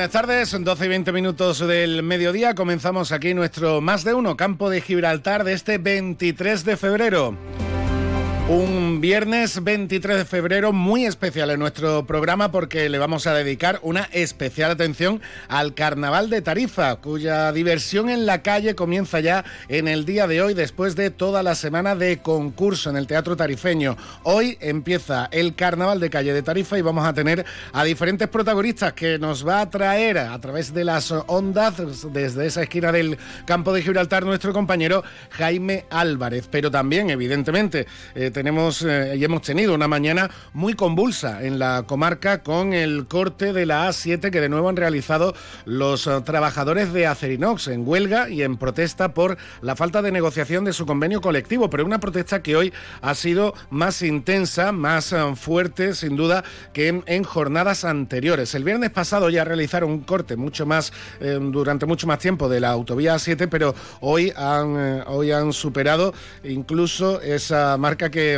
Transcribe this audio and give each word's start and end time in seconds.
Buenas 0.00 0.12
tardes, 0.12 0.48
son 0.48 0.64
12 0.64 0.86
y 0.86 0.88
20 0.88 1.12
minutos 1.12 1.58
del 1.58 2.02
mediodía. 2.02 2.54
Comenzamos 2.54 3.12
aquí 3.12 3.34
nuestro 3.34 3.82
Más 3.82 4.02
de 4.02 4.14
Uno 4.14 4.34
Campo 4.34 4.70
de 4.70 4.80
Gibraltar 4.80 5.44
de 5.44 5.52
este 5.52 5.76
23 5.76 6.64
de 6.64 6.76
febrero. 6.78 7.36
Un 8.50 9.00
viernes 9.00 9.62
23 9.62 10.16
de 10.18 10.24
febrero 10.24 10.72
muy 10.72 11.06
especial 11.06 11.50
en 11.50 11.60
nuestro 11.60 12.04
programa 12.04 12.50
porque 12.50 12.88
le 12.88 12.98
vamos 12.98 13.28
a 13.28 13.32
dedicar 13.34 13.78
una 13.82 14.08
especial 14.10 14.72
atención 14.72 15.22
al 15.46 15.72
Carnaval 15.72 16.30
de 16.30 16.42
Tarifa, 16.42 16.96
cuya 16.96 17.52
diversión 17.52 18.10
en 18.10 18.26
la 18.26 18.42
calle 18.42 18.74
comienza 18.74 19.20
ya 19.20 19.44
en 19.68 19.86
el 19.86 20.04
día 20.04 20.26
de 20.26 20.42
hoy 20.42 20.54
después 20.54 20.96
de 20.96 21.10
toda 21.10 21.44
la 21.44 21.54
semana 21.54 21.94
de 21.94 22.18
concurso 22.18 22.90
en 22.90 22.96
el 22.96 23.06
Teatro 23.06 23.36
Tarifeño. 23.36 23.96
Hoy 24.24 24.58
empieza 24.60 25.28
el 25.30 25.54
Carnaval 25.54 26.00
de 26.00 26.10
Calle 26.10 26.32
de 26.32 26.42
Tarifa 26.42 26.76
y 26.76 26.82
vamos 26.82 27.06
a 27.06 27.14
tener 27.14 27.46
a 27.72 27.84
diferentes 27.84 28.26
protagonistas 28.26 28.94
que 28.94 29.16
nos 29.20 29.46
va 29.46 29.60
a 29.60 29.70
traer 29.70 30.18
a 30.18 30.38
través 30.40 30.74
de 30.74 30.82
las 30.82 31.12
ondas 31.12 31.76
desde 32.12 32.46
esa 32.46 32.64
esquina 32.64 32.90
del 32.90 33.16
campo 33.46 33.72
de 33.72 33.82
Gibraltar 33.82 34.24
nuestro 34.24 34.52
compañero 34.52 35.04
Jaime 35.30 35.84
Álvarez. 35.88 36.48
Pero 36.50 36.68
también, 36.68 37.10
evidentemente, 37.10 37.86
eh, 38.16 38.32
tenemos 38.40 38.80
eh, 38.80 39.16
y 39.18 39.22
hemos 39.22 39.42
tenido 39.42 39.74
una 39.74 39.86
mañana 39.86 40.30
muy 40.54 40.72
convulsa 40.72 41.44
en 41.44 41.58
la 41.58 41.82
comarca 41.82 42.42
con 42.42 42.72
el 42.72 43.06
corte 43.06 43.52
de 43.52 43.66
la 43.66 43.86
A7 43.86 44.30
que 44.30 44.40
de 44.40 44.48
nuevo 44.48 44.70
han 44.70 44.76
realizado 44.76 45.34
los 45.66 46.06
eh, 46.06 46.22
trabajadores 46.24 46.94
de 46.94 47.06
Acerinox 47.06 47.68
en 47.68 47.86
huelga 47.86 48.30
y 48.30 48.42
en 48.42 48.56
protesta 48.56 49.12
por 49.12 49.36
la 49.60 49.76
falta 49.76 50.00
de 50.00 50.10
negociación 50.10 50.64
de 50.64 50.72
su 50.72 50.86
convenio 50.86 51.20
colectivo, 51.20 51.68
pero 51.68 51.84
una 51.84 52.00
protesta 52.00 52.42
que 52.42 52.56
hoy 52.56 52.72
ha 53.02 53.14
sido 53.14 53.52
más 53.68 54.00
intensa, 54.00 54.72
más 54.72 55.12
eh, 55.12 55.18
fuerte, 55.36 55.94
sin 55.94 56.16
duda, 56.16 56.42
que 56.72 56.88
en, 56.88 57.24
jornadas 57.24 57.84
anteriores. 57.84 58.54
El 58.54 58.64
viernes 58.64 58.88
pasado 58.88 59.28
ya 59.28 59.44
realizaron 59.44 59.90
un 59.90 60.00
corte 60.00 60.36
mucho 60.36 60.64
más 60.64 60.94
durante 61.20 61.84
mucho 61.84 62.06
más 62.06 62.18
tiempo 62.18 62.48
de 62.48 62.60
la 62.60 62.70
autovía 62.70 63.16
A7, 63.16 63.48
pero 63.50 63.74
hoy 64.00 64.32
hoy 65.06 65.32
han 65.32 65.52
superado 65.52 66.14
incluso 66.42 67.20
esa 67.20 67.76
marca 67.76 68.10
que 68.10 68.29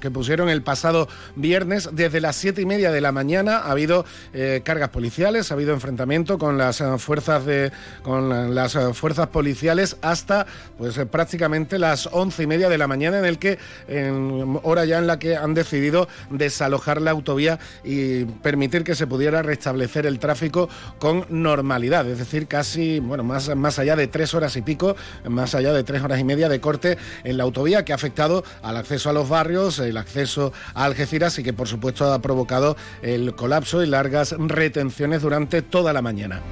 que, 0.00 0.10
pusieron 0.10 0.48
el 0.48 0.62
pasado 0.62 1.08
viernes. 1.36 1.90
Desde 1.92 2.20
las 2.20 2.36
siete 2.36 2.62
y 2.62 2.66
media 2.66 2.90
de 2.90 3.00
la 3.00 3.12
mañana 3.12 3.58
ha 3.58 3.70
habido 3.70 4.04
eh, 4.32 4.60
cargas 4.64 4.90
policiales, 4.90 5.50
ha 5.50 5.54
habido 5.54 5.72
enfrentamiento 5.72 6.38
con 6.38 6.58
las 6.58 6.80
eh, 6.80 6.98
fuerzas 6.98 7.46
de 7.46 7.72
con 8.02 8.54
las 8.54 8.74
eh, 8.74 8.94
fuerzas 8.94 9.28
policiales 9.28 9.96
hasta 10.02 10.46
pues 10.78 10.98
prácticamente 11.10 11.78
las 11.78 12.08
once 12.12 12.42
y 12.42 12.46
media 12.46 12.68
de 12.68 12.78
la 12.78 12.86
mañana, 12.86 13.18
en 13.18 13.24
el 13.24 13.38
que 13.38 13.58
en 13.88 14.58
hora 14.62 14.84
ya 14.84 14.98
en 14.98 15.06
la 15.06 15.18
que 15.18 15.36
han 15.36 15.54
decidido 15.54 16.08
desalojar 16.30 17.00
la 17.00 17.10
autovía 17.10 17.58
y 17.84 18.24
permitir 18.24 18.84
que 18.84 18.94
se 18.94 19.06
pudiera 19.06 19.42
restablecer 19.42 20.06
el 20.06 20.18
tráfico 20.18 20.68
con 20.98 21.26
normalidad, 21.28 22.08
es 22.08 22.18
decir, 22.18 22.46
casi 22.46 23.00
bueno 23.00 23.24
más 23.24 23.54
más 23.56 23.78
allá 23.78 23.96
de 23.96 24.06
tres 24.06 24.34
horas 24.34 24.56
y 24.56 24.62
pico, 24.62 24.96
más 25.28 25.54
allá 25.54 25.72
de 25.72 25.84
tres 25.84 26.02
horas 26.02 26.20
y 26.20 26.24
media 26.24 26.48
de 26.48 26.60
corte 26.60 26.98
en 27.24 27.36
la 27.36 27.44
autovía 27.44 27.84
que 27.84 27.92
ha 27.92 27.96
afectado 27.96 28.44
al 28.62 28.76
acceso 28.76 29.10
a 29.10 29.12
los 29.12 29.28
barrios, 29.32 29.78
el 29.78 29.96
acceso 29.96 30.52
a 30.74 30.84
Algeciras 30.84 31.38
y 31.38 31.42
que 31.42 31.54
por 31.54 31.66
supuesto 31.66 32.12
ha 32.12 32.20
provocado 32.20 32.76
el 33.00 33.34
colapso 33.34 33.82
y 33.82 33.86
largas 33.86 34.36
retenciones 34.38 35.22
durante 35.22 35.62
toda 35.62 35.92
la 35.92 36.02
mañana. 36.02 36.42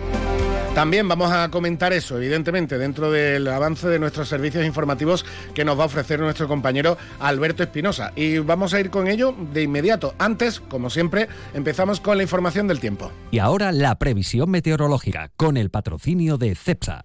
También 0.74 1.08
vamos 1.08 1.32
a 1.32 1.50
comentar 1.50 1.92
eso, 1.92 2.16
evidentemente, 2.16 2.78
dentro 2.78 3.10
del 3.10 3.48
avance 3.48 3.88
de 3.88 3.98
nuestros 3.98 4.28
servicios 4.28 4.64
informativos 4.64 5.26
que 5.52 5.64
nos 5.64 5.76
va 5.76 5.82
a 5.82 5.86
ofrecer 5.86 6.20
nuestro 6.20 6.46
compañero 6.46 6.96
Alberto 7.18 7.64
Espinosa. 7.64 8.12
Y 8.14 8.38
vamos 8.38 8.72
a 8.72 8.80
ir 8.80 8.88
con 8.88 9.08
ello 9.08 9.34
de 9.52 9.62
inmediato. 9.62 10.14
Antes, 10.18 10.60
como 10.60 10.88
siempre, 10.88 11.28
empezamos 11.54 12.00
con 12.00 12.16
la 12.16 12.22
información 12.22 12.68
del 12.68 12.78
tiempo. 12.78 13.10
Y 13.32 13.40
ahora 13.40 13.72
la 13.72 13.98
previsión 13.98 14.48
meteorológica, 14.50 15.32
con 15.36 15.56
el 15.56 15.70
patrocinio 15.70 16.38
de 16.38 16.54
CEPSA. 16.54 17.04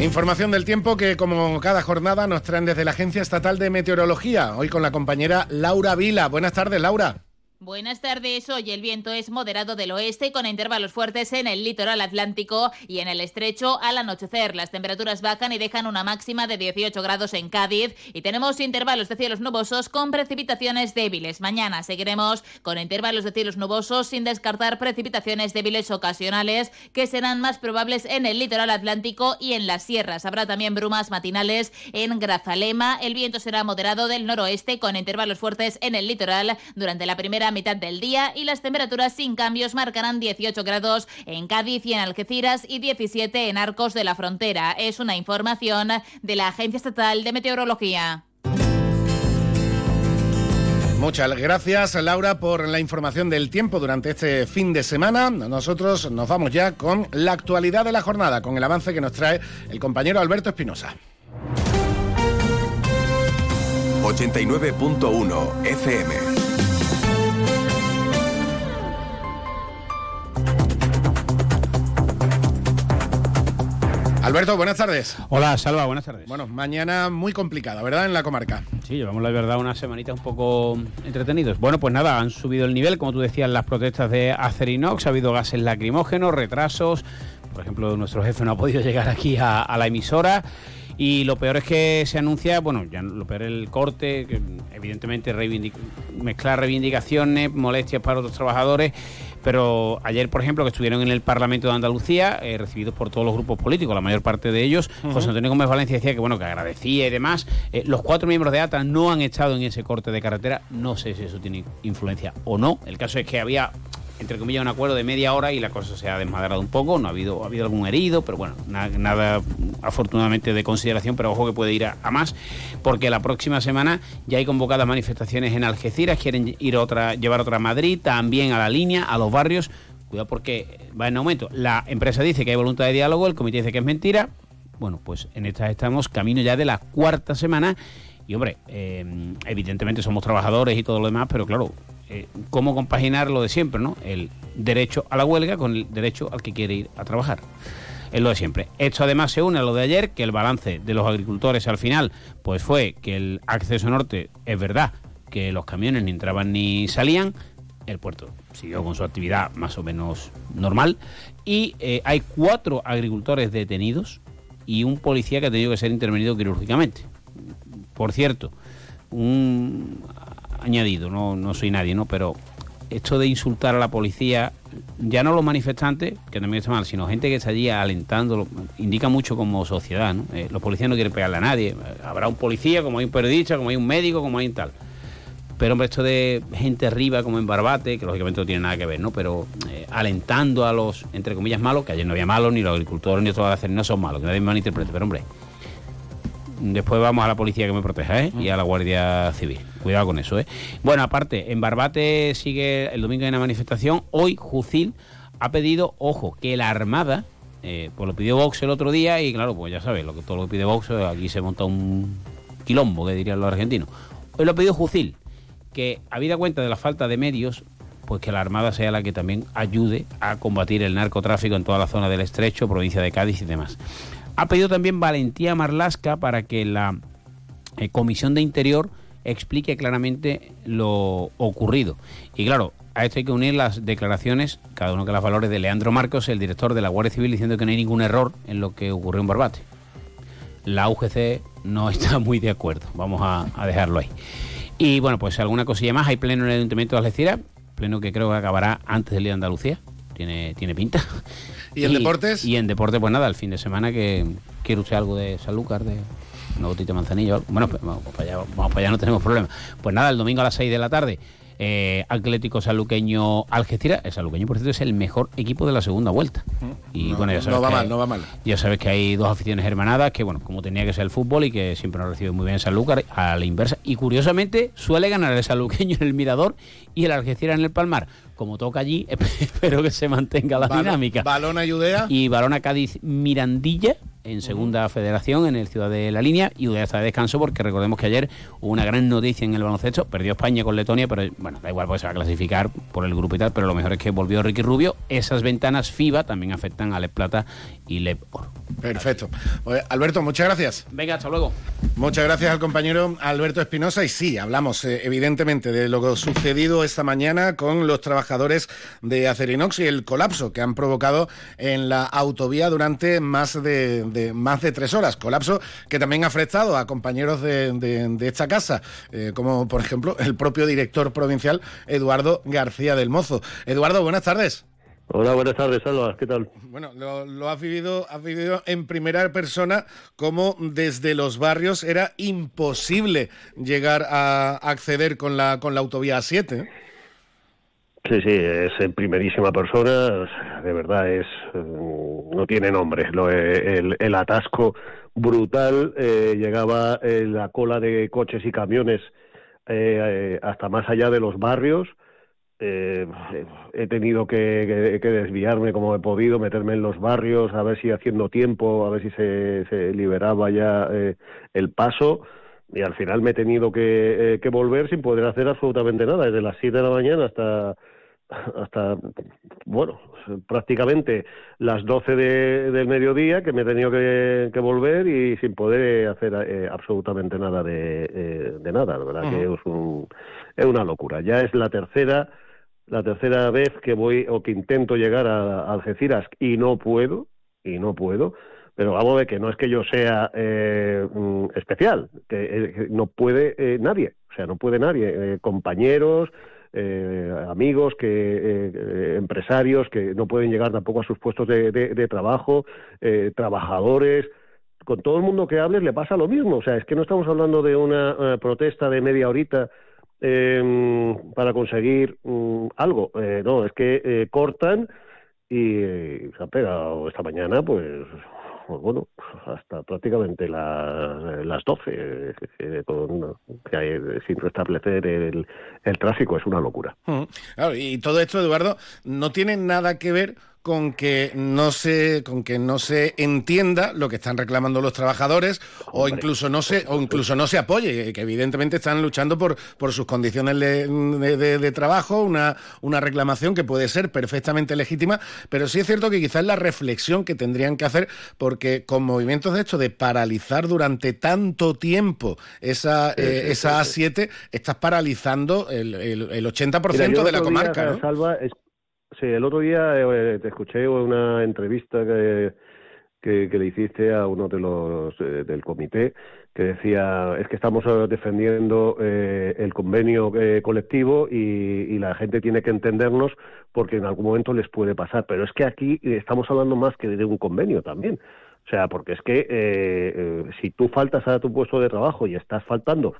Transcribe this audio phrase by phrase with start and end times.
[0.00, 4.56] Información del tiempo que como cada jornada nos traen desde la Agencia Estatal de Meteorología,
[4.56, 6.26] hoy con la compañera Laura Vila.
[6.28, 7.24] Buenas tardes, Laura.
[7.62, 8.48] Buenas tardes.
[8.48, 13.00] Hoy el viento es moderado del oeste con intervalos fuertes en el litoral atlántico y
[13.00, 14.56] en el estrecho al anochecer.
[14.56, 19.10] Las temperaturas bajan y dejan una máxima de 18 grados en Cádiz y tenemos intervalos
[19.10, 21.42] de cielos nubosos con precipitaciones débiles.
[21.42, 27.58] Mañana seguiremos con intervalos de cielos nubosos sin descartar precipitaciones débiles ocasionales que serán más
[27.58, 30.24] probables en el litoral atlántico y en las sierras.
[30.24, 32.98] Habrá también brumas matinales en Grazalema.
[33.02, 37.49] El viento será moderado del noroeste con intervalos fuertes en el litoral durante la primera
[37.50, 42.00] mitad del día y las temperaturas sin cambios marcarán 18 grados en Cádiz y en
[42.00, 44.72] Algeciras y 17 en Arcos de la Frontera.
[44.72, 45.88] Es una información
[46.22, 48.24] de la Agencia Estatal de Meteorología.
[51.00, 55.30] Muchas gracias, Laura, por la información del tiempo durante este fin de semana.
[55.30, 59.12] Nosotros nos vamos ya con la actualidad de la jornada, con el avance que nos
[59.12, 59.40] trae
[59.70, 60.94] el compañero Alberto Espinosa.
[64.02, 66.49] 89.1 FM.
[74.30, 75.16] Alberto, buenas tardes.
[75.28, 76.28] Hola, Salva, buenas tardes.
[76.28, 78.06] Bueno, mañana muy complicada, ¿verdad?
[78.06, 78.62] En la comarca.
[78.86, 81.58] Sí, llevamos la verdad una semanita un poco entretenidos.
[81.58, 85.08] Bueno, pues nada, han subido el nivel, como tú decías, las protestas de Acerinox, ha
[85.08, 87.04] habido gases lacrimógenos, retrasos.
[87.52, 90.44] Por ejemplo, nuestro jefe no ha podido llegar aquí a, a la emisora.
[90.96, 94.40] Y lo peor es que se anuncia, bueno, ya lo peor es el corte, que
[94.72, 95.74] evidentemente reivindic
[96.22, 98.92] mezclar reivindicaciones, molestias para otros trabajadores.
[99.42, 103.24] Pero ayer, por ejemplo, que estuvieron en el Parlamento de Andalucía, eh, recibidos por todos
[103.24, 105.12] los grupos políticos, la mayor parte de ellos, uh -huh.
[105.12, 107.46] José Antonio Gómez Valencia decía que bueno, que agradecía y demás.
[107.72, 110.62] Eh, los cuatro miembros de ATA no han estado en ese corte de carretera.
[110.70, 112.78] No sé si eso tiene influencia o no.
[112.86, 113.72] El caso es que había
[114.20, 116.98] entre comillas, un acuerdo de media hora y la cosa se ha desmadrado un poco.
[116.98, 119.42] No ha habido, ha habido algún herido, pero bueno, nada, nada
[119.82, 122.34] afortunadamente de consideración, pero ojo que puede ir a, más,
[122.82, 127.56] porque la próxima semana ya hay convocadas manifestaciones en Algeciras, quieren ir otra, llevar otra
[127.56, 129.70] a Madrid, también a la línea, a los barrios.
[130.08, 131.48] Cuidado porque va en aumento.
[131.52, 134.28] La empresa dice que hay voluntad de diálogo, el comité dice que es mentira.
[134.78, 137.76] Bueno, pues en estas estamos camino ya de la cuarta semana.
[138.26, 141.72] Y hombre, eh, evidentemente somos trabajadores y todo lo demás, pero claro,
[142.10, 143.96] eh, cómo compaginar lo de siempre, ¿no?
[144.04, 147.40] El derecho a la huelga con el derecho al que quiere ir a trabajar.
[148.10, 148.68] es lo de siempre.
[148.78, 151.78] Esto además se une a lo de ayer, que el balance de los agricultores al
[151.78, 152.10] final
[152.42, 154.92] pues fue que el acceso norte es verdad
[155.30, 157.32] que los camiones ni entraban ni salían,
[157.86, 160.98] el puerto siguió con su actividad más o menos normal
[161.44, 164.20] y eh, hay cuatro agricultores detenidos
[164.66, 167.02] y un policía que ha tenido que ser intervenido quirúrgicamente.
[167.94, 168.50] Por cierto,
[169.10, 170.02] un
[170.60, 172.06] añadido, no, no soy nadie, ¿no?
[172.06, 172.34] Pero
[172.90, 174.52] esto de insultar a la policía,
[174.98, 178.46] ya no los manifestantes, que también está mal, sino gente que está allí alentando,
[178.78, 180.24] indica mucho como sociedad, ¿no?
[180.34, 181.76] Eh, los policías no quieren pegarle a nadie.
[182.04, 184.72] Habrá un policía, como hay un periodista, como hay un médico, como hay un tal.
[185.56, 188.86] Pero, hombre, esto de gente arriba, como en Barbate, que lógicamente no tiene nada que
[188.86, 189.10] ver, ¿no?
[189.10, 192.72] Pero eh, alentando a los, entre comillas, malos, que ayer no había malos, ni los
[192.72, 195.22] agricultores, ni trabajadores no son malos, que nadie me malinterprete, pero, hombre,
[196.60, 198.32] después vamos a la policía que me proteja, ¿eh?
[198.40, 199.58] Y a la Guardia Civil.
[199.82, 200.46] Cuidado con eso, ¿eh?
[200.82, 204.02] Bueno, aparte, en Barbate sigue el domingo hay una manifestación.
[204.10, 204.94] Hoy, Jucil
[205.38, 207.24] ha pedido, ojo, que la Armada,
[207.62, 210.22] eh, pues lo pidió Vox el otro día y claro, pues ya sabes, lo que
[210.22, 212.18] todo lo que pide Vox, eh, aquí se monta un
[212.64, 213.88] quilombo, que dirían los argentinos.
[214.36, 215.16] Hoy lo ha pedido Jucil
[215.72, 217.64] que, habida cuenta de la falta de medios,
[218.06, 221.78] pues que la Armada sea la que también ayude a combatir el narcotráfico en toda
[221.78, 223.78] la zona del Estrecho, provincia de Cádiz y demás.
[224.36, 226.98] Ha pedido también valentía Marlasca para que la
[227.76, 228.90] eh, Comisión de Interior
[229.24, 231.96] explique claramente lo ocurrido.
[232.34, 235.58] Y claro, a esto hay que unir las declaraciones, cada uno que las valores, de
[235.58, 238.60] Leandro Marcos, el director de la Guardia Civil, diciendo que no hay ningún error en
[238.60, 239.60] lo que ocurrió en Barbate.
[240.64, 244.08] La UGC no está muy de acuerdo, vamos a, a dejarlo ahí.
[244.78, 246.08] Y bueno, pues alguna cosilla más.
[246.08, 247.38] Hay pleno en el Ayuntamiento de Algeciras,
[247.74, 249.78] pleno que creo que acabará antes del día de Andalucía.
[250.14, 251.04] Tiene, tiene pinta.
[251.74, 252.44] ¿Y en deportes?
[252.44, 254.26] Y en deporte, pues nada, el fin de semana que
[254.62, 255.96] quiere usted algo de Sanlúcar, de
[256.68, 257.42] gotita de manzanillo.
[257.48, 259.48] Bueno, pues vamos para allá, vamos para allá, no tenemos problema.
[259.82, 261.18] Pues nada, el domingo a las 6 de la tarde
[261.62, 264.00] eh, Atlético Saluqueño Algeciras.
[264.04, 266.42] El Saluqueño, por cierto, es el mejor equipo de la segunda vuelta.
[266.94, 268.22] Y no, bueno, ya sabes no va que mal, hay- no va mal.
[268.46, 271.44] Ya sabes que hay dos aficiones hermanadas que, bueno, como tenía que ser el fútbol
[271.44, 273.76] y que siempre nos recibe muy bien Sanlúcar, a la inversa.
[273.84, 276.56] Y curiosamente suele ganar el saluqueño en el Mirador
[276.94, 278.06] y el Algeciras en el Palmar.
[278.36, 279.06] Como toca allí,
[279.40, 281.22] espero que se mantenga la dinámica.
[281.22, 282.06] Balón a Judea.
[282.08, 286.84] Y Barona Cádiz Mirandilla en segunda federación en el Ciudad de la Línea y Udea
[286.84, 288.28] está de descanso porque recordemos que ayer
[288.60, 291.86] hubo una gran noticia en el baloncesto, perdió España con Letonia, pero bueno, da igual
[291.86, 294.10] porque se va a clasificar por el grupo y tal, pero lo mejor es que
[294.10, 294.96] volvió Ricky Rubio.
[295.08, 297.46] Esas ventanas FIBA también afectan a Le Plata
[297.90, 298.50] y Le Oro.
[298.80, 299.28] Perfecto.
[299.64, 300.86] Oye, Alberto, muchas gracias.
[300.92, 301.52] Venga, hasta luego.
[301.96, 304.04] Muchas gracias al compañero Alberto Espinosa.
[304.04, 308.68] Y sí, hablamos eh, evidentemente de lo sucedido esta mañana con los trabajadores
[309.02, 311.28] de Acerinox y el colapso que han provocado
[311.58, 315.16] en la autovía durante más de, de- más de tres horas.
[315.16, 319.80] Colapso que también ha afectado a compañeros de, de- de esta casa, eh, como por
[319.80, 323.42] ejemplo el propio director provincial Eduardo García del Mozo.
[323.66, 324.64] Eduardo, buenas tardes.
[325.12, 326.16] Hola, buenas tardes, Alba.
[326.16, 326.48] ¿Qué tal?
[326.62, 332.12] Bueno, lo, lo has vivido, has vivido en primera persona como desde los barrios era
[332.16, 336.52] imposible llegar a acceder con la con la autovía A7.
[336.52, 336.68] ¿eh?
[338.08, 340.26] Sí, sí, es en primerísima persona.
[340.62, 343.10] De verdad, es mm, no tiene nombre.
[343.10, 344.74] Lo, eh, el, el atasco
[345.14, 349.00] brutal eh, llegaba eh, la cola de coches y camiones
[349.66, 351.88] eh, hasta más allá de los barrios.
[352.62, 353.06] Eh,
[353.72, 354.36] he tenido que,
[354.92, 358.86] que- que desviarme como he podido, meterme en los barrios, a ver si haciendo tiempo,
[358.86, 361.16] a ver si se, se liberaba ya eh,
[361.54, 362.20] el paso.
[362.72, 366.26] Y al final me he tenido que, eh, que volver sin poder hacer absolutamente nada,
[366.26, 367.76] desde las 7 de la mañana hasta,
[368.28, 368.96] hasta
[369.64, 369.98] bueno,
[370.46, 371.24] prácticamente
[371.58, 376.08] las 12 de- del mediodía, que me he tenido que, que volver y sin poder
[376.08, 378.98] hacer eh, absolutamente nada de, eh, de nada.
[378.98, 380.06] La verdad que es, un-
[380.56, 381.20] es una locura.
[381.22, 382.28] Ya es la tercera
[382.90, 387.28] la tercera vez que voy o que intento llegar a, Algeciras y no puedo,
[387.64, 388.34] y no puedo,
[388.74, 392.72] pero vamos a ver que no es que yo sea eh, mm, especial, que, eh,
[392.74, 396.30] que no puede eh, nadie, o sea, no puede nadie, eh, compañeros,
[396.72, 402.08] eh, amigos, que empresarios que no pueden llegar tampoco a sus puestos de, de- de
[402.08, 402.64] trabajo,
[403.34, 404.26] trabajadores,
[404.84, 407.02] con todo el mundo que hables le pasa lo mismo, o sea, es que no
[407.02, 409.68] estamos hablando de una protesta de media horita
[410.20, 413.10] eh, para conseguir mm, algo.
[413.14, 414.88] Eh, no, es que eh, cortan
[415.48, 418.06] y eh, se ha pegado esta mañana, pues,
[418.68, 419.08] pues bueno,
[419.46, 423.34] hasta prácticamente las, las 12, eh, con,
[423.68, 425.46] que hay, sin restablecer el,
[425.82, 426.36] el tráfico.
[426.36, 426.96] Es una locura.
[427.06, 427.24] Mm.
[427.74, 432.58] Y todo esto, Eduardo, no tiene nada que ver con que no se con que
[432.58, 435.60] no se entienda lo que están reclamando los trabajadores
[435.92, 439.92] o incluso no se o incluso no se apoye que evidentemente están luchando por por
[439.92, 445.86] sus condiciones de, trabajo una una reclamación que puede ser perfectamente legítima pero sí es
[445.86, 449.88] cierto que quizás la reflexión que tendrían que hacer porque con movimientos de hecho de
[449.88, 457.40] paralizar durante tanto tiempo esa eh, esa A7 estás paralizando el, el, 80% de la
[457.40, 458.36] comarca Salva,
[459.18, 462.52] Sí, el otro día eh, te escuché una entrevista que,
[463.20, 466.14] que, le hiciste a uno de los eh, del comité
[466.54, 472.62] que decía es que estamos defendiendo eh, el convenio colectivo y, y, la gente tiene
[472.62, 473.32] que entendernos
[473.72, 475.26] porque en algún momento les puede pasar.
[475.26, 478.18] Pero es que aquí estamos hablando más que de un convenio también.
[478.66, 482.64] O sea, porque es que si tú faltas a tu puesto de trabajo y estás
[482.64, 483.14] faltando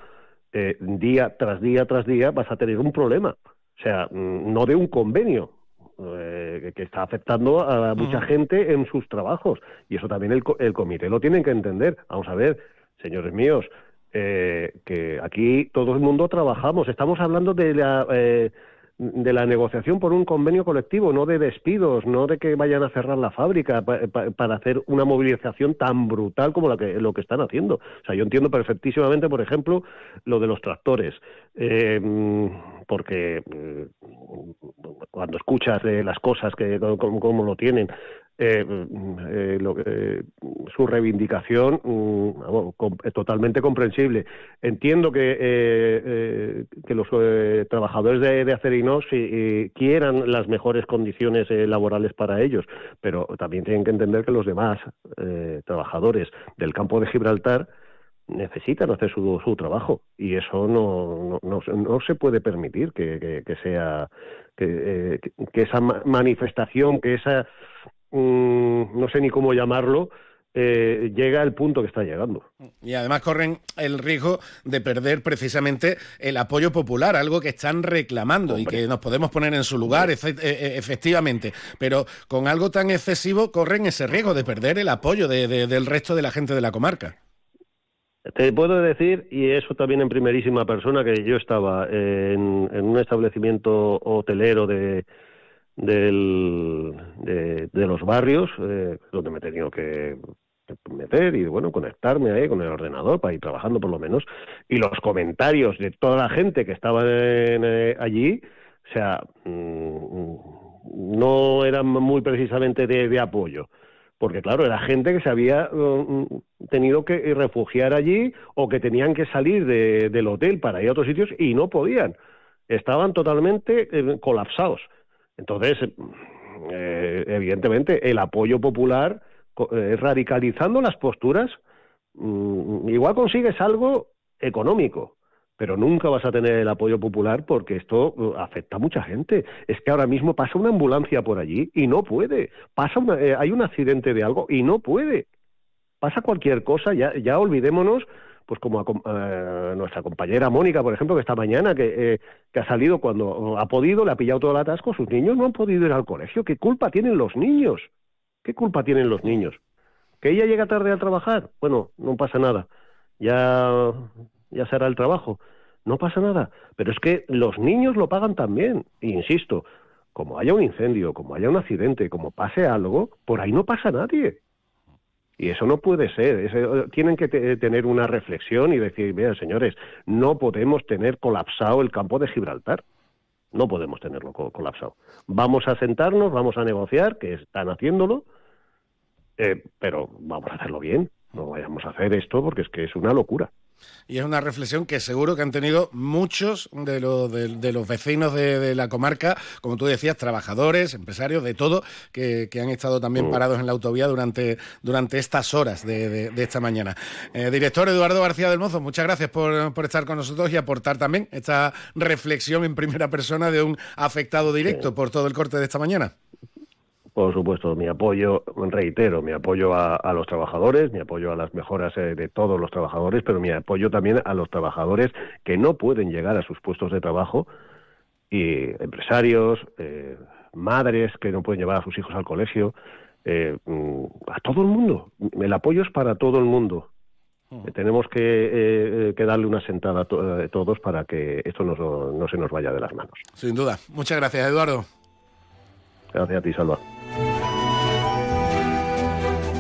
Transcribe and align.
día 0.52 1.37
tras 1.37 1.61
día 1.61 1.85
tras 1.87 2.06
día, 2.06 2.30
vas 2.30 2.50
a 2.50 2.56
tener 2.56 2.78
un 2.78 2.92
problema. 2.92 3.37
O 3.80 3.82
sea, 3.82 4.09
mm, 4.11 4.52
no 4.52 4.66
de 4.66 4.75
un 4.75 4.88
convenio, 4.88 5.50
eh, 6.16 6.73
que 6.75 6.83
está 6.83 7.02
afectando 7.02 7.61
a 7.61 7.95
mucha 7.95 8.21
gente 8.23 8.73
en 8.73 8.87
sus 8.87 9.09
trabajos. 9.09 9.61
Y 9.88 9.97
eso 9.97 10.09
también 10.09 10.33
el, 10.33 10.42
el 10.59 10.73
comité 10.73 11.09
lo 11.09 11.21
tienen 11.21 11.42
que 11.42 11.50
entender. 11.50 11.97
Vamos 12.09 12.28
a 12.28 12.35
ver, 12.35 12.59
señores 13.02 13.33
míos, 13.33 13.66
eh, 14.12 14.73
que 14.85 15.21
aquí 15.23 15.71
todo 15.73 15.92
el 15.92 16.00
mundo 16.00 16.28
trabajamos. 16.28 16.88
Estamos 16.88 17.21
hablando 17.21 17.54
de 17.54 17.75
la, 17.75 18.07
eh, 18.11 18.50
de 19.02 19.33
la 19.33 19.47
negociación 19.47 19.99
por 19.99 20.12
un 20.12 20.26
convenio 20.26 20.62
colectivo, 20.62 21.11
no 21.11 21.25
de 21.25 21.38
despidos, 21.38 22.04
no 22.04 22.26
de 22.26 22.37
que 22.37 22.54
vayan 22.54 22.83
a 22.83 22.90
cerrar 22.90 23.16
la 23.16 23.30
fábrica 23.30 23.83
para 23.83 24.54
hacer 24.57 24.83
una 24.87 25.07
movilización 25.07 25.75
tan 25.75 26.07
brutal 26.07 26.52
como 26.52 26.69
la 26.69 26.76
que, 26.76 27.00
lo 27.00 27.14
que 27.14 27.23
están 27.23 27.40
haciendo. 27.40 27.76
O 27.76 28.04
sea, 28.04 28.14
yo 28.14 28.25
entiendo 28.25 28.50
perfectísimamente, 28.50 29.26
por 29.30 29.40
ejemplo, 29.40 29.85
lo 30.26 30.38
de 30.38 30.47
los 30.47 30.61
tractores, 30.61 31.14
eh, 31.54 31.99
porque 32.87 33.42
cuando 35.11 35.38
escuchas 35.38 35.83
de 35.83 36.04
las 36.04 36.19
cosas 36.19 36.52
que 36.54 36.78
como, 36.78 37.42
lo 37.42 37.57
tienen, 37.57 37.88
eh, 38.42 38.64
eh, 39.28 39.59
eh, 39.85 40.23
su 40.75 40.87
reivindicación 40.87 41.78
mm, 41.85 43.11
totalmente 43.12 43.61
comprensible. 43.61 44.25
Entiendo 44.62 45.12
que, 45.12 46.66
que 46.87 46.94
los 46.94 47.06
trabajadores 47.68 48.23
de, 48.23 48.47
de 48.47 48.52
Acerinos 48.54 49.04
quieran 49.75 50.32
las 50.32 50.49
mejores 50.49 50.87
condiciones 50.87 51.50
laborales 51.50 52.14
para 52.14 52.40
ellos, 52.40 52.64
pero 53.02 53.26
también 53.38 53.64
tienen 53.64 53.85
que 53.85 53.90
entender 53.90 54.25
que 54.25 54.32
los 54.32 54.47
demás 54.47 54.78
trabajadores 55.66 56.28
del 56.56 56.73
campo 56.73 56.99
de 56.99 57.09
Gibraltar 57.09 57.68
necesitan 58.26 58.90
hacer 58.90 59.12
su, 59.12 59.38
su 59.44 59.54
trabajo 59.54 60.00
y 60.16 60.37
eso 60.37 60.66
no, 60.66 61.38
no, 61.42 61.61
no, 61.66 62.00
se 62.00 62.14
puede 62.14 62.40
permitir 62.40 62.92
que, 62.92 63.42
que, 63.44 63.56
sea 63.56 64.09
que, 64.56 65.20
esa 65.52 65.80
manifestación 65.80 67.00
que 67.00 67.14
esa 67.14 67.47
Mm, 68.11 68.99
no 68.99 69.09
sé 69.11 69.21
ni 69.21 69.31
cómo 69.31 69.52
llamarlo, 69.52 70.11
eh, 70.52 71.12
llega 71.14 71.43
al 71.43 71.55
punto 71.55 71.81
que 71.81 71.87
está 71.87 72.02
llegando. 72.02 72.43
Y 72.83 72.95
además 72.95 73.21
corren 73.21 73.61
el 73.76 74.00
riesgo 74.00 74.40
de 74.64 74.81
perder 74.81 75.23
precisamente 75.23 75.97
el 76.19 76.37
apoyo 76.37 76.73
popular, 76.73 77.14
algo 77.14 77.40
que 77.40 77.50
están 77.50 77.85
reclamando 77.85 78.59
y 78.59 78.67
que 78.67 78.88
nos 78.88 78.99
podemos 78.99 79.31
poner 79.31 79.55
en 79.55 79.62
su 79.62 79.79
lugar, 79.79 80.11
eh, 80.11 80.17
eh, 80.25 80.75
efectivamente. 80.76 81.52
Pero 81.79 82.05
con 82.26 82.49
algo 82.49 82.73
tan 82.73 82.90
excesivo 82.90 83.52
corren 83.52 83.87
ese 83.87 84.09
riesgo 84.09 84.35
de 84.35 84.43
perder 84.43 84.79
el 84.79 84.88
apoyo 84.88 85.29
del 85.29 85.87
resto 85.87 86.17
de 86.17 86.23
la 86.23 86.33
gente 86.33 86.55
de 86.55 86.61
la 86.61 86.73
comarca. 86.73 87.17
Te 88.35 88.52
puedo 88.52 88.83
decir, 88.83 89.29
y 89.31 89.50
eso 89.50 89.75
también 89.75 90.00
en 90.00 90.09
primerísima 90.09 90.67
persona, 90.67 91.05
que 91.05 91.25
yo 91.25 91.37
estaba 91.37 91.87
en 91.88 92.40
un 92.40 92.99
establecimiento 92.99 93.99
hotelero 94.02 94.67
de, 94.67 95.07
del, 95.80 96.94
de, 97.18 97.87
los 97.87 98.02
barrios, 98.02 98.50
eh, 98.58 98.99
donde 99.12 99.30
me 99.30 99.38
he 99.38 99.40
tenido 99.40 99.70
que 99.70 100.16
meter 100.88 101.34
y 101.34 101.46
bueno 101.46 101.72
conectarme 101.72 102.30
ahí 102.30 102.49
con 102.49 102.62
el 102.62 102.68
ordenador 102.68 103.20
para 103.20 103.34
ir 103.34 103.40
trabajando 103.40 103.80
por 103.80 103.90
lo 103.90 103.99
menos. 103.99 104.25
Y 104.68 104.76
los 104.76 104.99
comentarios 105.02 105.78
de 105.78 105.90
toda 105.90 106.16
la 106.16 106.28
gente 106.28 106.64
que 106.64 106.72
estaba 106.72 107.02
eh, 107.04 107.96
allí 107.99 108.40
o 108.88 108.92
sea 108.92 109.20
mm, 109.44 110.34
no 110.94 111.64
eran 111.64 111.87
muy 111.87 112.20
precisamente 112.20 112.87
de, 112.87 113.20
apoyo. 113.20 113.68
Porque 114.18 114.42
claro 114.42 114.66
era 114.66 114.78
gente 114.80 115.14
que 115.14 115.20
se 115.20 115.30
había 115.30 115.70
mm, 115.72 116.26
tenido 116.70 117.04
que 117.04 117.34
refugiar 117.34 117.94
allí 117.94 118.32
o 118.54 118.68
que 118.68 118.80
tenían 118.80 119.14
que 119.14 119.26
salir 119.26 119.64
del 119.66 120.26
hotel 120.26 120.60
para 120.60 120.82
ir 120.82 120.88
a 120.88 120.92
otros 120.92 121.06
sitios 121.06 121.30
y 121.38 121.54
no 121.54 121.68
podían. 121.68 122.16
Estaban 122.68 123.12
totalmente 123.12 123.88
eh, 123.90 124.18
colapsados 124.20 124.80
entonces, 125.40 125.78
eh, 126.70 127.25
evidentemente, 127.26 128.11
el 128.11 128.18
apoyo 128.18 128.61
popular, 128.61 129.23
eh, 129.73 129.97
radicalizando 129.97 130.80
las 130.82 130.97
posturas, 130.97 131.50
mm, 132.14 132.88
igual 132.90 133.14
consigues 133.14 133.59
algo 133.61 134.09
económico, 134.38 135.16
pero 135.56 135.76
nunca 135.76 136.11
vas 136.11 136.25
a 136.26 136.30
tener 136.30 136.52
el 136.52 136.68
apoyo 136.68 137.00
popular 137.00 137.44
porque 137.47 137.76
esto 137.76 138.12
uh, 138.16 138.35
afecta 138.37 138.76
a 138.76 138.78
mucha 138.78 139.02
gente. 139.02 139.44
Es 139.66 139.80
que 139.80 139.90
ahora 139.90 140.06
mismo 140.06 140.35
pasa 140.35 140.59
una 140.59 140.68
ambulancia 140.68 141.23
por 141.23 141.38
allí 141.38 141.70
y 141.75 141.87
no 141.87 142.02
puede. 142.02 142.50
Pasa 142.75 143.00
eh, 143.18 143.35
hay 143.38 143.50
un 143.50 143.62
accidente 143.62 144.14
de 144.14 144.23
algo 144.23 144.47
y 144.49 144.62
no 144.62 144.78
puede. 144.78 145.26
Pasa 145.99 146.23
cualquier 146.23 146.64
cosa, 146.64 146.94
ya, 146.94 147.14
ya 147.16 147.38
olvidémonos 147.38 148.04
pues 148.50 148.59
como 148.59 148.80
a, 148.80 149.75
nuestra 149.76 150.02
compañera 150.02 150.50
Mónica, 150.50 150.83
por 150.83 150.92
ejemplo, 150.92 151.14
que 151.14 151.21
esta 151.21 151.37
mañana, 151.37 151.73
que, 151.73 152.14
eh, 152.14 152.59
ha 152.59 152.66
salido 152.66 152.99
cuando 152.99 153.57
ha 153.57 153.66
podido, 153.66 154.04
le 154.04 154.11
ha 154.11 154.16
pillado 154.16 154.40
todo 154.40 154.50
el 154.50 154.57
atasco, 154.57 154.92
sus 154.92 155.09
niños 155.09 155.37
no 155.37 155.45
han 155.45 155.52
podido 155.52 155.87
ir 155.87 155.92
al 155.92 156.04
colegio. 156.04 156.42
¿Qué 156.42 156.57
culpa 156.57 156.90
tienen 156.90 157.16
los 157.16 157.37
niños? 157.37 157.80
¿Qué 158.42 158.52
culpa 158.52 158.83
tienen 158.83 159.09
los 159.09 159.23
niños? 159.23 159.54
¿Que 160.21 160.30
ella 160.30 160.47
llega 160.47 160.66
tarde 160.66 160.90
a 160.90 160.97
trabajar? 160.97 161.50
Bueno, 161.61 161.90
no 161.97 162.16
pasa 162.16 162.40
nada. 162.40 162.66
Ya, 163.21 163.92
ya 164.50 164.66
se 164.66 164.75
hará 164.75 164.88
el 164.88 164.97
trabajo. 164.97 165.38
No 165.85 165.97
pasa 165.99 166.21
nada. 166.21 166.50
Pero 166.75 166.90
es 166.90 166.99
que 166.99 167.25
los 167.28 167.57
niños 167.57 167.95
lo 167.95 168.09
pagan 168.09 168.35
también. 168.35 168.85
insisto, 169.00 169.64
como 170.12 170.40
haya 170.40 170.54
un 170.54 170.64
incendio, 170.64 171.14
como 171.14 171.37
haya 171.37 171.49
un 171.49 171.57
accidente, 171.57 172.11
como 172.11 172.33
pase 172.33 172.66
algo, 172.66 173.11
por 173.25 173.40
ahí 173.40 173.52
no 173.52 173.64
pasa 173.64 173.92
nadie. 173.92 174.40
Y 175.40 175.49
eso 175.49 175.64
no 175.64 175.78
puede 175.78 176.14
ser. 176.14 176.50
Eh, 176.54 176.85
tienen 176.92 177.16
que 177.16 177.26
tener 177.26 177.87
una 177.87 178.06
reflexión 178.06 178.75
y 178.75 178.78
decir, 178.78 179.14
vean, 179.14 179.35
señores, 179.37 179.75
no 180.04 180.37
podemos 180.37 180.85
tener 180.85 181.16
colapsado 181.16 181.80
el 181.80 181.90
campo 181.90 182.18
de 182.18 182.28
Gibraltar. 182.28 182.85
No 183.50 183.66
podemos 183.66 184.00
tenerlo 184.00 184.35
colapsado. 184.35 184.97
Vamos 185.26 185.66
a 185.66 185.76
sentarnos, 185.76 186.30
vamos 186.30 186.59
a 186.59 186.64
negociar, 186.64 187.16
que 187.16 187.32
están 187.32 187.70
haciéndolo, 187.70 188.25
eh, 189.38 189.64
pero 189.78 190.11
vamos 190.20 190.50
a 190.50 190.56
hacerlo 190.56 190.78
bien. 190.78 191.09
No 191.32 191.47
vayamos 191.47 191.87
a 191.87 191.90
hacer 191.90 192.12
esto 192.12 192.42
porque 192.42 192.61
es 192.61 192.68
que 192.68 192.85
es 192.85 192.94
una 192.94 193.14
locura. 193.14 193.50
Y 194.08 194.18
es 194.18 194.25
una 194.25 194.40
reflexión 194.40 194.87
que 194.87 194.99
seguro 194.99 195.37
que 195.37 195.42
han 195.42 195.52
tenido 195.52 195.88
muchos 195.92 196.68
de, 196.72 196.99
los 196.99 197.30
de, 197.30 197.72
los 197.72 197.87
vecinos 197.87 198.34
de, 198.34 198.75
la 198.75 198.88
comarca, 198.88 199.37
como 199.60 199.76
tú 199.76 199.87
decías, 199.87 200.16
trabajadores, 200.16 200.94
empresarios, 200.94 201.44
de 201.44 201.54
todo, 201.54 201.84
que, 202.12 202.49
han 202.60 202.70
estado 202.70 203.00
también 203.00 203.28
mm. 203.28 203.30
parados 203.30 203.60
en 203.60 203.66
la 203.66 203.72
autovía 203.72 204.06
durante, 204.08 204.58
durante 204.82 205.18
estas 205.18 205.54
horas 205.54 205.87
de, 205.87 206.32
esta 206.37 206.58
mañana. 206.58 206.96
Eh, 207.32 207.50
director 207.50 207.88
Eduardo 207.88 208.20
García 208.20 208.50
del 208.50 208.58
Mozo, 208.58 208.80
muchas 208.80 209.04
gracias 209.04 209.30
por, 209.30 209.72
por, 209.72 209.84
estar 209.84 210.04
con 210.04 210.16
nosotros 210.16 210.50
y 210.50 210.56
aportar 210.56 210.99
también 210.99 211.28
esta 211.30 211.72
reflexión 211.94 212.64
en 212.64 212.75
primera 212.75 213.08
persona 213.10 213.50
de 213.50 213.62
un 213.62 213.78
afectado 213.96 214.52
directo 214.52 214.94
por 214.94 215.10
todo 215.10 215.26
el 215.26 215.32
corte 215.32 215.56
de 215.58 215.64
esta 215.64 215.78
mañana. 215.78 216.16
Por 217.12 217.35
supuesto, 217.35 217.75
mi 217.75 217.88
apoyo, 217.88 218.45
reitero, 218.57 219.21
mi 219.21 219.33
apoyo 219.33 219.75
a, 219.75 220.12
los 220.12 220.26
trabajadores, 220.26 220.93
mi 220.93 221.00
apoyo 221.00 221.33
a 221.33 221.37
las 221.37 221.52
mejoras 221.55 221.97
eh, 221.97 222.14
de 222.14 222.29
todos 222.29 222.61
los 222.61 222.71
trabajadores, 222.71 223.23
pero 223.25 223.40
mi 223.40 223.50
apoyo 223.50 223.90
también 223.90 224.21
a 224.25 224.35
los 224.35 224.49
trabajadores 224.49 225.11
que 225.45 225.59
no 225.59 225.75
pueden 225.75 226.11
llegar 226.11 226.37
a 226.37 226.43
sus 226.43 226.61
puestos 226.61 226.93
de 226.93 227.00
trabajo 227.00 227.49
y 228.31 228.71
empresarios, 228.81 229.59
eh, 229.79 230.17
madres 230.55 231.12
que 231.21 231.33
no 231.33 231.43
pueden 231.43 231.61
llevar 231.61 231.79
a 231.79 231.85
sus 231.85 231.99
hijos 231.99 232.14
al 232.14 232.25
colegio, 232.25 232.75
eh, 233.25 233.59
mm, 233.64 234.05
a 234.29 234.38
todo 234.40 234.62
el 234.62 234.69
mundo. 234.69 235.11
El 235.33 235.52
apoyo 235.52 235.83
es 235.83 235.90
para 235.90 236.14
todo 236.14 236.38
el 236.38 236.45
mundo. 236.45 236.90
Mm. 237.50 237.64
Tenemos 237.73 238.07
que, 238.07 239.14
darle 239.19 239.47
una 239.47 239.61
sentada 239.67 240.02
a 240.02 240.49
todos 240.49 240.79
para 240.79 241.05
que 241.05 241.43
esto 241.45 241.64
no 241.64 242.29
se 242.29 242.37
nos 242.37 242.50
vaya 242.52 242.73
de 242.73 242.81
las 242.81 242.95
manos. 242.95 243.19
Sin 243.35 243.57
duda. 243.57 243.79
Muchas 243.88 244.17
gracias, 244.19 244.49
Eduardo. 244.49 244.85
Gracias 246.12 246.38
a 246.38 246.43
ti, 246.43 246.52
Salva. 246.52 246.79
Bye. 247.11 247.60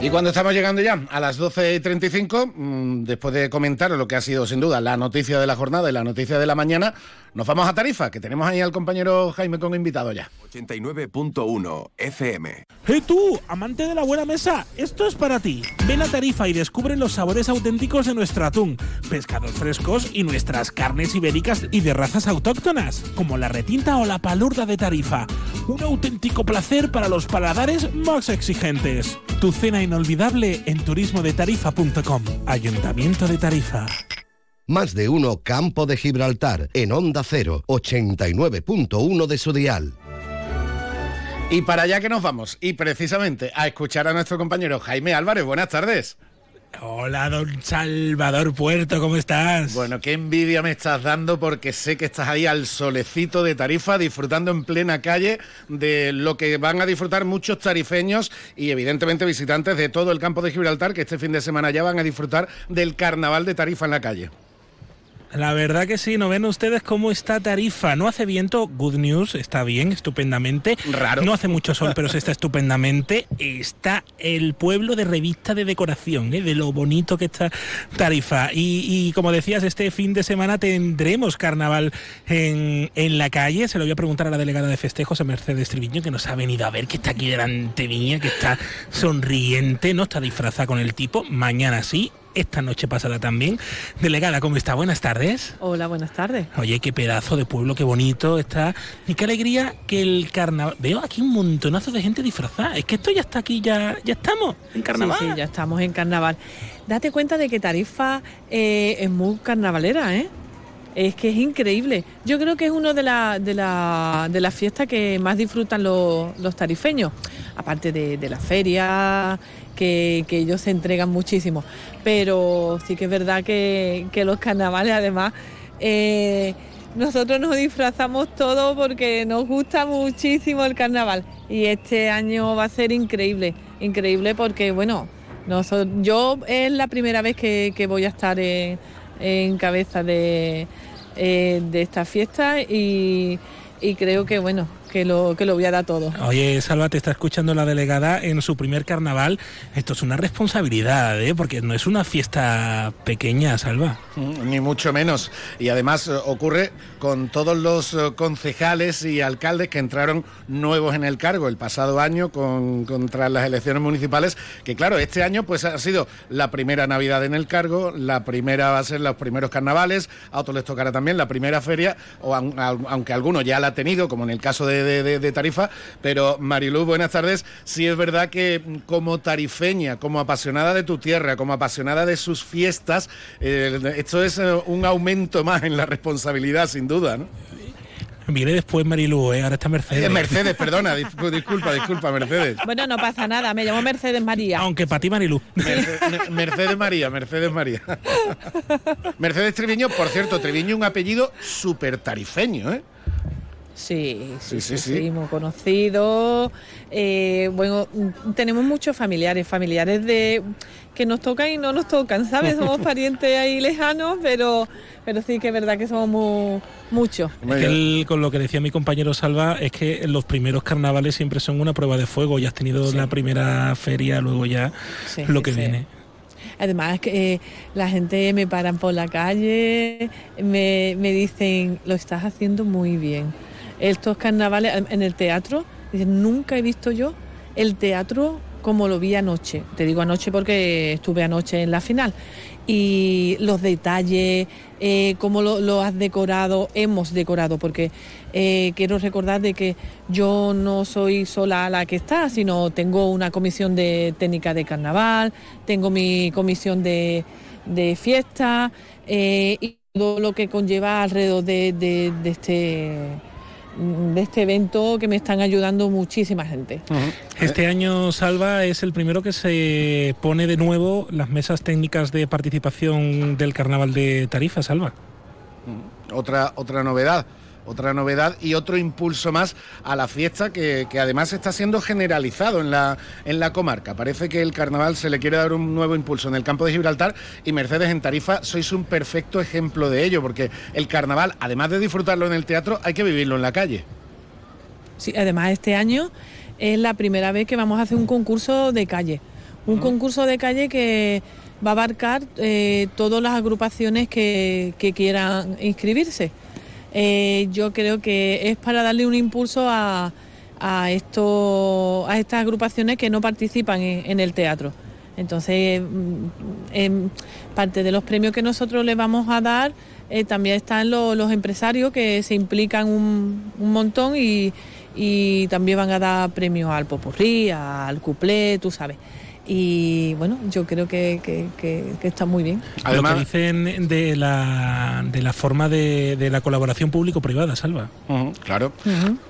Y 0.02 0.08
cuando 0.08 0.30
estamos 0.30 0.54
llegando 0.54 0.80
ya 0.80 1.04
a 1.10 1.20
las 1.20 1.38
12.35, 1.38 2.52
mm, 2.54 3.04
después 3.04 3.34
de 3.34 3.50
comentar 3.50 3.90
lo 3.90 4.08
que 4.08 4.16
ha 4.16 4.22
sido 4.22 4.46
sin 4.46 4.58
duda 4.58 4.80
la 4.80 4.96
noticia 4.96 5.38
de 5.38 5.46
la 5.46 5.56
jornada 5.56 5.90
y 5.90 5.92
la 5.92 6.04
noticia 6.04 6.38
de 6.38 6.46
la 6.46 6.54
mañana, 6.54 6.94
nos 7.34 7.46
vamos 7.46 7.68
a 7.68 7.74
Tarifa, 7.74 8.10
que 8.10 8.18
tenemos 8.18 8.48
ahí 8.48 8.62
al 8.62 8.72
compañero 8.72 9.30
Jaime 9.32 9.58
con 9.58 9.74
invitado 9.74 10.10
ya. 10.12 10.30
89.1 10.50 11.90
FM. 11.96 12.64
¡Hey 12.86 13.02
tú, 13.06 13.38
amante 13.46 13.86
de 13.86 13.94
la 13.94 14.02
buena 14.02 14.24
mesa! 14.24 14.66
Esto 14.76 15.06
es 15.06 15.14
para 15.14 15.38
ti. 15.38 15.62
Ven 15.86 16.02
a 16.02 16.06
Tarifa 16.06 16.48
y 16.48 16.54
descubre 16.54 16.96
los 16.96 17.12
sabores 17.12 17.48
auténticos 17.48 18.06
de 18.06 18.14
nuestro 18.14 18.46
atún, 18.46 18.78
pescados 19.10 19.52
frescos 19.52 20.10
y 20.12 20.24
nuestras 20.24 20.72
carnes 20.72 21.14
ibéricas 21.14 21.66
y 21.70 21.82
de 21.82 21.94
razas 21.94 22.26
autóctonas, 22.26 23.04
como 23.14 23.36
la 23.36 23.48
retinta 23.48 23.98
o 23.98 24.06
la 24.06 24.18
palurda 24.18 24.66
de 24.66 24.76
Tarifa. 24.76 25.26
Un 25.68 25.82
auténtico 25.82 26.44
placer 26.44 26.90
para 26.90 27.08
los 27.08 27.26
paladares 27.26 27.94
más 27.94 28.28
exigentes. 28.28 29.18
Tu 29.40 29.52
cena 29.52 29.82
inolvidable 29.90 30.62
en 30.66 30.78
turismodetarifa.com. 30.84 32.22
Ayuntamiento 32.46 33.26
de 33.26 33.38
Tarifa. 33.38 33.86
Más 34.68 34.94
de 34.94 35.08
uno 35.08 35.42
Campo 35.42 35.84
de 35.84 35.96
Gibraltar 35.96 36.70
en 36.74 36.92
Onda 36.92 37.24
0, 37.24 37.64
89.1 37.66 39.26
de 39.26 39.38
su 39.38 39.52
dial. 39.52 39.94
Y 41.50 41.62
para 41.62 41.82
allá 41.82 41.98
que 42.00 42.08
nos 42.08 42.22
vamos, 42.22 42.56
y 42.60 42.74
precisamente 42.74 43.50
a 43.56 43.66
escuchar 43.66 44.06
a 44.06 44.12
nuestro 44.12 44.38
compañero 44.38 44.78
Jaime 44.78 45.12
Álvarez. 45.12 45.42
Buenas 45.42 45.70
tardes. 45.70 46.16
Hola, 46.78 47.28
don 47.28 47.60
Salvador 47.62 48.54
Puerto, 48.54 49.00
¿cómo 49.00 49.16
estás? 49.16 49.74
Bueno, 49.74 50.00
qué 50.00 50.12
envidia 50.12 50.62
me 50.62 50.70
estás 50.70 51.02
dando 51.02 51.38
porque 51.38 51.72
sé 51.72 51.96
que 51.96 52.04
estás 52.04 52.28
ahí 52.28 52.46
al 52.46 52.66
solecito 52.66 53.42
de 53.42 53.54
Tarifa, 53.54 53.98
disfrutando 53.98 54.50
en 54.50 54.64
plena 54.64 55.02
calle 55.02 55.40
de 55.68 56.12
lo 56.12 56.36
que 56.36 56.56
van 56.56 56.80
a 56.80 56.86
disfrutar 56.86 57.24
muchos 57.24 57.58
tarifeños 57.58 58.30
y 58.56 58.70
evidentemente 58.70 59.26
visitantes 59.26 59.76
de 59.76 59.88
todo 59.88 60.12
el 60.12 60.20
campo 60.20 60.42
de 60.42 60.52
Gibraltar 60.52 60.94
que 60.94 61.02
este 61.02 61.18
fin 61.18 61.32
de 61.32 61.40
semana 61.40 61.70
ya 61.70 61.82
van 61.82 61.98
a 61.98 62.04
disfrutar 62.04 62.48
del 62.68 62.94
carnaval 62.94 63.44
de 63.44 63.54
Tarifa 63.54 63.84
en 63.84 63.90
la 63.90 64.00
calle. 64.00 64.30
La 65.32 65.52
verdad 65.52 65.86
que 65.86 65.96
sí, 65.96 66.18
¿no 66.18 66.28
ven 66.28 66.44
ustedes 66.44 66.82
cómo 66.82 67.12
está 67.12 67.38
Tarifa? 67.38 67.94
No 67.94 68.08
hace 68.08 68.26
viento, 68.26 68.66
good 68.66 68.96
news, 68.96 69.36
está 69.36 69.62
bien, 69.62 69.92
estupendamente. 69.92 70.76
Raro. 70.90 71.22
No 71.22 71.32
hace 71.32 71.46
mucho 71.46 71.72
sol, 71.72 71.92
pero 71.94 72.08
se 72.08 72.18
está 72.18 72.32
estupendamente. 72.32 73.28
Está 73.38 74.04
el 74.18 74.54
pueblo 74.54 74.96
de 74.96 75.04
revista 75.04 75.54
de 75.54 75.64
decoración, 75.64 76.34
¿eh? 76.34 76.42
de 76.42 76.56
lo 76.56 76.72
bonito 76.72 77.16
que 77.16 77.26
está 77.26 77.50
Tarifa. 77.96 78.52
Y, 78.52 78.84
y, 78.88 79.12
como 79.12 79.30
decías, 79.30 79.62
este 79.62 79.92
fin 79.92 80.14
de 80.14 80.24
semana 80.24 80.58
tendremos 80.58 81.36
carnaval 81.36 81.92
en, 82.26 82.90
en, 82.96 83.18
la 83.18 83.30
calle. 83.30 83.68
Se 83.68 83.78
lo 83.78 83.84
voy 83.84 83.92
a 83.92 83.96
preguntar 83.96 84.26
a 84.26 84.30
la 84.30 84.38
delegada 84.38 84.66
de 84.66 84.76
festejos, 84.76 85.20
a 85.20 85.24
Mercedes 85.24 85.68
Triviño, 85.68 86.02
que 86.02 86.10
nos 86.10 86.26
ha 86.26 86.34
venido 86.34 86.66
a 86.66 86.70
ver, 86.70 86.88
que 86.88 86.96
está 86.96 87.12
aquí 87.12 87.28
delante 87.28 87.86
mía, 87.86 88.18
que 88.18 88.28
está 88.28 88.58
sonriente, 88.90 89.94
no 89.94 90.04
está 90.04 90.20
disfrazada 90.20 90.66
con 90.66 90.80
el 90.80 90.94
tipo. 90.94 91.22
Mañana 91.24 91.84
sí, 91.84 92.10
esta 92.34 92.62
noche 92.62 92.88
pasada 92.88 93.18
también. 93.18 93.58
Delegada, 94.00 94.40
¿cómo 94.40 94.56
está? 94.56 94.74
Buenas 94.74 95.00
tardes. 95.00 95.54
Hola, 95.60 95.86
buenas 95.86 96.12
tardes. 96.12 96.46
Oye, 96.56 96.80
qué 96.80 96.92
pedazo 96.92 97.36
de 97.36 97.44
pueblo, 97.44 97.74
qué 97.74 97.84
bonito 97.84 98.38
está. 98.38 98.74
Y 99.06 99.14
qué 99.14 99.24
alegría 99.24 99.74
que 99.86 100.02
el 100.02 100.30
carnaval. 100.32 100.76
Veo 100.78 101.00
aquí 101.00 101.20
un 101.20 101.32
montonazo 101.32 101.90
de 101.90 102.02
gente 102.02 102.22
disfrazada. 102.22 102.76
Es 102.76 102.84
que 102.84 102.96
esto 102.96 103.10
ya 103.10 103.22
está 103.22 103.40
aquí, 103.40 103.60
ya, 103.60 103.96
ya 104.04 104.14
estamos 104.14 104.56
en 104.74 104.82
carnaval. 104.82 105.18
Sí, 105.18 105.26
sí, 105.26 105.32
ya 105.36 105.44
estamos 105.44 105.80
en 105.80 105.92
carnaval. 105.92 106.36
Date 106.86 107.10
cuenta 107.10 107.38
de 107.38 107.48
que 107.48 107.60
Tarifa 107.60 108.22
eh, 108.50 108.96
es 108.98 109.10
muy 109.10 109.36
carnavalera, 109.36 110.16
¿eh? 110.16 110.28
Es 110.96 111.14
que 111.14 111.28
es 111.30 111.36
increíble. 111.36 112.04
Yo 112.24 112.36
creo 112.40 112.56
que 112.56 112.66
es 112.66 112.72
una 112.72 112.92
de 112.92 113.04
las 113.04 113.44
de 113.44 113.54
la, 113.54 114.26
de 114.28 114.40
las 114.40 114.52
fiestas 114.52 114.88
que 114.88 115.20
más 115.20 115.36
disfrutan 115.36 115.84
los, 115.84 116.36
los 116.38 116.56
tarifeños, 116.56 117.12
aparte 117.54 117.92
de, 117.92 118.16
de 118.16 118.28
la 118.28 118.40
feria, 118.40 119.38
que, 119.80 120.36
ellos 120.36 120.60
se 120.60 120.70
entregan 120.70 121.08
muchísimo. 121.08 121.64
Pero 122.04 122.78
sí 122.86 122.96
que 122.96 123.04
es 123.04 123.10
verdad 123.10 123.42
que, 123.42 124.06
los 124.24 124.38
carnavales, 124.38 124.92
además, 124.92 125.32
eh, 125.80 126.54
nosotros 126.94 127.40
nos 127.40 127.56
disfrazamos 127.56 128.34
todo 128.34 128.76
porque 128.76 129.24
nos 129.24 129.46
gusta 129.46 129.86
muchísimo 129.86 130.64
el 130.64 130.74
carnaval. 130.74 131.24
Y 131.48 131.64
este 131.64 132.10
año 132.10 132.54
va 132.54 132.64
a 132.64 132.68
ser 132.68 132.92
increíble, 132.92 133.54
increíble 133.80 134.34
porque, 134.34 134.70
bueno, 134.70 135.08
nosotros, 135.46 135.88
yo 136.02 136.38
es 136.46 136.70
la 136.70 136.86
primera 136.86 137.22
vez 137.22 137.36
que, 137.36 137.86
voy 137.88 138.04
a 138.04 138.08
estar 138.08 138.38
en, 138.38 139.58
cabeza 139.58 140.02
de, 140.02 140.66
eh, 141.16 141.62
de 141.70 141.82
esta 141.82 142.04
fiesta 142.04 142.60
y 142.60 143.38
creo 143.96 144.26
que, 144.26 144.38
bueno, 144.38 144.68
que 144.90 145.04
lo, 145.04 145.34
que 145.36 145.46
lo 145.46 145.54
voy 145.54 145.64
a 145.64 145.70
dar 145.70 145.84
todo. 145.84 146.12
Oye, 146.26 146.60
Salva, 146.60 146.88
te 146.88 146.96
está 146.96 147.12
escuchando 147.12 147.54
la 147.54 147.64
delegada 147.64 148.20
en 148.22 148.42
su 148.42 148.56
primer 148.56 148.84
carnaval. 148.84 149.38
Esto 149.74 149.92
es 149.92 150.02
una 150.02 150.16
responsabilidad, 150.16 151.20
¿eh? 151.22 151.34
porque 151.34 151.62
no 151.62 151.74
es 151.74 151.86
una 151.86 152.04
fiesta 152.04 152.92
pequeña, 153.04 153.56
Salva. 153.56 153.98
Ni 154.16 154.60
mucho 154.60 154.92
menos. 154.92 155.30
Y 155.58 155.68
además 155.68 156.08
eh, 156.08 156.12
ocurre 156.26 156.72
con 156.98 157.28
todos 157.28 157.56
los 157.56 157.94
eh, 157.94 158.12
concejales 158.16 159.04
y 159.04 159.20
alcaldes 159.20 159.68
que 159.68 159.78
entraron 159.78 160.24
nuevos 160.48 160.94
en 160.94 161.04
el 161.04 161.16
cargo 161.16 161.48
el 161.48 161.56
pasado 161.56 162.00
año 162.00 162.30
con, 162.30 162.84
contra 162.84 163.28
las 163.28 163.46
elecciones 163.46 163.82
municipales, 163.82 164.36
que 164.64 164.74
claro, 164.74 164.98
este 164.98 165.22
año 165.22 165.44
pues 165.44 165.64
ha 165.64 165.78
sido 165.78 166.08
la 166.28 166.50
primera 166.50 166.86
Navidad 166.86 167.24
en 167.24 167.34
el 167.34 167.46
cargo, 167.46 167.92
la 167.92 168.24
primera 168.24 168.70
va 168.70 168.78
a 168.78 168.84
ser 168.84 169.00
los 169.00 169.16
primeros 169.16 169.50
carnavales, 169.50 170.10
a 170.32 170.40
otros 170.40 170.54
les 170.54 170.64
tocará 170.64 170.92
también 170.92 171.16
la 171.16 171.28
primera 171.28 171.60
feria, 171.60 171.96
o 172.20 172.34
aunque 172.34 173.12
alguno 173.12 173.40
ya 173.42 173.60
la 173.60 173.68
ha 173.68 173.74
tenido, 173.74 174.08
como 174.08 174.24
en 174.24 174.30
el 174.30 174.40
caso 174.40 174.66
de 174.66 174.79
de, 174.82 175.02
de, 175.02 175.18
de, 175.18 175.32
Tarifa, 175.32 175.70
pero 176.02 176.36
Mariluz, 176.38 176.86
buenas 176.86 177.10
tardes. 177.10 177.44
Sí 177.64 177.86
es 177.86 177.96
verdad 177.96 178.30
que 178.30 178.62
como 178.86 179.18
tarifeña, 179.18 179.98
como 179.98 180.20
apasionada 180.20 180.74
de 180.74 180.82
tu 180.82 180.98
tierra, 180.98 181.36
como 181.36 181.52
apasionada 181.52 182.06
de 182.06 182.16
sus 182.16 182.44
fiestas, 182.44 183.10
eh, 183.40 183.94
esto 183.96 184.22
es 184.24 184.38
eh, 184.38 184.54
un 184.66 184.84
aumento 184.84 185.44
más 185.44 185.62
en 185.62 185.76
la 185.76 185.86
responsabilidad, 185.86 186.68
sin 186.68 186.88
duda, 186.88 187.16
¿no? 187.16 187.28
Viene 188.32 188.52
después 188.52 188.86
Marilú, 188.86 189.32
¿eh? 189.32 189.42
ahora 189.42 189.54
está 189.54 189.68
Mercedes. 189.68 190.04
Eh, 190.04 190.08
Mercedes, 190.08 190.54
perdona, 190.54 190.94
disculpa, 191.32 191.72
disculpa, 191.72 192.12
Mercedes. 192.12 192.56
Bueno, 192.64 192.86
no 192.86 192.96
pasa 192.96 193.26
nada, 193.26 193.52
me 193.54 193.64
llamo 193.64 193.82
Mercedes 193.82 194.22
María. 194.22 194.60
Aunque 194.60 194.86
para 194.86 195.00
ti 195.00 195.10
Marilú. 195.10 195.40
Mercedes, 195.54 196.30
Mercedes 196.30 196.76
María, 196.76 197.10
Mercedes 197.10 197.50
María. 197.50 197.82
Mercedes 199.18 199.54
Treviño, 199.54 199.88
por 199.88 200.08
cierto, 200.08 200.40
Treviño 200.40 200.76
un 200.76 200.84
apellido 200.84 201.32
súper 201.40 201.98
tarifeño, 201.98 202.72
¿eh? 202.72 202.82
Sí 203.80 204.36
sí, 204.40 204.60
sí, 204.60 204.60
sí, 204.60 204.78
sí, 204.78 205.10
muy 205.10 205.26
conocido. 205.26 206.52
Eh, 206.90 207.50
bueno, 207.52 207.88
tenemos 208.36 208.64
muchos 208.64 208.96
familiares, 208.96 209.48
familiares 209.48 210.04
de 210.04 210.42
que 210.94 211.06
nos 211.06 211.20
tocan 211.20 211.50
y 211.50 211.56
no 211.56 211.72
nos 211.72 211.88
tocan, 211.88 212.28
¿sabes? 212.28 212.56
Somos 212.56 212.80
parientes 212.84 213.38
ahí 213.38 213.60
lejanos, 213.60 214.18
pero, 214.22 214.68
pero 215.04 215.22
sí 215.22 215.38
que 215.38 215.48
es 215.48 215.52
verdad 215.54 215.78
que 215.78 215.88
somos 215.88 216.08
muy, 216.08 216.60
muchos. 216.90 217.30
Es 217.48 217.56
que 217.56 217.66
él, 217.66 218.04
con 218.06 218.20
lo 218.20 218.30
que 218.30 218.38
decía 218.38 218.60
mi 218.60 218.70
compañero 218.70 219.14
Salva, 219.14 219.56
es 219.58 219.72
que 219.72 220.06
los 220.06 220.24
primeros 220.24 220.62
carnavales 220.62 221.14
siempre 221.14 221.40
son 221.40 221.60
una 221.60 221.72
prueba 221.72 221.96
de 221.96 222.06
fuego. 222.06 222.38
Ya 222.38 222.48
has 222.48 222.54
tenido 222.54 222.90
sí. 222.90 222.96
la 222.96 223.06
primera 223.06 223.74
feria, 223.76 224.20
luego 224.20 224.46
ya 224.46 224.72
sí, 225.06 225.24
lo 225.26 225.42
que 225.42 225.52
viene. 225.52 225.86
Además, 226.58 227.00
que 227.00 227.34
eh, 227.34 227.40
la 227.74 227.88
gente 227.88 228.34
me 228.34 228.46
paran 228.46 228.76
por 228.76 228.92
la 228.92 229.08
calle, 229.08 230.10
me, 230.36 230.94
me 230.98 231.12
dicen, 231.12 231.80
lo 231.86 231.94
estás 231.94 232.24
haciendo 232.24 232.66
muy 232.66 232.98
bien 232.98 233.32
estos 233.80 234.16
carnavales 234.16 234.84
en 234.90 235.02
el 235.02 235.14
teatro, 235.14 235.64
nunca 235.92 236.56
he 236.56 236.62
visto 236.62 236.90
yo 236.90 237.14
el 237.56 237.76
teatro 237.76 238.40
como 238.62 238.88
lo 238.88 239.00
vi 239.00 239.14
anoche. 239.14 239.62
Te 239.76 239.86
digo 239.86 240.02
anoche 240.02 240.30
porque 240.30 240.92
estuve 240.92 241.22
anoche 241.22 241.62
en 241.62 241.70
la 241.70 241.80
final. 241.80 242.12
Y 242.66 243.36
los 243.40 243.62
detalles, 243.62 244.46
eh, 244.80 245.14
cómo 245.18 245.42
lo, 245.42 245.82
has 245.82 245.98
decorado, 245.98 246.68
hemos 246.74 247.12
decorado, 247.12 247.58
porque 247.58 247.90
eh, 248.32 248.72
quiero 248.76 248.98
recordar 248.98 249.40
de 249.40 249.54
que 249.54 249.76
yo 250.08 250.52
no 250.54 250.84
soy 250.84 251.26
sola 251.26 251.68
la 251.70 251.86
que 251.86 251.96
está, 251.96 252.28
sino 252.28 252.70
tengo 252.70 253.10
una 253.10 253.30
comisión 253.30 253.74
de 253.74 254.14
técnica 254.18 254.54
de 254.54 254.64
carnaval, 254.64 255.32
tengo 255.66 255.90
mi 255.90 256.30
comisión 256.32 256.82
de, 256.82 257.24
de 257.66 257.96
fiesta 257.96 258.70
eh, 259.06 259.56
y 259.60 259.78
todo 259.92 260.20
lo 260.20 260.32
que 260.32 260.48
conlleva 260.48 261.02
alrededor 261.02 261.42
de, 261.42 261.72
de, 261.72 262.12
de 262.22 262.30
este 262.30 263.29
de 263.80 264.20
este 264.20 264.42
evento 264.42 264.98
que 264.98 265.08
me 265.08 265.16
están 265.16 265.40
ayudando 265.40 265.88
muchísima 265.88 266.44
gente. 266.44 266.82
Uh 266.90 266.94
-huh. 266.94 267.12
Este 267.40 267.66
año, 267.66 268.12
Salva, 268.12 268.64
es 268.64 268.82
el 268.82 268.92
primero 268.92 269.22
que 269.22 269.32
se 269.32 270.14
pone 270.20 270.46
de 270.46 270.56
nuevo 270.56 271.06
las 271.10 271.30
mesas 271.30 271.62
técnicas 271.62 272.12
de 272.12 272.26
participación 272.26 273.36
del 273.36 273.54
Carnaval 273.54 273.92
de 273.94 274.26
Tarifa, 274.26 274.62
Salva. 274.62 274.92
Otra, 276.12 276.52
otra 276.56 276.82
novedad 276.82 277.24
otra 277.66 277.94
novedad 277.94 278.36
y 278.40 278.54
otro 278.54 278.76
impulso 278.76 279.32
más 279.32 279.56
a 279.84 279.96
la 279.96 280.08
fiesta 280.08 280.52
que, 280.52 280.86
que, 280.90 281.00
además 281.00 281.32
está 281.32 281.52
siendo 281.52 281.80
generalizado 281.80 282.60
en 282.60 282.70
la, 282.70 282.98
en 283.24 283.40
la 283.40 283.52
comarca. 283.52 283.94
Parece 283.94 284.28
que 284.28 284.42
el 284.42 284.52
carnaval 284.52 284.96
se 284.96 285.10
le 285.10 285.18
quiere 285.18 285.36
dar 285.36 285.52
un 285.52 285.74
nuevo 285.74 285.94
impulso 285.94 286.28
en 286.28 286.34
el 286.34 286.44
campo 286.44 286.66
de 286.66 286.72
Gibraltar 286.72 287.14
y 287.44 287.52
Mercedes 287.52 287.90
en 287.90 288.00
Tarifa 288.00 288.42
sois 288.42 288.72
un 288.72 288.84
perfecto 288.84 289.40
ejemplo 289.40 289.90
de 289.90 290.04
ello, 290.04 290.22
porque 290.22 290.50
el 290.74 290.88
carnaval, 290.88 291.34
además 291.40 291.70
de 291.70 291.78
disfrutarlo 291.78 292.26
en 292.26 292.32
el 292.32 292.46
teatro, 292.46 292.80
hay 292.82 292.94
que 292.94 293.02
vivirlo 293.02 293.36
en 293.36 293.42
la 293.42 293.52
calle. 293.52 293.84
Sí, 294.96 295.14
además 295.16 295.50
este 295.52 295.74
año 295.74 296.10
es 296.58 296.78
la 296.78 296.94
primera 296.94 297.32
vez 297.32 297.46
que 297.46 297.56
vamos 297.56 297.78
a 297.78 297.82
hacer 297.82 297.96
un 297.96 298.06
concurso 298.06 298.70
de 298.72 298.86
calle 298.86 299.20
Un 299.66 299.78
concurso 299.78 300.26
de 300.26 300.36
calle 300.36 300.68
que 300.68 301.22
va 301.64 301.70
a 301.70 301.72
abarcar 301.72 302.22
eh, 302.36 302.88
todas 302.96 303.22
las 303.22 303.32
agrupaciones 303.32 304.08
que, 304.08 304.74
que 304.78 304.92
quieran 304.92 305.56
inscribirse. 305.60 306.32
Eh, 306.92 307.48
yo 307.52 307.72
creo 307.72 308.00
que 308.00 308.50
es 308.50 308.56
para 308.56 308.82
darle 308.82 309.06
un 309.06 309.14
impulso 309.14 309.66
a, 309.68 310.12
a, 310.58 310.90
esto, 310.90 312.04
a 312.08 312.18
estas 312.18 312.40
agrupaciones 312.42 312.96
que 312.96 313.10
no 313.10 313.20
participan 313.20 313.80
en, 313.80 314.20
el 314.20 314.32
teatro. 314.32 314.72
Entonces, 315.16 315.80
mm, 315.80 316.24
en 316.72 317.10
parte 317.54 317.82
de 317.82 317.92
los 317.92 318.02
premios 318.02 318.32
que 318.32 318.42
nosotros 318.42 318.84
le 318.84 318.94
vamos 318.94 319.28
a 319.28 319.40
dar, 319.40 319.72
eh, 320.08 320.24
también 320.24 320.56
están 320.56 320.90
lo- 320.90 321.14
los 321.14 321.30
empresarios 321.30 321.92
que 321.92 322.22
se 322.22 322.34
implican 322.34 322.88
un, 322.88 323.52
un 323.58 323.72
montón 323.72 324.14
y, 324.16 324.52
y 324.96 325.46
también 325.48 325.78
van 325.78 325.90
a 325.90 325.98
dar 325.98 326.30
premios 326.30 326.70
al 326.70 326.86
popurrí, 326.86 327.50
al 327.50 328.00
cuplé, 328.00 328.58
tú 328.60 328.70
sabes. 328.70 328.96
Y 329.52 330.14
bueno, 330.14 330.38
yo 330.48 330.64
creo 330.64 330.86
que, 330.86 331.18
que- 331.24 331.48
que- 331.56 331.94
que 332.00 332.06
está 332.06 332.24
muy 332.24 332.44
bien. 332.44 332.62
lo 332.84 333.02
que 333.14 333.20
dicen 333.20 333.88
de 333.88 334.14
la, 334.14 335.04
de 335.10 335.22
la 335.22 335.32
forma 335.32 335.68
de, 335.68 336.14
de 336.16 336.30
la 336.30 336.40
colaboración 336.40 336.92
público-privada, 336.92 337.56
Salva. 337.56 337.90
Claro. 338.44 338.72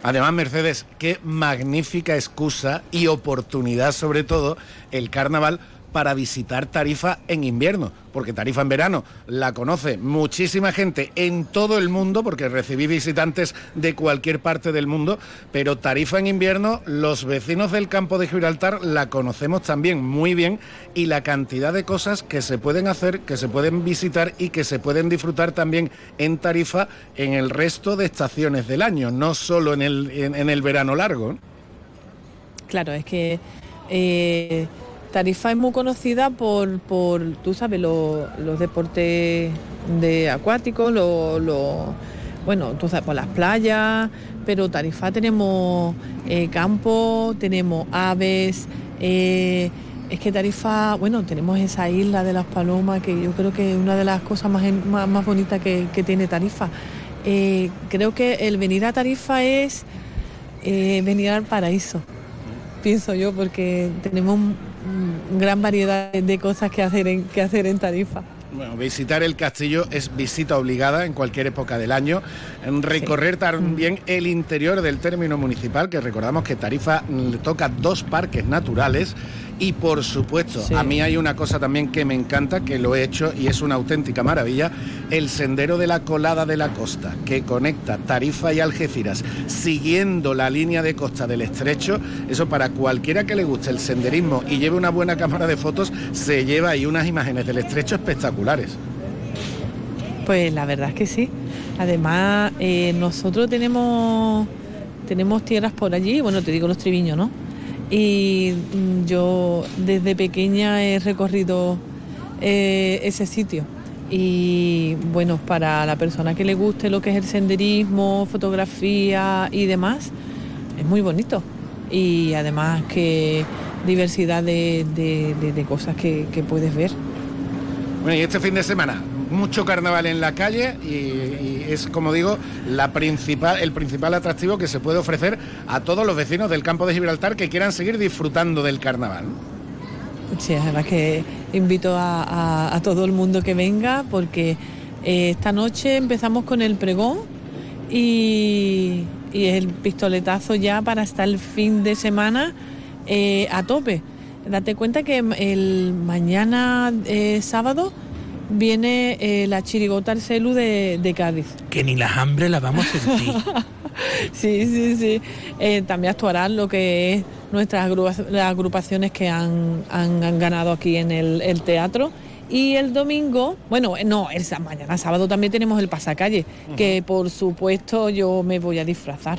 Además, 0.03 0.31
Mercedes, 0.35 0.85
qué 0.99 1.19
magnífica 1.25 2.17
excusa 2.17 2.83
y 2.91 3.07
oportunidad, 3.07 3.93
sobre 3.93 4.23
todo, 4.23 4.59
el 4.93 5.09
carnaval 5.09 5.59
para 5.93 6.15
visitar 6.15 6.67
Tarifa 6.67 7.19
en 7.29 7.45
invierno, 7.45 7.93
porque 8.13 8.33
Tarifa 8.33 8.63
en 8.63 8.69
verano 8.69 9.05
la 9.27 9.53
conoce 9.53 9.99
muchísima 9.99 10.73
gente 10.73 11.13
en 11.17 11.45
todo 11.45 11.79
el 11.79 11.89
mundo, 11.89 12.23
porque 12.23 12.49
recibí 12.49 12.87
visitantes 12.87 13.55
de 13.75 13.95
cualquier 13.95 14.41
parte 14.41 14.73
del 14.73 14.87
mundo, 14.87 15.19
pero 15.53 15.79
Tarifa 15.79 16.19
en 16.19 16.27
invierno, 16.27 16.83
los 16.87 17.25
vecinos 17.25 17.73
del 17.73 17.89
campo 17.89 18.19
de 18.19 18.29
Gibraltar 18.29 18.85
la 18.85 19.11
conocemos 19.11 19.63
también 19.63 20.03
muy 20.03 20.35
bien 20.35 20.59
y 20.95 21.07
la 21.07 21.23
cantidad 21.23 21.73
de 21.73 21.85
cosas 21.85 22.23
que 22.23 22.43
se 22.43 22.59
pueden 22.59 22.87
hacer, 22.87 23.21
que 23.21 23.37
se 23.37 23.49
pueden 23.49 23.85
visitar 23.85 24.35
y 24.39 24.51
que 24.51 24.65
se 24.65 24.79
pueden 24.79 25.09
disfrutar 25.09 25.53
también 25.53 25.91
en 26.19 26.39
Tarifa 26.39 26.89
en 27.17 27.33
el 27.33 27.51
resto 27.51 27.97
de 27.97 28.07
estaciones 28.07 28.67
del 28.67 28.83
año, 28.83 29.11
no 29.11 29.35
solo 29.35 29.75
en 29.75 29.83
el, 29.83 30.11
en, 30.11 30.51
el 30.51 30.63
verano 30.63 30.95
largo. 30.95 31.39
Claro, 32.69 32.93
es 32.93 33.05
que 33.05 33.39
eh, 33.89 34.67
Tarifa 35.13 35.51
es 35.51 35.57
muy 35.57 35.73
conocida 35.73 36.31
por, 36.31 36.79
por 36.81 37.23
tú 37.43 37.53
sabes, 37.55 37.81
lo- 37.81 38.29
los 38.39 38.59
deportes 38.59 39.51
de 40.01 40.31
acuáticos, 40.31 40.93
lo, 40.93 41.41
bueno, 42.47 42.75
sabes, 42.89 43.05
por 43.05 43.15
las 43.15 43.27
playas, 43.27 44.09
pero 44.47 44.69
Tarifa 44.71 45.11
tenemos 45.11 45.95
eh, 46.29 46.49
campo, 46.49 47.35
tenemos 47.39 47.87
aves, 47.91 48.67
eh, 49.01 49.71
es 50.11 50.21
que 50.21 50.31
Tarifa, 50.33 50.95
bueno, 50.95 51.23
tenemos 51.25 51.59
esa 51.59 51.89
isla 51.89 52.23
de 52.25 52.33
las 52.33 52.45
palomas 52.47 53.03
que 53.03 53.21
yo 53.21 53.33
creo 53.33 53.53
que 53.53 53.73
es 53.73 53.77
una 53.77 53.97
de 53.97 54.05
las 54.05 54.21
cosas 54.23 54.51
más, 54.51 54.63
más, 54.87 55.25
bonitas 55.25 55.61
que, 55.61 55.87
que 55.93 56.03
tiene 56.03 56.27
Tarifa. 56.29 56.69
Eh, 57.25 57.71
creo 57.89 58.15
que 58.15 58.35
el 58.49 58.57
venir 58.59 58.85
a 58.85 58.93
Tarifa 58.93 59.43
es 59.43 59.85
eh, 60.63 61.03
venir 61.05 61.31
al 61.31 61.43
paraíso 61.45 62.01
pienso 62.83 63.13
yo, 63.15 63.33
porque 63.35 63.91
tenemos 64.03 64.39
gran 65.39 65.63
variedad 65.63 66.13
de 66.13 66.39
cosas 66.39 66.71
que 66.71 66.83
hacer 66.83 67.07
en, 67.09 67.25
que 67.25 67.43
hacer 67.43 67.67
en 67.67 67.79
Tarifa. 67.79 68.23
Bueno, 68.53 68.77
visitar 68.77 69.23
el 69.23 69.37
castillo 69.37 69.87
es 69.93 70.15
visita 70.17 70.59
obligada 70.59 71.07
en 71.07 71.13
cualquier 71.13 71.47
época 71.47 71.79
del 71.79 71.93
año. 71.93 72.21
En 72.65 72.83
Recorrer 72.83 73.37
también 73.37 74.01
el 74.07 74.27
interior 74.27 74.83
del 74.83 74.99
término 74.99 75.39
municipal, 75.39 75.89
que 75.89 76.01
recordamos 76.01 76.43
que 76.43 76.57
Tarifa 76.57 77.03
mm, 77.09 77.31
le 77.31 77.39
toca 77.39 77.69
dos 77.69 78.03
parques 78.03 78.45
naturales. 78.45 79.15
Y 79.63 79.75
por 79.75 80.03
supuesto, 80.03 80.63
Sí. 80.63 80.73
a 80.75 80.83
mí 80.83 81.03
hay 81.03 81.19
una 81.19 81.37
cosa 81.37 81.59
también 81.59 81.93
que 81.93 82.07
me 82.07 82.15
encanta, 82.15 82.61
que 82.61 82.79
lo 82.79 82.95
he 82.95 83.05
hecho 83.05 83.33
y 83.39 83.47
es 83.47 83.61
una 83.61 83.75
auténtica 83.75 84.23
maravilla, 84.23 84.73
el 85.11 85.29
sendero 85.29 85.77
de 85.77 85.87
la 85.87 86.01
colada 86.01 86.47
de 86.47 86.57
la 86.57 86.71
costa, 86.71 87.15
que 87.27 87.43
conecta 87.43 87.99
Tarifa 87.99 88.55
y 88.55 88.61
Algeciras, 88.61 89.23
siguiendo 89.49 90.33
la 90.33 90.49
línea 90.49 90.83
de 90.83 90.97
costa 90.97 91.27
del 91.27 91.43
estrecho. 91.43 92.01
Eso 92.31 92.49
para 92.49 92.71
cualquiera 92.71 93.25
que 93.25 93.37
le 93.37 93.45
guste 93.45 93.69
el 93.69 93.79
senderismo 93.81 94.43
y 94.49 94.57
lleve 94.57 94.79
una 94.79 94.89
buena 94.89 95.17
cámara 95.17 95.47
de 95.47 95.59
fotos, 95.59 95.93
se 96.13 96.47
lleva 96.47 96.71
ahí 96.71 96.87
unas 96.87 97.07
imágenes 97.07 97.47
del 97.47 97.59
estrecho 97.59 97.97
espectaculares. 97.97 98.71
Pues 100.25 100.53
la 100.55 100.65
verdad 100.65 100.89
es 100.89 100.95
que 100.95 101.07
sí. 101.07 101.29
Además, 101.79 102.53
eh, 102.61 102.95
nosotros 102.99 103.49
tenemos, 103.51 104.47
tenemos 105.07 105.45
tierras 105.45 105.73
por 105.73 105.95
allí, 105.95 106.23
bueno, 106.23 106.41
te 106.43 106.51
digo 106.51 106.67
los 106.67 106.79
triviños, 106.79 107.17
¿no? 107.19 107.31
Y 107.91 108.53
mm, 108.75 109.07
yo 109.07 109.65
desde 109.79 110.15
pequeña 110.15 110.83
he 110.85 110.99
recorrido 111.01 111.77
eh, 112.41 113.01
ese 113.03 113.27
sitio. 113.27 113.65
Y 114.11 114.97
bueno, 115.13 115.39
para 115.39 115.85
la 115.87 115.97
persona 115.97 116.35
que 116.35 116.45
le 116.45 116.55
guste 116.55 116.91
lo 116.91 117.01
que 117.01 117.11
es 117.11 117.17
el 117.17 117.25
senderismo, 117.25 118.27
fotografía 118.31 119.49
y 119.53 119.67
demás, 119.67 120.11
es 120.79 120.85
muy 120.87 121.01
bonito. 121.01 121.43
Y 121.91 122.35
además 122.35 122.83
que 122.89 123.45
diversidad 123.87 124.43
de, 124.43 124.85
de- 124.95 125.65
cosas 125.65 125.95
que 125.97 126.45
puedes 126.49 126.75
ver. 126.75 126.91
Bueno, 128.03 128.19
y 128.19 128.23
este 128.23 128.41
fin 128.41 128.55
de 128.55 128.63
semana, 128.63 129.01
mucho 129.31 129.65
carnaval 129.65 130.07
en 130.07 130.21
la 130.21 130.35
calle 130.35 130.77
y, 130.83 131.65
es, 131.69 131.87
como 131.87 132.13
digo, 132.13 132.39
la 132.69 132.93
principal, 132.93 133.61
el 133.61 133.73
principal 133.73 134.15
atractivo 134.15 134.59
que 134.59 134.69
se 134.69 134.81
puede 134.81 134.99
ofrecer 134.99 135.39
a 135.69 135.81
todos 135.81 136.07
los 136.07 136.17
vecinos 136.17 136.51
del 136.51 136.63
campo 136.63 136.87
de 136.87 136.95
Gibraltar 136.95 137.37
que 137.37 137.49
quieran 137.49 137.73
seguir 137.73 137.99
disfrutando 137.99 138.63
del 138.63 138.81
carnaval. 138.81 139.25
Sí, 140.39 140.55
además 140.55 140.87
que 140.87 141.25
invito 141.53 141.95
a, 141.97 142.81
todo 142.83 143.05
el 143.05 143.13
mundo 143.13 143.43
que 143.43 143.55
venga 143.55 144.05
porque 144.11 144.57
eh, 145.05 145.31
esta 145.31 145.53
noche 145.53 145.97
empezamos 145.97 146.45
con 146.45 146.63
el 146.63 146.77
pregón 146.77 147.19
y, 147.91 149.05
y 149.33 149.47
el 149.47 149.69
pistoletazo 149.69 150.55
ya 150.55 150.83
para 150.83 151.03
hasta 151.03 151.25
el 151.25 151.39
fin 151.39 151.83
de 151.83 151.95
semana 151.95 152.53
eh, 153.07 153.49
a 153.51 153.63
tope. 153.63 154.03
Date 154.49 154.75
cuenta 154.75 155.03
que 155.03 155.19
el 155.19 155.93
mañana 155.93 156.93
eh, 157.05 157.41
sábado 157.43 157.93
viene 158.51 159.17
eh, 159.21 159.47
la 159.47 159.63
chirigota 159.63 160.13
Arcelu 160.13 160.53
de, 160.53 160.99
de 161.03 161.15
Cádiz. 161.15 161.47
Que 161.71 161.83
ni 161.85 161.97
las 161.97 162.17
hambre 162.17 162.49
la 162.49 162.61
vamos 162.61 162.87
a 162.95 162.99
sentir. 162.99 163.35
Sí, 164.33 164.65
sí, 164.67 164.97
sí. 164.97 165.21
Eh, 165.59 165.83
también 165.83 166.13
actuarán 166.13 166.57
lo 166.57 166.69
que 166.69 167.13
es 167.15 167.25
nuestras 167.53 167.91
las 168.31 168.51
agrupaciones 168.51 169.11
que 169.11 169.29
han, 169.29 169.83
han- 169.91 170.23
han 170.25 170.39
ganado 170.39 170.73
aquí 170.73 170.97
en 170.97 171.11
el, 171.11 171.43
el 171.43 171.61
teatro. 171.63 172.11
Y 172.49 172.77
el 172.77 172.93
domingo, 172.95 173.57
bueno, 173.69 173.97
eh, 173.97 174.05
no, 174.05 174.29
el 174.31 174.43
mañana 174.65 174.97
sábado 174.97 175.29
también 175.29 175.53
tenemos 175.53 175.79
el 175.81 175.89
pasacalle, 175.89 176.47
que 176.77 177.03
por 177.07 177.29
supuesto 177.31 178.09
yo 178.09 178.43
me 178.43 178.59
voy 178.59 178.79
a 178.79 178.85
disfrazar. 178.85 179.39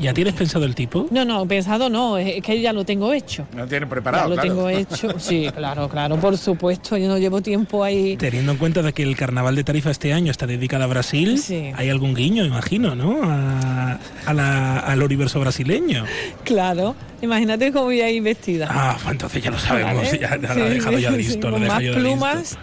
¿Ya 0.00 0.12
tienes 0.12 0.34
pensado 0.34 0.64
el 0.64 0.74
tipo? 0.74 1.06
No, 1.10 1.24
no, 1.24 1.46
pensado 1.46 1.88
no, 1.88 2.18
es 2.18 2.42
que 2.42 2.60
ya 2.60 2.72
lo 2.72 2.84
tengo 2.84 3.12
hecho. 3.12 3.46
No 3.56 3.66
tiene 3.66 3.86
Ya 3.86 3.90
preparado, 3.90 4.28
lo 4.28 4.34
claro. 4.34 4.48
tengo 4.48 4.68
hecho. 4.68 5.08
Sí, 5.18 5.48
claro, 5.54 5.88
claro, 5.88 6.16
por 6.18 6.36
supuesto. 6.36 6.96
Yo 6.96 7.08
no 7.08 7.18
llevo 7.18 7.40
tiempo 7.40 7.82
ahí. 7.84 8.16
Teniendo 8.16 8.52
en 8.52 8.58
cuenta 8.58 8.82
de 8.82 8.92
que 8.92 9.02
el 9.02 9.16
carnaval 9.16 9.56
de 9.56 9.64
Tarifa 9.64 9.90
este 9.90 10.12
año 10.12 10.30
está 10.30 10.46
dedicado 10.46 10.84
a 10.84 10.86
Brasil, 10.86 11.38
Sí. 11.38 11.70
hay 11.74 11.88
algún 11.90 12.14
guiño, 12.14 12.44
imagino, 12.44 12.94
¿no? 12.94 13.20
A- 13.22 13.98
a 14.26 14.34
la- 14.34 14.78
al 14.80 15.02
universo 15.02 15.40
brasileño. 15.40 16.04
Claro, 16.44 16.94
imagínate 17.22 17.72
cómo 17.72 17.86
voy 17.86 18.00
ahí 18.00 18.20
vestida. 18.20 18.66
Ah, 18.70 18.96
pues 19.00 19.12
entonces 19.12 19.42
ya 19.42 19.50
lo 19.50 19.58
sabemos, 19.58 19.94
Vale. 20.04 20.18
ya, 20.18 20.36
ya 20.40 20.54
Sí, 20.54 20.58
lo 20.60 20.66
he 20.66 20.70
dejado 20.70 20.98
ya 20.98 21.10
sí, 21.12 21.16
listo. 21.16 21.50
lo 21.50 21.56
he 21.56 21.60
con 21.60 21.60
dejado 21.62 21.74
más 21.80 21.82
ya 21.82 21.90
listo. 21.90 22.00
plumas. 22.00 22.58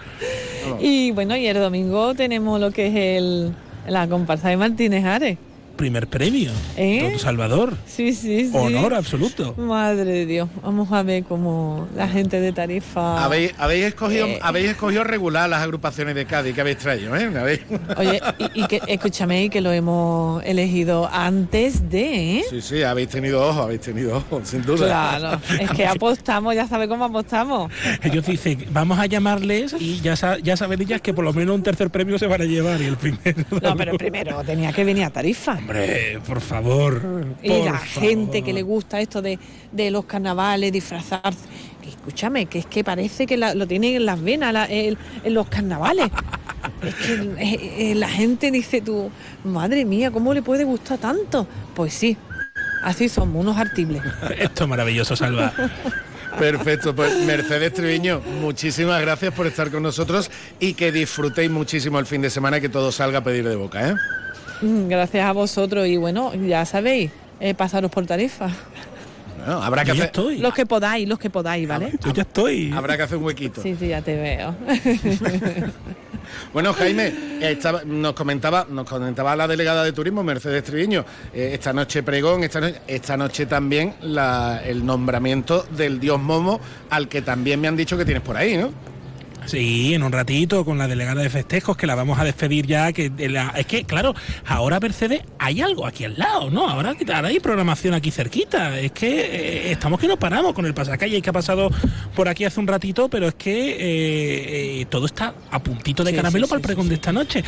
Y 0.81 1.11
bueno, 1.11 1.35
y 1.35 1.47
el 1.47 1.57
domingo 1.57 2.13
tenemos 2.13 2.59
lo 2.59 2.71
que 2.71 2.87
es 2.87 2.95
el, 2.95 3.53
la 3.87 4.07
comparsa 4.07 4.49
de 4.49 4.57
Martínez 4.57 5.05
Ares. 5.05 5.37
Primer 5.79 6.07
premio. 6.07 6.51
¿Eh? 6.75 7.07
Don 7.09 7.17
Salvador. 7.19 7.73
Sí, 7.85 8.13
sí, 8.13 8.49
sí. 8.49 8.51
Honor 8.53 8.93
absoluto. 8.95 9.53
Madre 9.57 10.03
de 10.11 10.25
Dios. 10.25 10.49
Vamos 10.61 10.91
a 10.91 11.03
ver 11.03 11.23
cómo 11.23 11.87
la 11.95 12.05
gente 12.09 12.41
de 12.41 12.51
Tarifa. 12.51 13.23
Habéis, 13.23 13.53
habéis 13.57 13.85
escogido, 13.85 14.27
Eh. 14.27 14.39
habéis 14.41 14.71
escogido 14.71 15.05
regular 15.05 15.49
las 15.49 15.61
agrupaciones 15.63 16.15
de 16.15 16.25
Cádiz 16.25 16.53
que 16.53 16.59
habéis 16.59 16.79
traído, 16.79 17.15
¿eh? 17.15 17.29
Habéis- 17.33 17.61
Oye, 17.97 18.19
y, 18.53 18.63
y 18.63 18.67
que 18.67 18.81
escúchame, 18.87 19.45
y 19.45 19.49
que 19.49 19.61
lo 19.61 19.71
hemos 19.71 20.43
elegido 20.43 21.09
antes 21.13 21.89
de, 21.89 22.39
¿eh? 22.39 22.43
Sí, 22.49 22.59
sí, 22.61 22.83
habéis 22.83 23.07
tenido 23.07 23.41
ojo, 23.47 23.61
habéis 23.61 23.79
tenido 23.79 24.17
ojo, 24.17 24.41
sin 24.43 24.61
duda. 24.63 24.85
Claro, 24.85 25.41
es 25.61 25.71
que 25.71 25.87
apostamos, 25.87 26.55
ya 26.55 26.67
sabe 26.67 26.89
cómo 26.89 27.05
apostamos. 27.05 27.71
Ellos 28.03 28.25
dicen, 28.25 28.65
vamos 28.71 28.99
a 28.99 29.05
llamarles 29.05 29.73
y 29.79 30.01
ya, 30.01 30.17
sa- 30.17 30.39
ya 30.39 30.57
saben 30.57 30.81
ellas 30.81 30.99
que 30.99 31.13
por 31.13 31.23
lo 31.23 31.31
menos 31.31 31.55
un 31.55 31.63
tercer 31.63 31.89
premio 31.89 32.19
se 32.19 32.27
van 32.27 32.41
a 32.41 32.45
llevar 32.45 32.81
y 32.81 32.85
el 32.85 32.97
primero. 32.97 33.45
No, 33.61 33.77
pero 33.77 33.97
primero 33.97 34.43
tenía 34.43 34.73
que 34.73 34.83
venir 34.83 35.05
a 35.05 35.09
Tarifa. 35.09 35.57
Hombre, 35.69 36.19
por 36.25 36.41
favor. 36.41 37.01
Y 37.43 37.49
la 37.63 37.77
gente 37.77 38.41
que 38.41 38.53
le 38.53 38.61
gusta 38.63 38.99
esto 39.01 39.21
de, 39.21 39.37
de 39.71 39.91
los 39.91 40.05
carnavales, 40.05 40.71
disfrazarse. 40.71 41.39
Escúchame, 41.87 42.45
que 42.47 42.59
es 42.59 42.65
que 42.65 42.83
parece 42.83 43.25
que 43.27 43.37
la- 43.37 43.53
lo 43.53 43.67
tienen 43.67 43.95
en 43.95 44.05
las 44.05 44.21
venas 44.21 44.51
la- 44.53 44.65
el- 44.65 44.97
en 45.23 45.33
los 45.33 45.47
carnavales. 45.47 46.09
es 46.83 46.95
que 46.95 47.13
eh, 47.13 47.91
eh, 47.91 47.95
la 47.95 48.09
gente 48.09 48.51
dice 48.51 48.81
tú, 48.81 49.11
madre 49.43 49.85
mía, 49.85 50.11
¿cómo 50.11 50.33
le 50.33 50.41
puede 50.41 50.63
gustar 50.63 50.97
tanto? 50.97 51.47
Pues 51.75 51.93
sí, 51.93 52.17
así 52.83 53.07
somos, 53.09 53.41
unos 53.41 53.57
artibles. 53.57 54.01
Esto 54.39 54.63
es 54.63 54.69
maravilloso, 54.69 55.15
Salva. 55.15 55.53
Perfecto, 56.37 56.95
pues 56.95 57.25
Mercedes 57.25 57.73
Triviño, 57.73 58.21
muchísimas 58.39 59.01
gracias 59.01 59.33
por 59.33 59.47
estar 59.47 59.71
con 59.71 59.83
nosotros 59.83 60.29
y 60.59 60.73
que 60.73 60.91
disfrutéis 60.91 61.49
muchísimo 61.49 61.99
el 61.99 62.05
fin 62.05 62.21
de 62.21 62.29
semana 62.29 62.57
y 62.57 62.61
que 62.61 62.69
todo 62.69 62.91
salga 62.91 63.19
a 63.19 63.23
pedir 63.23 63.47
de 63.47 63.55
boca, 63.55 63.89
¿eh? 63.89 63.95
Mm, 64.61 64.87
Gracias 64.87 65.25
a 65.25 65.31
vosotros 65.31 65.87
y 65.87 65.97
bueno, 65.97 66.33
ya 66.35 66.65
sabéis, 66.65 67.11
eh, 67.39 67.53
pasaros 67.53 67.89
por 67.91 68.05
tarifa. 68.05 68.49
Bueno, 69.37 69.63
habrá 69.63 69.83
que 69.83 69.89
Yo 69.89 69.93
hacer, 69.93 70.05
estoy. 70.07 70.37
Los 70.39 70.53
que 70.53 70.65
podáis, 70.65 71.07
los 71.07 71.17
que 71.17 71.29
podáis, 71.29 71.65
¿vale? 71.67 71.93
Yo 72.03 72.11
ya 72.13 72.23
estoy. 72.23 72.71
habrá 72.73 72.97
que 72.97 73.03
hacer 73.03 73.17
un 73.17 73.23
huequito. 73.23 73.61
Sí, 73.61 73.75
sí, 73.79 73.87
ya 73.87 74.01
te 74.01 74.15
veo. 74.15 74.55
Bueno, 76.53 76.73
Jaime, 76.73 77.11
estaba- 77.41 77.81
nos 77.83 78.13
comentaba, 78.13 78.65
nos 78.69 78.87
comentaba 78.87 79.35
la 79.35 79.47
delegada 79.47 79.83
de 79.83 79.91
turismo, 79.93 80.23
Mercedes 80.23 80.63
Triviño, 80.63 81.03
eh, 81.33 81.51
esta 81.53 81.73
noche 81.73 82.03
pregón, 82.03 82.43
esta, 82.43 82.61
no- 82.61 82.69
esta 82.87 83.17
noche 83.17 83.47
también 83.47 83.95
la- 84.01 84.61
el 84.63 84.85
nombramiento 84.85 85.65
del 85.75 85.99
dios 85.99 86.19
Momo, 86.21 86.59
al 86.91 87.07
que 87.07 87.23
también 87.23 87.59
me 87.59 87.67
han 87.67 87.75
dicho 87.75 87.97
que 87.97 88.05
tienes 88.05 88.21
por 88.21 88.37
ahí, 88.37 88.57
¿no? 88.57 88.71
Sí, 89.45 89.93
en 89.93 90.03
un 90.03 90.11
ratito 90.11 90.63
con 90.63 90.77
la 90.77 90.87
delegada 90.87 91.21
de 91.21 91.29
festejos 91.29 91.75
que 91.75 91.87
la 91.87 91.95
vamos 91.95 92.19
a 92.19 92.23
despedir 92.23 92.67
ya. 92.67 92.91
Que 92.93 93.11
la- 93.29 93.49
es 93.57 93.65
que, 93.65 93.83
claro, 93.83 94.13
ahora 94.45 94.79
Mercedes 94.79 95.21
hay 95.39 95.61
algo 95.61 95.85
aquí 95.87 96.03
al 96.05 96.17
lado, 96.17 96.51
¿no? 96.51 96.69
Ahora, 96.69 96.95
ahora 97.13 97.27
hay 97.29 97.39
programación 97.39 97.93
aquí 97.93 98.11
cerquita. 98.11 98.79
Es 98.79 98.91
que 98.91 99.19
eh, 99.21 99.71
estamos 99.71 99.99
que 99.99 100.07
no 100.07 100.17
paramos 100.19 100.53
con 100.53 100.65
el 100.65 100.73
pasacalle 100.73 101.21
que 101.21 101.29
ha 101.29 101.33
pasado 101.33 101.69
por 102.15 102.27
aquí 102.27 102.45
hace 102.45 102.59
un 102.59 102.67
ratito, 102.67 103.09
pero 103.09 103.27
es 103.29 103.33
que 103.35 103.71
eh, 103.71 104.81
eh, 104.81 104.85
todo 104.89 105.05
está 105.07 105.33
a 105.49 105.59
puntito 105.63 106.03
de 106.03 106.11
Sí, 106.11 106.15
caramelo 106.17 106.45
sí, 106.45 106.49
para 106.49 106.59
el 106.59 106.63
pregón 106.65 106.83
sí, 106.85 106.89
de 106.89 106.95
esta 106.95 107.11
noche. 107.11 107.43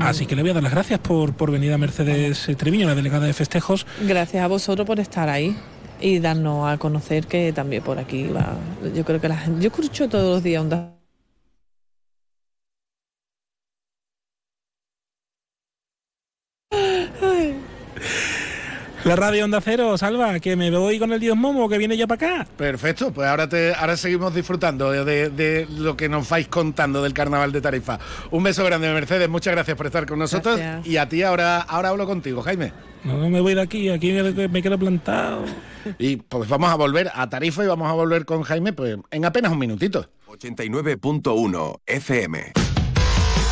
Así 0.00 0.26
que 0.26 0.36
le 0.36 0.42
voy 0.42 0.52
a 0.52 0.54
dar 0.54 0.62
las 0.62 0.72
gracias 0.72 0.98
por, 1.00 1.34
por 1.34 1.50
venir 1.50 1.72
a 1.72 1.78
Mercedes 1.78 2.48
Treviño, 2.56 2.86
la 2.86 2.94
delegada 2.94 3.26
de 3.26 3.32
festejos. 3.34 3.86
Gracias 4.06 4.42
a 4.42 4.46
vosotros 4.46 4.86
por 4.86 4.98
estar 5.00 5.28
ahí 5.28 5.56
y 6.00 6.18
darnos 6.20 6.68
a 6.72 6.76
conocer 6.78 7.26
que 7.26 7.52
también 7.52 7.82
por 7.82 7.98
aquí 7.98 8.28
va. 8.28 8.54
Yo 8.94 9.04
creo 9.04 9.20
que 9.20 9.28
la 9.28 9.36
gente. 9.36 9.60
Yo 9.62 9.68
escucho 9.68 10.08
todos 10.08 10.36
los 10.36 10.42
días 10.42 10.62
onda. 10.62 10.93
La 19.04 19.16
radio 19.16 19.44
Onda 19.44 19.60
Cero, 19.60 19.98
Salva, 19.98 20.40
que 20.40 20.56
me 20.56 20.70
voy 20.70 20.98
con 20.98 21.12
el 21.12 21.20
Dios 21.20 21.36
Momo 21.36 21.68
que 21.68 21.76
viene 21.76 21.94
ya 21.94 22.06
para 22.06 22.38
acá. 22.38 22.46
Perfecto, 22.56 23.12
pues 23.12 23.28
ahora, 23.28 23.46
te, 23.46 23.74
ahora 23.74 23.98
seguimos 23.98 24.34
disfrutando 24.34 24.90
de, 24.90 25.04
de- 25.04 25.28
de 25.28 25.66
lo 25.76 25.94
que 25.94 26.08
nos 26.08 26.26
vais 26.30 26.48
contando 26.48 27.02
del 27.02 27.12
carnaval 27.12 27.52
de 27.52 27.60
Tarifa. 27.60 27.98
Un 28.30 28.42
beso 28.42 28.64
grande, 28.64 28.90
Mercedes, 28.94 29.28
muchas 29.28 29.52
gracias 29.52 29.76
por 29.76 29.84
estar 29.86 30.06
con 30.06 30.18
nosotros. 30.18 30.56
Gracias. 30.56 30.86
Y 30.86 30.96
a 30.96 31.06
ti 31.06 31.22
ahora, 31.22 31.60
ahora 31.60 31.90
hablo 31.90 32.06
contigo, 32.06 32.40
Jaime. 32.42 32.72
No, 33.04 33.18
no 33.18 33.28
me 33.28 33.42
voy 33.42 33.54
de 33.54 33.60
aquí, 33.60 33.90
aquí 33.90 34.10
me, 34.12 34.48
me 34.48 34.62
quedo 34.62 34.78
plantado. 34.78 35.44
Y 35.98 36.16
pues 36.16 36.48
vamos 36.48 36.70
a 36.70 36.74
volver 36.76 37.10
a 37.14 37.28
Tarifa 37.28 37.62
y 37.62 37.66
vamos 37.66 37.90
a 37.90 37.92
volver 37.92 38.24
con 38.24 38.42
Jaime 38.42 38.72
pues, 38.72 38.96
en 39.10 39.24
apenas 39.26 39.52
un 39.52 39.58
minutito. 39.58 40.08
89.1 40.28 41.80
FM. 41.84 42.52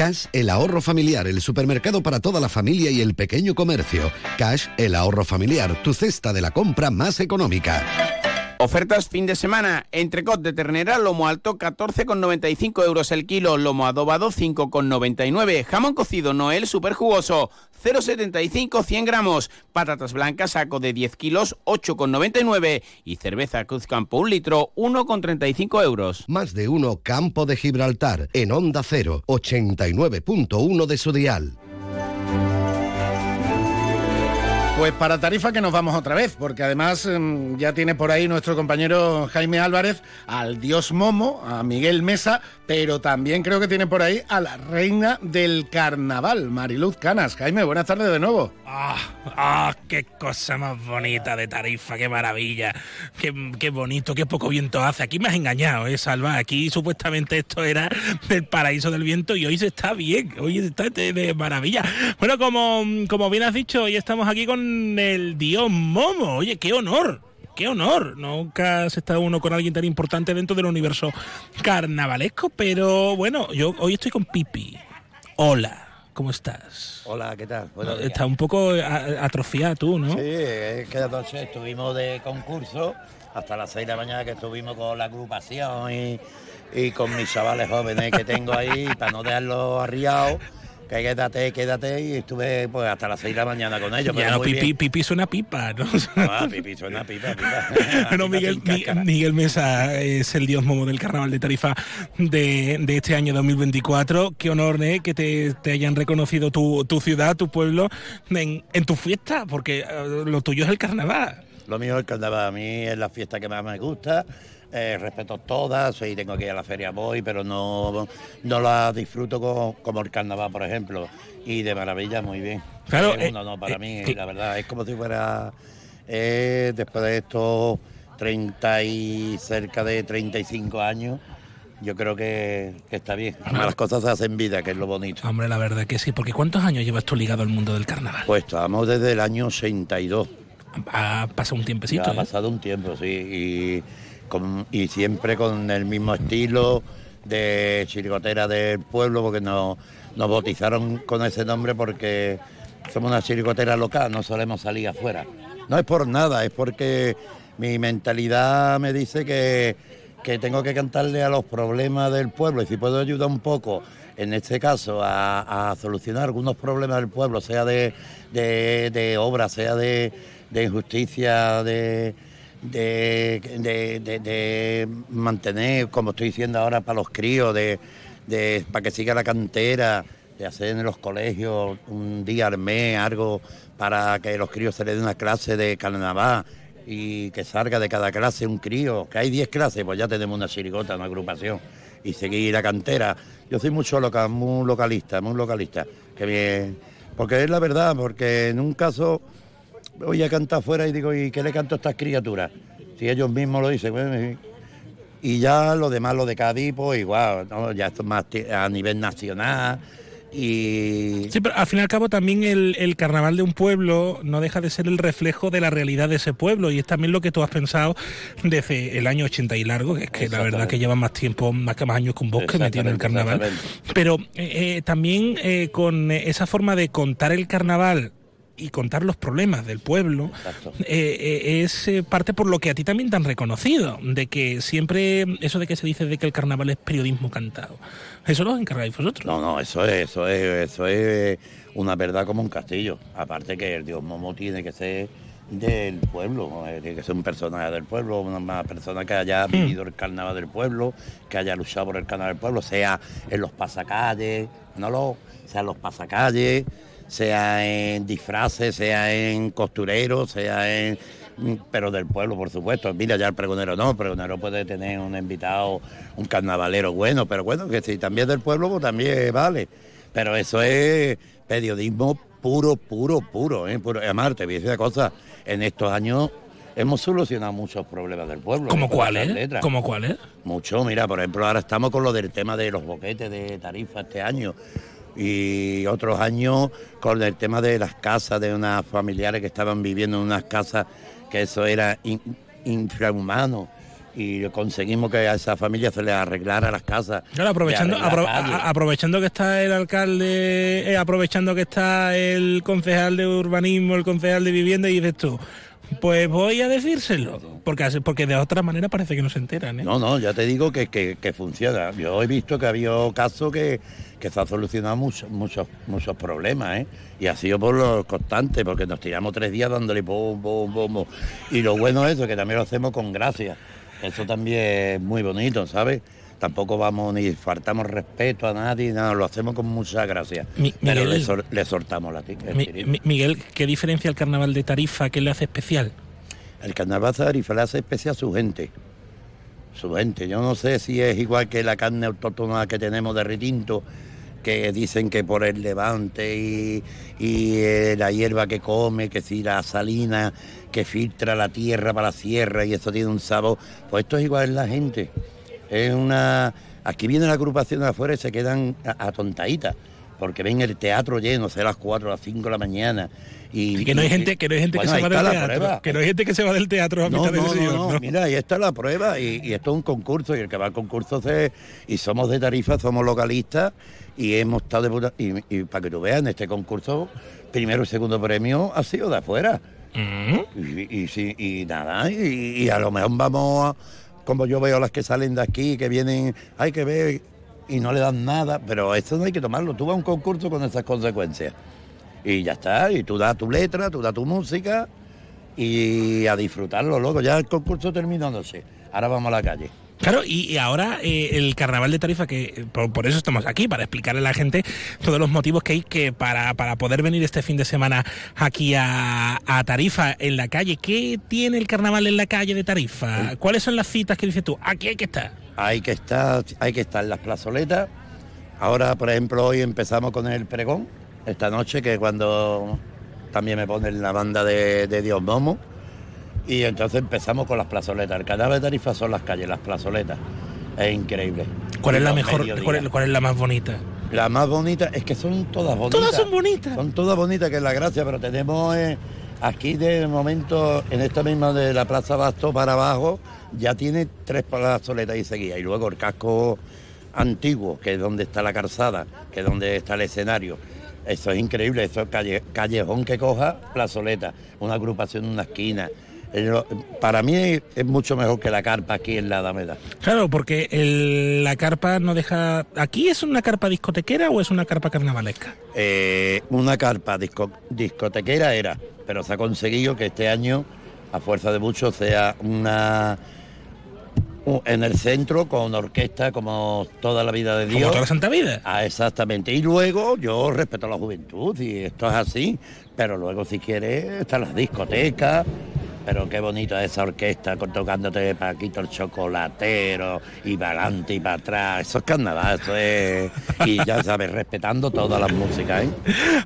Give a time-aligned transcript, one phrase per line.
[0.00, 4.10] Cash, el ahorro familiar, el supermercado para toda la familia y el pequeño comercio.
[4.38, 8.09] Cash, el ahorro familiar, tu cesta de la compra más económica.
[8.62, 9.86] Ofertas fin de semana.
[9.90, 15.64] Entrecot de ternera, lomo alto 14,95 euros el kilo, lomo adobado 5,99.
[15.64, 17.48] Jamón cocido Noel super jugoso
[17.82, 19.50] 0,75 100 gramos.
[19.72, 22.82] Patatas blancas saco de 10 kilos 8,99.
[23.06, 26.24] Y cerveza Cruz Campo un litro 1,35 euros.
[26.28, 31.58] Más de uno Campo de Gibraltar, en Onda 0, 89.1 de su dial.
[34.80, 38.26] Pues para Tarifa que nos vamos otra vez, porque además em, ya tiene por ahí
[38.28, 43.86] nuestro compañero Jaime Álvarez al dios Momo, a Miguel Mesa, pero también creo que tiene
[43.86, 47.36] por ahí a la reina del carnaval, Mariluz Canas.
[47.36, 48.54] Jaime, buenas tardes de nuevo.
[48.64, 48.96] ¡Ah!
[49.36, 49.76] ¡Ah!
[49.86, 51.98] ¡Qué cosa más bonita de Tarifa!
[51.98, 52.72] ¡Qué maravilla!
[53.18, 54.14] Qué, ¡Qué bonito!
[54.14, 55.02] ¡Qué poco viento hace!
[55.02, 56.36] Aquí me has engañado, ¿eh, Salva?
[56.36, 57.90] Aquí supuestamente esto era
[58.28, 60.32] del paraíso del viento y hoy se está bien.
[60.38, 61.84] Hoy está de maravilla.
[62.18, 66.36] Bueno, como, como bien has dicho, hoy estamos aquí con el dios Momo.
[66.36, 67.20] Oye, qué honor.
[67.56, 68.16] ¡Qué honor!
[68.16, 71.12] Nunca se está uno con alguien tan importante dentro del universo
[71.62, 74.78] carnavalesco, pero bueno, yo hoy estoy con Pipi.
[75.36, 77.02] Hola, ¿cómo estás?
[77.04, 77.68] Hola, ¿qué tal?
[77.74, 78.10] Buenos días.
[78.10, 80.14] Está un poco atrofiada tú, ¿no?
[80.14, 82.94] Sí, es que anoche estuvimos de concurso
[83.34, 86.20] hasta las 6 de la mañana que estuvimos con la agrupación y,
[86.72, 90.40] y con mis chavales jóvenes que tengo ahí para no dejarlos arriados.
[90.90, 94.06] Que quédate, quédate y estuve pues hasta las 6 de la mañana con ellos.
[94.06, 94.76] Ya pero no, muy bien.
[94.76, 95.86] pipi suena pipa, ¿no?
[96.16, 97.68] Ah, pipi, suena pipa, pipa.
[98.08, 98.60] Bueno, Miguel,
[99.04, 101.76] Miguel Mesa es el dios momo del carnaval de Tarifa
[102.18, 104.34] de, de este año 2024.
[104.36, 104.98] Qué honor ¿eh?
[104.98, 107.88] que te, te hayan reconocido tu, tu ciudad, tu pueblo,
[108.28, 111.44] en, en tu fiesta, porque eh, lo tuyo es el carnaval.
[111.68, 114.26] Lo mío es el carnaval, a mí es la fiesta que más me gusta.
[114.72, 118.06] Eh, respeto todas, si tengo que ir a la feria voy, pero no,
[118.42, 121.08] no la disfruto co- como, el carnaval, por ejemplo.
[121.44, 122.62] Y de maravilla, muy bien.
[122.88, 125.52] Claro, Es eh, un honor para eh, mí, la verdad, es como si fuera
[126.06, 127.78] eh, después de estos
[128.18, 131.18] 30 y cerca de 35 años,
[131.80, 133.36] yo creo que, que está bien.
[133.42, 135.26] Además, las cosas se hacen vida, que es lo bonito.
[135.26, 138.24] Hombre, la verdad que sí, porque ¿cuántos años llevas tú ligado al mundo del carnaval?
[138.26, 140.28] Pues estamos desde el año 82.
[140.92, 142.02] Ha pasado un tiempecito.
[142.04, 142.16] Ya ha ¿eh?
[142.16, 143.82] pasado un tiempo, sí, y,
[144.70, 146.82] y siempre con el mismo estilo
[147.24, 149.78] de chirigotera del pueblo, porque nos,
[150.16, 152.38] nos bautizaron con ese nombre porque
[152.92, 155.24] somos una chirigotera local, no solemos salir afuera.
[155.68, 157.16] No es por nada, es porque
[157.58, 159.76] mi mentalidad me dice que,
[160.22, 163.82] que tengo que cantarle a los problemas del pueblo y si puedo ayudar un poco,
[164.16, 167.94] en este caso, a, a solucionar algunos problemas del pueblo, sea de,
[168.32, 170.12] de, de obra, sea de,
[170.50, 172.14] de injusticia, de,
[172.62, 177.78] de, de- de- mantener, como estoy diciendo ahora, para los críos, de,
[178.70, 180.04] para que siga la cantera,
[180.38, 183.40] de hacer en los colegios un día al mes algo
[183.76, 186.44] para que los críos se les dé una clase de carnaval
[186.86, 190.36] y que salga de cada clase un crío, que hay 10 clases, pues ya tenemos
[190.36, 191.60] una chirigota, una agrupación
[192.02, 193.16] y seguir la cantera.
[193.50, 196.78] Yo soy mucho loca, muy localista, muy localista, que bien,
[197.16, 199.20] porque es la verdad, porque en un caso
[200.06, 202.50] voy a cantar afuera y digo, ¿y qué le canto a estas criaturas?
[202.98, 204.36] Si ellos mismos lo dicen, bueno,
[205.22, 207.72] y- ya lo demás, lo de Cádiz, pues igual, ¿no?
[207.72, 209.78] ya esto es más a nivel nacional
[210.32, 211.26] y...
[211.30, 214.40] Sí, pero al fin y al cabo también el, el carnaval de un pueblo no
[214.40, 217.20] deja de ser el reflejo de la realidad de ese pueblo y es también lo
[217.20, 217.96] que tú has pensado
[218.44, 221.52] desde el año 80 y largo, que es que la verdad que lleva más tiempo,
[221.52, 223.42] más que más años que un bosque metido en el carnaval.
[223.92, 228.12] Pero eh, eh, también eh, con esa forma de contar el carnaval
[228.60, 230.30] y contar los problemas del pueblo
[230.80, 234.26] eh, eh, es eh, parte por lo que a ti también te han reconocido, de
[234.26, 237.78] que siempre eso de que se dice de que el carnaval es periodismo cantado,
[238.26, 239.24] eso lo encargáis vosotros.
[239.26, 241.38] No, no, eso es, eso es, eso es
[241.74, 242.98] una verdad como un castillo.
[243.16, 245.08] Aparte que el dios Momo tiene que ser
[245.50, 249.82] del pueblo, tiene que ser un personaje del pueblo, una, una persona que haya vivido
[249.82, 250.94] el carnaval del pueblo,
[251.28, 255.60] que haya luchado por el carnaval del pueblo, sea en los pasacalles, no lo, sea
[255.60, 256.64] en los pasacalles,
[257.10, 260.98] sea en disfraces, sea en costureros, sea en
[261.36, 262.94] mm, pero del pueblo, por supuesto.
[262.94, 265.80] Mira, ya el pregonero no, el pregonero puede tener un invitado,
[266.16, 269.68] un carnavalero bueno, pero bueno, que si también es del pueblo, pues también vale.
[270.12, 271.18] Pero eso es
[271.48, 273.68] periodismo puro, puro, puro.
[273.68, 273.78] ¿eh?
[273.80, 274.00] puro.
[274.00, 275.12] Además, te voy a decir una cosa,
[275.44, 276.30] en estos años
[276.76, 278.68] hemos solucionado muchos problemas del pueblo.
[278.68, 278.88] ¿Como ¿eh?
[278.88, 279.40] Con cuál, estas eh?
[279.40, 279.62] letras.
[279.62, 280.16] ¿Como cuál, eh?
[280.44, 284.02] Mucho, mira, por ejemplo, ahora estamos con lo del tema de los boquetes de tarifa
[284.02, 284.54] este año
[285.16, 286.70] y otros años
[287.00, 290.86] con el tema de las casas de unas familiares que estaban viviendo en unas casas
[291.30, 292.20] que eso era in-
[292.64, 293.68] infrahumano
[294.14, 297.22] y conseguimos que a esa familia se les arreglara las casas.
[297.32, 303.16] Claro, aprovechando, apro- a- aprovechando que está el alcalde, eh, aprovechando que está el concejal
[303.16, 305.38] de urbanismo, el concejal de vivienda, y dices tú,
[306.00, 307.38] pues voy a decírselo.
[307.64, 309.80] Porque, porque de otra manera parece que no se enteran.
[309.80, 309.84] ¿eh?
[309.84, 311.90] No, no, ya te digo que, que- funciona.
[311.92, 313.80] Yo he visto que ha habido casos que,
[314.18, 316.86] que se han solucionado muchos, muchos, muchos problemas, ¿eh?
[317.18, 321.04] Y ha sido por lo constante, porque nos tiramos tres días dándole pum, pum, pum.
[321.50, 323.56] Y lo bueno es eso, que también lo hacemos con gracia.
[324.02, 324.58] Eso también
[324.94, 326.00] es muy bonito, ¿sabes?
[326.40, 330.46] Tampoco vamos ni faltamos respeto a nadie, nada, lo hacemos con mucha gracia.
[330.56, 331.18] Mi- Pero Miguel.
[331.20, 332.52] le, sor- le soltamos la tica.
[332.54, 335.10] Mi- Mi- Miguel, ¿qué diferencia el carnaval de Tarifa?
[335.10, 335.92] ¿Qué le hace especial?
[336.62, 338.70] El carnaval de Tarifa le hace especial a su gente.
[339.74, 340.28] Su gente.
[340.28, 343.82] Yo no sé si es igual que la carne autóctona que tenemos de retinto,
[344.42, 346.82] que dicen que por el levante y,
[347.18, 350.32] y, eh, la hierba que come, que si la salina
[350.72, 353.58] que filtra la tierra para la sierra y eso tiene un sabor.
[353.90, 355.10] Pues esto es igual en la gente.
[355.70, 356.52] Es una.
[356.84, 359.74] Aquí viene la agrupación de afuera y se quedan a- atontaditas.
[360.18, 363.08] Porque ven el teatro lleno, será las 4 o las 5 de la mañana.
[363.52, 365.08] Y, Y que no hay y- gente, que no hay gente Bueno, que se va
[365.08, 365.46] del teatro.
[365.46, 365.80] prueba.
[365.82, 367.74] Que no hay gente que se va del teatro a No, mitad de no, sesión,
[367.74, 370.48] no, no, mira, ahí está la prueba y, y esto es un concurso y el
[370.48, 371.52] que va al concurso se,
[371.88, 373.72] y somos de Tarifa, somos localistas
[374.16, 377.08] y hemos estado de puta- y, y para que tú veas, en este concurso,
[377.50, 379.58] primero y segundo premio ha sido de afuera.
[380.54, 383.76] Y, y sí, y nada, y, y a lo mejor vamos a,
[384.24, 387.20] como yo veo las que salen de aquí, que vienen, hay que ver
[387.68, 389.74] y no le dan nada, pero esto no hay que tomarlo.
[389.74, 391.54] Tú vas a un concurso con esas consecuencias.
[392.24, 394.88] Y ya está, y tú das tu letra, tú das tu música
[395.56, 397.20] y a disfrutarlo, loco.
[397.20, 398.64] Ya el concurso terminándose.
[398.92, 399.70] Ahora vamos a la calle.
[400.00, 403.44] Claro, y, y ahora eh, el carnaval de Tarifa, que eh, por, por eso estamos
[403.44, 404.62] aquí, para explicarle a la gente
[405.04, 408.74] todos los motivos que hay que para, para poder venir este fin de semana aquí
[408.74, 410.78] a, a Tarifa en la calle.
[410.78, 413.36] ¿Qué tiene el carnaval en la calle de Tarifa?
[413.36, 414.58] ¿Cuáles son las citas que dices tú?
[414.62, 415.32] Aquí hay que estar.
[415.56, 417.88] Hay que estar, hay que estar en las plazoletas.
[418.58, 420.88] Ahora, por ejemplo, hoy empezamos con el pregón,
[421.26, 422.78] esta noche, que cuando
[423.32, 425.58] también me ponen la banda de, de Dios Momo.
[426.46, 428.18] Y entonces empezamos con las plazoletas.
[428.18, 430.18] El carnaval de Tarifa son las calles, las plazoletas.
[430.76, 431.44] Es increíble.
[431.80, 432.40] ¿Cuál es la mejor?
[432.40, 432.64] mediodías.
[432.64, 433.76] Cuál es, cuál es la más bonita?
[434.12, 436.00] La más bonita es que son todas bonitas.
[436.00, 436.74] Todas son bonitas.
[436.74, 438.98] Son todas bonitas, que es la gracia, pero tenemos eh,
[439.40, 443.20] aquí de momento, en esta misma de la Plaza Basto para abajo,
[443.56, 445.58] ya tiene tres plazoletas y seguía.
[445.58, 446.58] Y luego el casco
[447.14, 450.58] antiguo, que es donde está la calzada, que es donde está el escenario.
[451.06, 455.88] Eso es increíble, eso es calle- callejón que coja, plazoleta, una agrupación en una esquina.
[457.00, 459.76] Para mí es, es mucho mejor que la carpa aquí en la Alameda.
[460.00, 462.66] Claro, porque el- la carpa no deja...
[462.76, 465.54] ¿Aquí es una carpa discotequera o es una carpa carnavalesca?
[465.74, 470.64] Eh, una carpa disco- discotequera era, pero se ha conseguido que este año
[471.12, 473.18] a fuerza de mucho, sea una
[474.64, 477.80] en el centro con orquesta como toda la vida de Dios.
[477.80, 478.60] Como toda la santa vida.
[478.64, 479.52] Ah, exactamente.
[479.52, 482.58] Y luego yo respeto a la juventud y esto es así,
[482.96, 485.44] pero luego si quieres están las discotecas,
[486.04, 491.36] pero qué bonita esa orquesta con tocándote Paquito el chocolatero y para adelante y para
[491.36, 491.88] atrás.
[491.88, 493.30] Eso es carnaval, eso es.
[493.66, 495.90] Y ya sabes, respetando todas las músicas, ¿eh?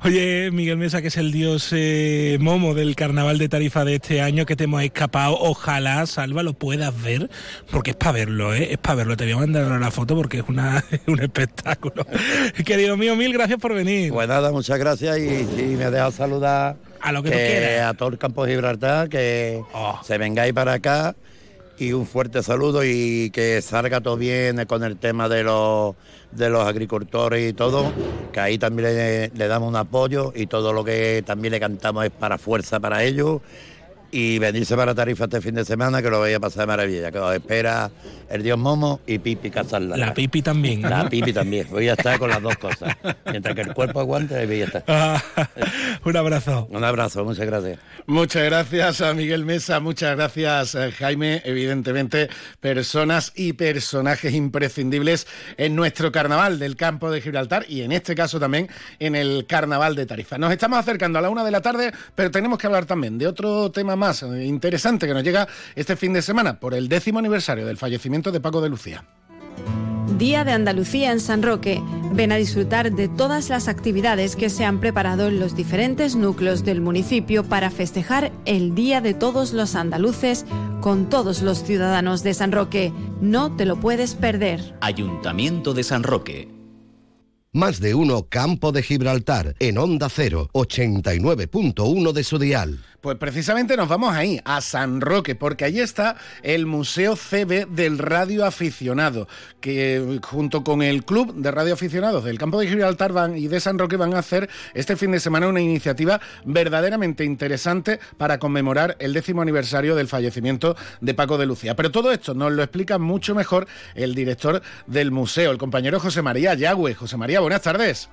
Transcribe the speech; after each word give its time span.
Oye, 0.05 0.51
Miguel 0.51 0.77
Mesa, 0.77 1.01
que 1.03 1.09
es 1.09 1.17
el 1.17 1.33
dios 1.33 1.71
eh, 1.73 2.39
momo 2.41 2.75
del 2.75 2.97
carnaval 2.97 3.39
de 3.39 3.49
Tarifa 3.49 3.85
de 3.85 3.97
este 3.97 4.21
año, 4.21 4.47
que 4.47 4.57
te 4.57 4.65
hemos 4.65 4.83
escapado. 4.83 5.37
Ojalá, 5.41 6.07
Salva, 6.07 6.43
lo 6.43 6.55
puedas 6.55 7.03
ver, 7.03 7.31
porque 7.71 7.91
es 7.91 7.97
para 7.97 8.13
verlo, 8.13 8.55
¿eh? 8.55 8.73
Es 8.73 8.79
para 8.79 8.97
verlo. 8.97 9.17
Te 9.17 9.25
voy 9.25 9.33
a 9.35 9.37
mandar 9.39 9.81
la 9.81 9.91
foto 9.91 10.17
porque 10.17 10.39
es 10.39 10.45
una, 10.49 10.85
un 11.07 11.21
espectáculo. 11.21 12.07
Querido 12.65 12.97
mío, 12.97 13.17
mil 13.17 13.33
gracias 13.33 13.59
por 13.59 13.75
venir. 13.75 14.13
Pues 14.13 14.29
nada, 14.29 14.51
muchas 14.51 14.79
gracias 14.79 15.19
y, 15.19 15.77
me 15.77 15.85
ha 15.85 15.91
dejado 15.91 16.11
saludar 16.13 16.77
a 17.05 17.13
lo 17.13 17.23
que, 17.23 17.81
A 17.81 17.93
todo 17.93 18.09
el 18.09 18.19
campo 18.19 18.47
de 18.47 18.53
Gibraltar, 18.53 19.11
que 19.11 19.63
oh. 19.75 20.01
se 20.03 20.17
vengáis 20.17 20.55
para 20.55 20.73
acá 20.73 21.15
y 21.77 21.93
un 21.93 22.07
fuerte 22.07 22.43
saludo 22.43 22.83
y 22.83 23.31
que 23.31 23.61
salga 23.61 24.01
todo 24.01 24.17
bien 24.17 24.65
con 24.65 24.83
el 24.85 24.97
tema 24.97 25.29
de 25.29 25.43
los, 25.43 25.97
de 26.33 26.49
los 26.49 26.67
agricultores 26.67 27.51
y 27.51 27.53
todo, 27.53 27.93
que 28.33 28.41
ahí 28.41 28.57
también 28.57 28.95
le, 28.95 29.29
le 29.29 29.49
damos 29.49 29.69
un 29.69 29.77
apoyo 29.77 30.33
y 30.35 30.47
todo 30.47 30.73
lo 30.73 30.83
que 30.83 31.23
también 31.27 31.53
le 31.53 31.61
cantamos 31.61 32.07
es 32.07 32.11
para 32.11 32.39
fuerza 32.39 32.81
para 32.81 33.05
ellos 33.05 33.43
y 34.17 34.39
venirse 34.39 34.77
para 34.77 34.95
Tarifa 34.95 35.25
este 35.25 35.41
fin 35.41 35.57
de 35.57 35.65
semana 35.65 36.01
que 36.01 36.09
lo 36.09 36.21
vaya 36.21 36.37
a 36.37 36.41
pasar 36.41 36.61
de 36.61 36.67
maravilla, 36.69 37.11
que 37.11 37.19
os 37.19 37.35
espera 37.35 37.91
el 38.31 38.45
Dios 38.45 38.57
Momo 38.57 39.01
y 39.09 39.19
Pipi 39.19 39.51
Casarla. 39.51 39.97
La 39.97 40.15
Pipi 40.15 40.41
también. 40.41 40.83
La 40.83 41.09
Pipi 41.09 41.33
también. 41.33 41.67
Voy 41.69 41.89
a 41.89 41.95
estar 41.95 42.17
con 42.21 42.31
las 42.31 42.41
dos 42.41 42.57
cosas. 42.57 42.97
Mientras 43.29 43.57
que 43.57 43.63
el 43.63 43.75
cuerpo 43.75 43.99
aguante, 43.99 44.37
ahí 44.37 44.47
voy 44.47 44.63
a 44.63 44.65
estar. 44.67 44.85
Ah, 44.87 45.21
un 46.05 46.17
abrazo. 46.17 46.69
Un 46.71 46.85
abrazo, 46.85 47.25
muchas 47.25 47.45
gracias. 47.45 47.81
Muchas 48.07 48.45
gracias 48.45 49.01
a 49.01 49.15
Miguel 49.15 49.45
Mesa, 49.45 49.81
muchas 49.81 50.15
gracias 50.15 50.77
eh, 50.77 50.93
Jaime. 50.93 51.43
Evidentemente, 51.45 52.31
personas 52.61 53.33
y 53.35 53.55
personajes 53.55 54.33
imprescindibles 54.33 55.27
en 55.57 55.75
nuestro 55.75 56.13
carnaval 56.13 56.61
del 56.61 56.77
campo 56.77 57.11
de 57.11 57.21
Gibraltar 57.21 57.67
y 57.69 57.83
en 57.83 57.91
este 57.91 58.15
caso 58.15 58.39
también 58.39 58.69
en 59.01 59.17
el 59.17 59.47
carnaval 59.49 59.97
de 59.97 60.07
Tarifa. 60.07 60.39
Nos 60.39 60.53
estamos 60.53 60.79
acercando 60.79 61.19
a 61.19 61.23
la 61.23 61.31
una 61.31 61.43
de 61.43 61.51
la 61.51 61.63
tarde, 61.63 61.93
pero 62.15 62.31
tenemos 62.31 62.61
que 62.61 62.69
hablar 62.69 62.87
también 62.87 63.19
de 63.19 63.27
otro 63.27 63.73
tema 63.73 63.97
más 63.97 64.04
más 64.05 64.23
interesante 64.23 65.07
que 65.07 65.15
nos 65.15 65.23
llega 65.23 65.49
este 65.75 65.97
fin 65.97 66.13
de 66.13 66.21
semana 66.21 66.61
por 66.61 66.75
el 66.75 66.91
décimo 66.91 67.21
aniversario 67.21 67.65
del 67.65 67.79
fallecimiento 67.79 68.31
de 68.31 68.39
Paco 68.39 68.61
de 68.61 68.69
Lucía. 68.69 69.03
Día 70.19 70.45
de 70.45 70.53
Andalucía 70.53 71.11
en 71.11 71.21
San 71.21 71.43
Roque. 71.43 71.83
Ven 72.13 72.31
a 72.31 72.37
disfrutar 72.37 72.93
de 72.93 73.09
todas 73.09 73.49
las 73.49 73.67
actividades 73.67 74.37
que 74.37 74.51
se 74.51 74.67
han 74.67 74.79
preparado 74.79 75.29
en 75.29 75.41
los 75.41 75.57
diferentes 75.57 76.17
núcleos 76.17 76.65
del 76.65 76.83
municipio 76.83 77.45
para 77.45 77.71
festejar 77.71 78.31
el 78.45 78.75
Día 78.75 79.01
de 79.01 79.15
todos 79.15 79.55
los 79.55 79.75
andaluces 79.75 80.45
con 80.83 81.09
todos 81.09 81.41
los 81.41 81.65
ciudadanos 81.65 82.23
de 82.23 82.35
San 82.35 82.53
Roque. 82.53 82.93
No 83.23 83.57
te 83.57 83.65
lo 83.65 83.81
puedes 83.81 84.15
perder. 84.15 84.75
Ayuntamiento 84.83 85.73
de 85.73 85.83
San 85.83 86.03
Roque. 86.03 86.55
Más 87.57 87.81
de 87.81 87.95
uno 87.95 88.27
Campo 88.29 88.73
de 88.73 88.83
Gibraltar 88.83 89.55
en 89.61 89.79
Onda 89.79 90.09
0, 90.09 90.51
89.1 90.53 92.13
de 92.13 92.25
su 92.25 92.39
dial. 92.41 92.85
Pues 93.05 93.19
precisamente 93.19 93.77
nos 93.77 93.87
vamos 93.87 94.15
ahí, 94.15 94.41
a 94.47 94.63
San 94.63 95.03
Roque, 95.03 95.35
porque 95.35 95.67
allí 95.67 95.79
está 95.79 96.17
el 96.43 96.65
Museo 96.65 97.17
CB 97.17 97.67
del 97.69 97.99
Radio 97.99 98.47
Aficionado, 98.47 99.29
que 99.61 100.21
junto 100.23 100.65
con 100.65 100.81
el 100.81 101.05
Club 101.05 101.35
de 101.35 101.51
Radio 101.51 101.75
Aficionados 101.75 102.25
del 102.25 102.39
Campo 102.39 102.59
de 102.59 102.67
Gibraltar 102.67 103.13
van, 103.13 103.37
y 103.37 103.47
de 103.47 103.61
San 103.61 103.79
Roque 103.79 103.99
van 103.99 104.15
a 104.15 104.21
hacer 104.21 104.49
este 104.73 104.97
fin 104.97 105.13
de 105.13 105.21
semana 105.21 105.49
una 105.49 105.61
iniciativa 105.61 106.19
verdaderamente 106.47 107.25
interesante 107.25 108.01
para 108.17 108.39
conmemorar 108.39 108.97
el 109.01 109.13
décimo 109.13 109.43
aniversario 109.43 109.95
del 109.97 110.09
fallecimiento 110.09 110.75
de 111.03 111.13
Paco 111.13 111.37
de 111.37 111.45
Lucía. 111.45 111.77
Pero 111.77 111.91
todo 111.91 112.11
esto 112.11 112.33
nos 112.33 112.53
lo 112.53 112.63
explica 112.63 112.97
mucho 112.97 113.35
mejor 113.35 113.67
el 113.95 114.15
director 114.15 114.63
del 114.87 115.11
museo, 115.11 115.51
el 115.51 115.59
compañero 115.59 116.01
José 116.01 116.23
María 116.23 116.55
Yagüe. 116.55 116.95
José 116.95 117.19
María, 117.19 117.41
buenas 117.41 117.61
tardes. 117.61 118.09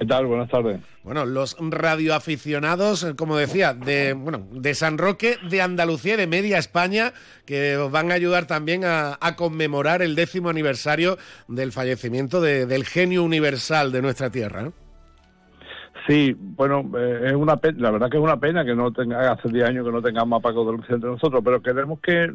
¿Qué 0.00 0.06
tal? 0.06 0.24
Buenas 0.24 0.48
tardes. 0.48 0.80
Bueno, 1.04 1.26
los 1.26 1.58
radioaficionados, 1.60 3.06
como 3.18 3.36
decía, 3.36 3.74
de, 3.74 4.14
bueno, 4.14 4.48
de 4.50 4.74
San 4.74 4.96
Roque, 4.96 5.36
de 5.50 5.60
Andalucía 5.60 6.14
y 6.14 6.16
de 6.16 6.26
media 6.26 6.56
España, 6.56 7.12
que 7.44 7.76
os 7.76 7.92
van 7.92 8.10
a 8.10 8.14
ayudar 8.14 8.46
también 8.46 8.86
a, 8.86 9.18
conmemorar 9.36 10.00
el 10.00 10.14
décimo 10.14 10.48
aniversario 10.48 11.18
del 11.48 11.70
fallecimiento 11.70 12.40
del 12.40 12.86
genio 12.86 13.22
universal 13.22 13.92
de 13.92 14.00
nuestra 14.00 14.30
tierra. 14.30 14.72
Sí, 16.10 16.36
bueno, 16.36 16.90
eh, 16.98 17.26
es 17.26 17.34
una 17.34 17.56
la 17.76 17.90
verdad 17.92 18.10
que 18.10 18.16
es 18.16 18.22
una 18.22 18.40
pena 18.40 18.64
que 18.64 18.74
no 18.74 18.92
tenga, 18.92 19.30
hace 19.30 19.48
10 19.48 19.64
años 19.64 19.86
que 19.86 19.92
no 19.92 20.02
tengamos 20.02 20.40
a 20.40 20.42
Paco 20.42 20.64
de 20.64 20.76
Lucía 20.76 20.96
entre 20.96 21.08
nosotros, 21.08 21.40
pero 21.44 21.62
queremos 21.62 22.00
que, 22.00 22.28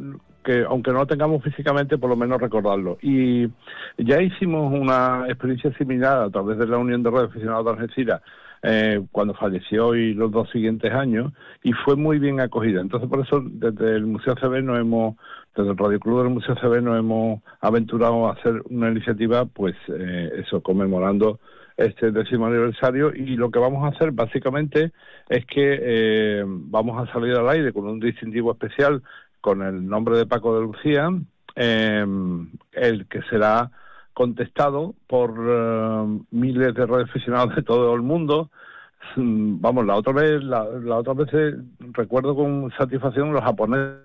que, 0.45 0.63
aunque 0.63 0.93
no 0.93 0.99
lo 0.99 1.07
tengamos 1.07 1.43
físicamente, 1.43 1.97
por 1.97 2.09
lo 2.09 2.15
menos 2.15 2.39
recordarlo. 2.39 2.97
Y 3.01 3.49
ya 3.97 4.21
hicimos 4.21 4.71
una 4.71 5.26
experiencia 5.28 5.78
similar 5.78 6.21
a 6.21 6.30
través 6.30 6.57
de 6.57 6.67
la 6.67 6.78
Unión 6.78 7.03
de 7.03 7.11
Radio 7.11 7.26
Aficionados 7.26 7.65
de 7.65 7.71
Algeciras, 7.71 8.21
eh, 8.63 9.01
cuando 9.11 9.34
falleció 9.34 9.93
y 9.93 10.13
los 10.13 10.32
dos 10.32 10.49
siguientes 10.51 10.93
años, 10.93 11.34
y 11.61 11.73
fue 11.73 11.97
muy 11.97 12.17
bien 12.17 12.39
acogida. 12.39 12.80
Entonces, 12.80 13.09
por 13.09 13.26
eso, 13.26 13.43
desde 13.43 13.97
el 13.97 14.05
Museo 14.05 14.36
CB 14.36 14.63
nos 14.63 14.80
hemos, 14.80 15.15
desde 15.53 15.71
el 15.71 15.78
Radio 15.78 15.99
Club 15.99 16.23
del 16.23 16.34
Museo 16.34 16.55
CB 16.55 16.82
nos 16.82 16.97
hemos 16.97 17.41
aventurado 17.59 18.30
a 18.30 18.36
hacer 18.36 18.63
una 18.69 18.89
iniciativa, 18.89 19.43
pues 19.43 19.76
eh, 19.89 20.32
eso, 20.45 20.61
conmemorando 20.61 21.41
este 21.78 22.11
décimo 22.11 22.47
aniversario 22.47 23.13
y 23.13 23.36
lo 23.36 23.51
que 23.51 23.59
vamos 23.59 23.84
a 23.84 23.95
hacer 23.95 24.11
básicamente 24.11 24.91
es 25.30 25.45
que 25.45 25.80
eh, 25.82 26.43
vamos 26.45 27.01
a 27.01 27.11
salir 27.11 27.36
al 27.36 27.49
aire 27.49 27.73
con 27.73 27.88
un 27.88 27.99
distintivo 27.99 28.51
especial 28.51 29.01
con 29.41 29.61
el 29.61 29.88
nombre 29.88 30.17
de 30.17 30.26
Paco 30.26 30.55
de 30.55 30.65
Lucía, 30.65 31.09
eh, 31.55 32.05
el 32.71 33.07
que 33.07 33.21
será 33.23 33.71
contestado 34.13 34.95
por 35.07 35.36
eh, 35.38 36.19
miles 36.32 36.73
de 36.73 36.86
radioaficionados 36.86 37.55
de 37.55 37.63
todo 37.63 37.93
el 37.93 38.01
mundo. 38.01 38.49
Mm, 39.17 39.59
vamos, 39.59 39.86
la 39.86 39.95
otra 39.95 40.13
vez, 40.13 40.43
la, 40.43 40.63
la 40.63 40.97
otra 40.97 41.13
vez 41.13 41.30
recuerdo 41.91 42.36
con 42.36 42.71
satisfacción 42.78 43.34
los 43.34 43.43
japoneses 43.43 44.05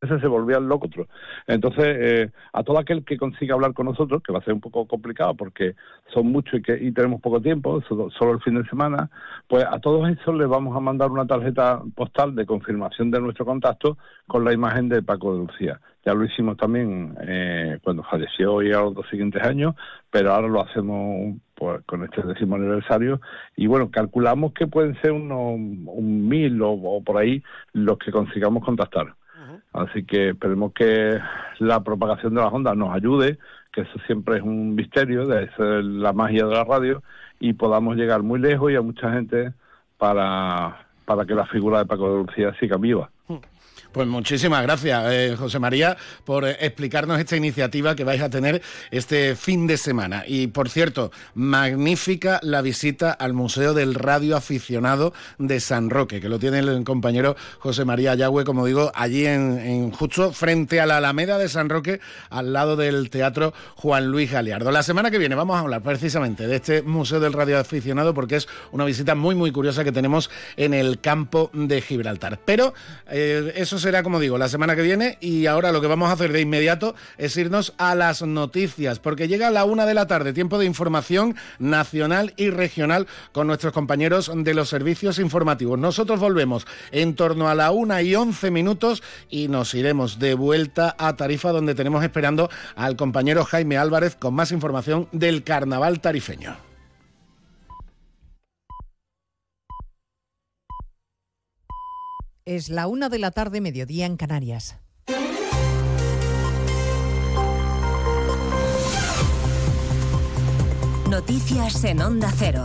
se 0.00 0.26
volvía 0.26 0.60
loco 0.60 0.86
otro. 0.86 1.08
Entonces, 1.46 1.84
eh, 1.88 2.30
a 2.52 2.62
todo 2.62 2.78
aquel 2.78 3.04
que 3.04 3.16
consiga 3.16 3.54
hablar 3.54 3.72
con 3.74 3.86
nosotros, 3.86 4.22
que 4.22 4.32
va 4.32 4.38
a 4.38 4.44
ser 4.44 4.54
un 4.54 4.60
poco 4.60 4.86
complicado 4.86 5.34
porque 5.34 5.74
son 6.14 6.28
muchos 6.28 6.60
y, 6.60 6.62
que, 6.62 6.78
y 6.80 6.92
tenemos 6.92 7.20
poco 7.20 7.40
tiempo, 7.40 7.82
solo, 7.82 8.32
el 8.32 8.40
fin 8.40 8.54
de 8.54 8.68
semana, 8.68 9.10
pues 9.48 9.64
a 9.68 9.78
todos 9.80 10.08
esos 10.08 10.34
les 10.36 10.48
vamos 10.48 10.76
a 10.76 10.80
mandar 10.80 11.10
una 11.10 11.26
tarjeta 11.26 11.82
postal 11.94 12.34
de 12.34 12.46
confirmación 12.46 13.10
de 13.10 13.20
nuestro 13.20 13.44
contacto 13.44 13.98
con 14.26 14.44
la 14.44 14.52
imagen 14.52 14.88
de 14.88 15.02
Paco 15.02 15.32
de 15.32 15.46
Lucía. 15.46 15.80
Ya 16.06 16.14
lo 16.14 16.24
hicimos 16.24 16.56
también 16.56 17.16
eh, 17.20 17.78
cuando 17.82 18.02
falleció 18.04 18.62
y 18.62 18.72
a 18.72 18.80
los 18.80 18.94
dos 18.94 19.06
siguientes 19.10 19.42
años, 19.42 19.74
pero 20.10 20.32
ahora 20.32 20.48
lo 20.48 20.62
hacemos 20.62 21.36
pues, 21.54 21.82
con 21.84 22.04
este 22.04 22.22
décimo 22.22 22.54
aniversario 22.54 23.20
y 23.56 23.66
bueno, 23.66 23.90
calculamos 23.90 24.52
que 24.52 24.68
pueden 24.68 24.98
ser 25.02 25.12
unos 25.12 25.54
un 25.54 26.28
mil 26.28 26.62
o 26.62 27.02
por 27.04 27.18
ahí 27.18 27.42
los 27.72 27.98
que 27.98 28.12
consigamos 28.12 28.64
contactar. 28.64 29.14
Así 29.78 30.04
que 30.04 30.30
esperemos 30.30 30.72
que 30.72 31.18
la 31.58 31.84
propagación 31.84 32.34
de 32.34 32.42
las 32.42 32.52
ondas 32.52 32.76
nos 32.76 32.94
ayude, 32.94 33.38
que 33.72 33.82
eso 33.82 33.98
siempre 34.06 34.38
es 34.38 34.42
un 34.42 34.74
misterio, 34.74 35.26
de 35.26 35.48
la 35.82 36.12
magia 36.12 36.46
de 36.46 36.54
la 36.54 36.64
radio, 36.64 37.02
y 37.38 37.52
podamos 37.52 37.96
llegar 37.96 38.22
muy 38.22 38.40
lejos 38.40 38.72
y 38.72 38.76
a 38.76 38.82
mucha 38.82 39.12
gente 39.12 39.52
para, 39.96 40.86
para 41.04 41.24
que 41.24 41.34
la 41.34 41.46
figura 41.46 41.78
de 41.78 41.86
Paco 41.86 42.10
de 42.10 42.24
Lucía 42.24 42.54
siga 42.58 42.76
viva. 42.76 43.10
Pues 43.92 44.06
muchísimas 44.06 44.62
gracias, 44.62 45.02
eh, 45.08 45.34
José 45.38 45.58
María, 45.58 45.96
por 46.24 46.46
explicarnos 46.46 47.18
esta 47.18 47.36
iniciativa 47.36 47.96
que 47.96 48.04
vais 48.04 48.20
a 48.20 48.28
tener 48.28 48.60
este 48.90 49.34
fin 49.34 49.66
de 49.66 49.78
semana. 49.78 50.24
Y 50.26 50.48
por 50.48 50.68
cierto, 50.68 51.10
magnífica 51.34 52.38
la 52.42 52.60
visita 52.60 53.10
al 53.10 53.32
Museo 53.32 53.72
del 53.72 53.94
Radio 53.94 54.36
Aficionado 54.36 55.14
de 55.38 55.58
San 55.60 55.88
Roque, 55.88 56.20
que 56.20 56.28
lo 56.28 56.38
tiene 56.38 56.58
el 56.58 56.84
compañero 56.84 57.34
José 57.60 57.86
María 57.86 58.14
Yagüe, 58.14 58.44
como 58.44 58.66
digo, 58.66 58.92
allí 58.94 59.24
en, 59.24 59.90
justo 59.90 60.32
frente 60.32 60.80
a 60.80 60.86
la 60.86 60.98
Alameda 60.98 61.38
de 61.38 61.48
San 61.48 61.70
Roque, 61.70 62.00
al 62.28 62.52
lado 62.52 62.76
del 62.76 63.08
Teatro 63.08 63.54
Juan 63.76 64.08
Luis 64.08 64.30
Galeardo. 64.30 64.70
La 64.70 64.82
semana 64.82 65.10
que 65.10 65.18
viene 65.18 65.34
vamos 65.34 65.56
a 65.56 65.60
hablar 65.60 65.82
precisamente 65.82 66.46
de 66.46 66.56
este 66.56 66.82
Museo 66.82 67.20
del 67.20 67.32
Radio 67.32 67.58
Aficionado 67.58 68.12
porque 68.12 68.36
es 68.36 68.48
una 68.70 68.84
visita 68.84 69.14
muy 69.14 69.34
muy 69.34 69.50
curiosa 69.50 69.82
que 69.82 69.92
tenemos 69.92 70.30
en 70.56 70.74
el 70.74 71.00
campo 71.00 71.50
de 71.54 71.80
Gibraltar. 71.80 72.38
Pero 72.44 72.74
eh, 73.10 73.54
eso 73.56 73.77
será, 73.78 74.02
como 74.02 74.20
digo, 74.20 74.38
la 74.38 74.48
semana 74.48 74.76
que 74.76 74.82
viene 74.82 75.18
y 75.20 75.46
ahora 75.46 75.72
lo 75.72 75.80
que 75.80 75.86
vamos 75.86 76.10
a 76.10 76.12
hacer 76.12 76.32
de 76.32 76.40
inmediato 76.40 76.94
es 77.16 77.36
irnos 77.36 77.74
a 77.78 77.94
las 77.94 78.22
noticias, 78.22 78.98
porque 78.98 79.28
llega 79.28 79.50
la 79.50 79.64
una 79.64 79.86
de 79.86 79.94
la 79.94 80.06
tarde, 80.06 80.32
tiempo 80.32 80.58
de 80.58 80.66
información 80.66 81.36
nacional 81.58 82.34
y 82.36 82.50
regional 82.50 83.06
con 83.32 83.46
nuestros 83.46 83.72
compañeros 83.72 84.30
de 84.34 84.54
los 84.54 84.68
servicios 84.68 85.18
informativos. 85.18 85.78
Nosotros 85.78 86.20
volvemos 86.20 86.66
en 86.90 87.14
torno 87.14 87.48
a 87.48 87.54
la 87.54 87.70
una 87.70 88.02
y 88.02 88.14
once 88.14 88.50
minutos 88.50 89.02
y 89.30 89.48
nos 89.48 89.74
iremos 89.74 90.18
de 90.18 90.34
vuelta 90.34 90.94
a 90.98 91.16
Tarifa, 91.16 91.52
donde 91.52 91.74
tenemos 91.74 92.02
esperando 92.04 92.50
al 92.76 92.96
compañero 92.96 93.44
Jaime 93.44 93.76
Álvarez 93.76 94.16
con 94.16 94.34
más 94.34 94.52
información 94.52 95.08
del 95.12 95.44
carnaval 95.44 96.00
tarifeño. 96.00 96.67
Es 102.48 102.70
la 102.70 102.86
una 102.86 103.10
de 103.10 103.18
la 103.18 103.30
tarde, 103.30 103.60
mediodía 103.60 104.06
en 104.06 104.16
Canarias. 104.16 104.78
Noticias 111.10 111.84
en 111.84 112.00
Onda 112.00 112.32
Cero. 112.34 112.64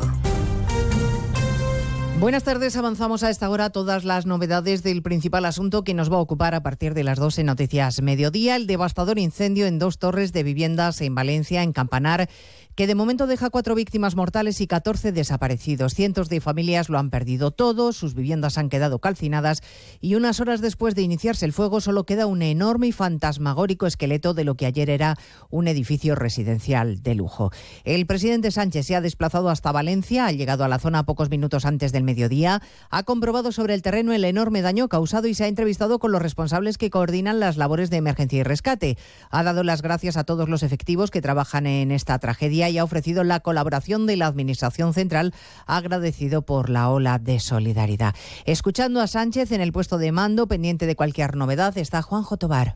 Buenas 2.21 2.45
tardes, 2.45 2.77
avanzamos 2.77 3.23
a 3.23 3.29
esta 3.29 3.49
hora 3.49 3.71
todas 3.71 4.05
las 4.05 4.25
novedades 4.25 4.81
del 4.81 5.01
principal 5.01 5.43
asunto 5.43 5.83
que 5.83 5.93
nos 5.93 6.09
va 6.09 6.15
a 6.15 6.21
ocupar 6.21 6.55
a 6.55 6.63
partir 6.63 6.93
de 6.93 7.03
las 7.03 7.19
12 7.19 7.41
en 7.41 7.47
Noticias 7.47 8.01
Mediodía, 8.01 8.55
el 8.55 8.65
devastador 8.65 9.19
incendio 9.19 9.65
en 9.65 9.77
dos 9.77 9.97
torres 9.97 10.31
de 10.31 10.43
viviendas 10.43 11.01
en 11.01 11.15
Valencia, 11.15 11.63
en 11.63 11.73
Campanar 11.73 12.29
que 12.75 12.87
de 12.87 12.95
momento 12.95 13.27
deja 13.27 13.49
cuatro 13.49 13.75
víctimas 13.75 14.15
mortales 14.15 14.59
y 14.61 14.67
14 14.67 15.11
desaparecidos. 15.11 15.93
Cientos 15.93 16.29
de 16.29 16.41
familias 16.41 16.89
lo 16.89 16.97
han 16.97 17.09
perdido 17.09 17.51
todo, 17.51 17.93
sus 17.93 18.15
viviendas 18.15 18.57
han 18.57 18.69
quedado 18.69 18.99
calcinadas 18.99 19.61
y 20.01 20.15
unas 20.15 20.39
horas 20.39 20.61
después 20.61 20.95
de 20.95 21.03
iniciarse 21.03 21.45
el 21.45 21.53
fuego 21.53 21.81
solo 21.81 22.05
queda 22.05 22.25
un 22.25 22.41
enorme 22.41 22.87
y 22.87 22.91
fantasmagórico 22.91 23.85
esqueleto 23.85 24.33
de 24.33 24.43
lo 24.43 24.55
que 24.55 24.65
ayer 24.65 24.89
era 24.89 25.17
un 25.49 25.67
edificio 25.67 26.15
residencial 26.15 27.03
de 27.03 27.15
lujo. 27.15 27.51
El 27.83 28.05
presidente 28.07 28.49
Sánchez 28.49 28.87
se 28.87 28.95
ha 28.95 29.01
desplazado 29.01 29.49
hasta 29.49 29.71
Valencia, 29.71 30.25
ha 30.25 30.31
llegado 30.31 30.63
a 30.63 30.67
la 30.67 30.79
zona 30.79 31.05
pocos 31.05 31.29
minutos 31.29 31.65
antes 31.65 31.91
del 31.91 32.03
mediodía, 32.03 32.61
ha 32.89 33.03
comprobado 33.03 33.51
sobre 33.51 33.75
el 33.75 33.81
terreno 33.81 34.13
el 34.13 34.25
enorme 34.25 34.61
daño 34.61 34.89
causado 34.89 35.27
y 35.27 35.35
se 35.35 35.43
ha 35.43 35.47
entrevistado 35.47 35.99
con 35.99 36.11
los 36.11 36.21
responsables 36.21 36.77
que 36.77 36.89
coordinan 36.89 37.39
las 37.39 37.57
labores 37.57 37.89
de 37.89 37.97
emergencia 37.97 38.39
y 38.39 38.43
rescate. 38.43 38.97
Ha 39.29 39.43
dado 39.43 39.63
las 39.63 39.81
gracias 39.81 40.17
a 40.17 40.23
todos 40.23 40.49
los 40.49 40.63
efectivos 40.63 41.11
que 41.11 41.21
trabajan 41.21 41.67
en 41.67 41.91
esta 41.91 42.17
tragedia 42.19 42.62
y 42.69 42.77
ha 42.77 42.83
ofrecido 42.83 43.23
la 43.23 43.39
colaboración 43.39 44.05
de 44.05 44.17
la 44.17 44.27
Administración 44.27 44.93
Central, 44.93 45.33
agradecido 45.65 46.43
por 46.43 46.69
la 46.69 46.89
ola 46.89 47.19
de 47.19 47.39
solidaridad. 47.39 48.15
Escuchando 48.45 49.01
a 49.01 49.07
Sánchez 49.07 49.51
en 49.51 49.61
el 49.61 49.71
puesto 49.71 49.97
de 49.97 50.11
mando, 50.11 50.47
pendiente 50.47 50.85
de 50.85 50.95
cualquier 50.95 51.35
novedad, 51.35 51.77
está 51.77 52.01
Juanjo 52.01 52.37
Tobar. 52.37 52.75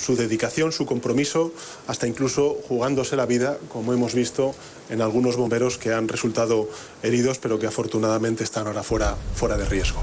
su 0.00 0.16
dedicación, 0.16 0.72
su 0.72 0.86
compromiso, 0.86 1.52
hasta 1.86 2.06
incluso 2.06 2.56
jugándose 2.66 3.16
la 3.16 3.26
vida, 3.26 3.58
como 3.72 3.92
hemos 3.92 4.14
visto 4.14 4.54
en 4.88 5.02
algunos 5.02 5.36
bomberos 5.36 5.78
que 5.78 5.92
han 5.92 6.08
resultado 6.08 6.68
heridos, 7.02 7.38
pero 7.38 7.58
que 7.58 7.66
afortunadamente 7.66 8.44
están 8.44 8.66
ahora 8.66 8.82
fuera, 8.82 9.16
fuera 9.34 9.56
de 9.56 9.66
riesgo. 9.66 10.02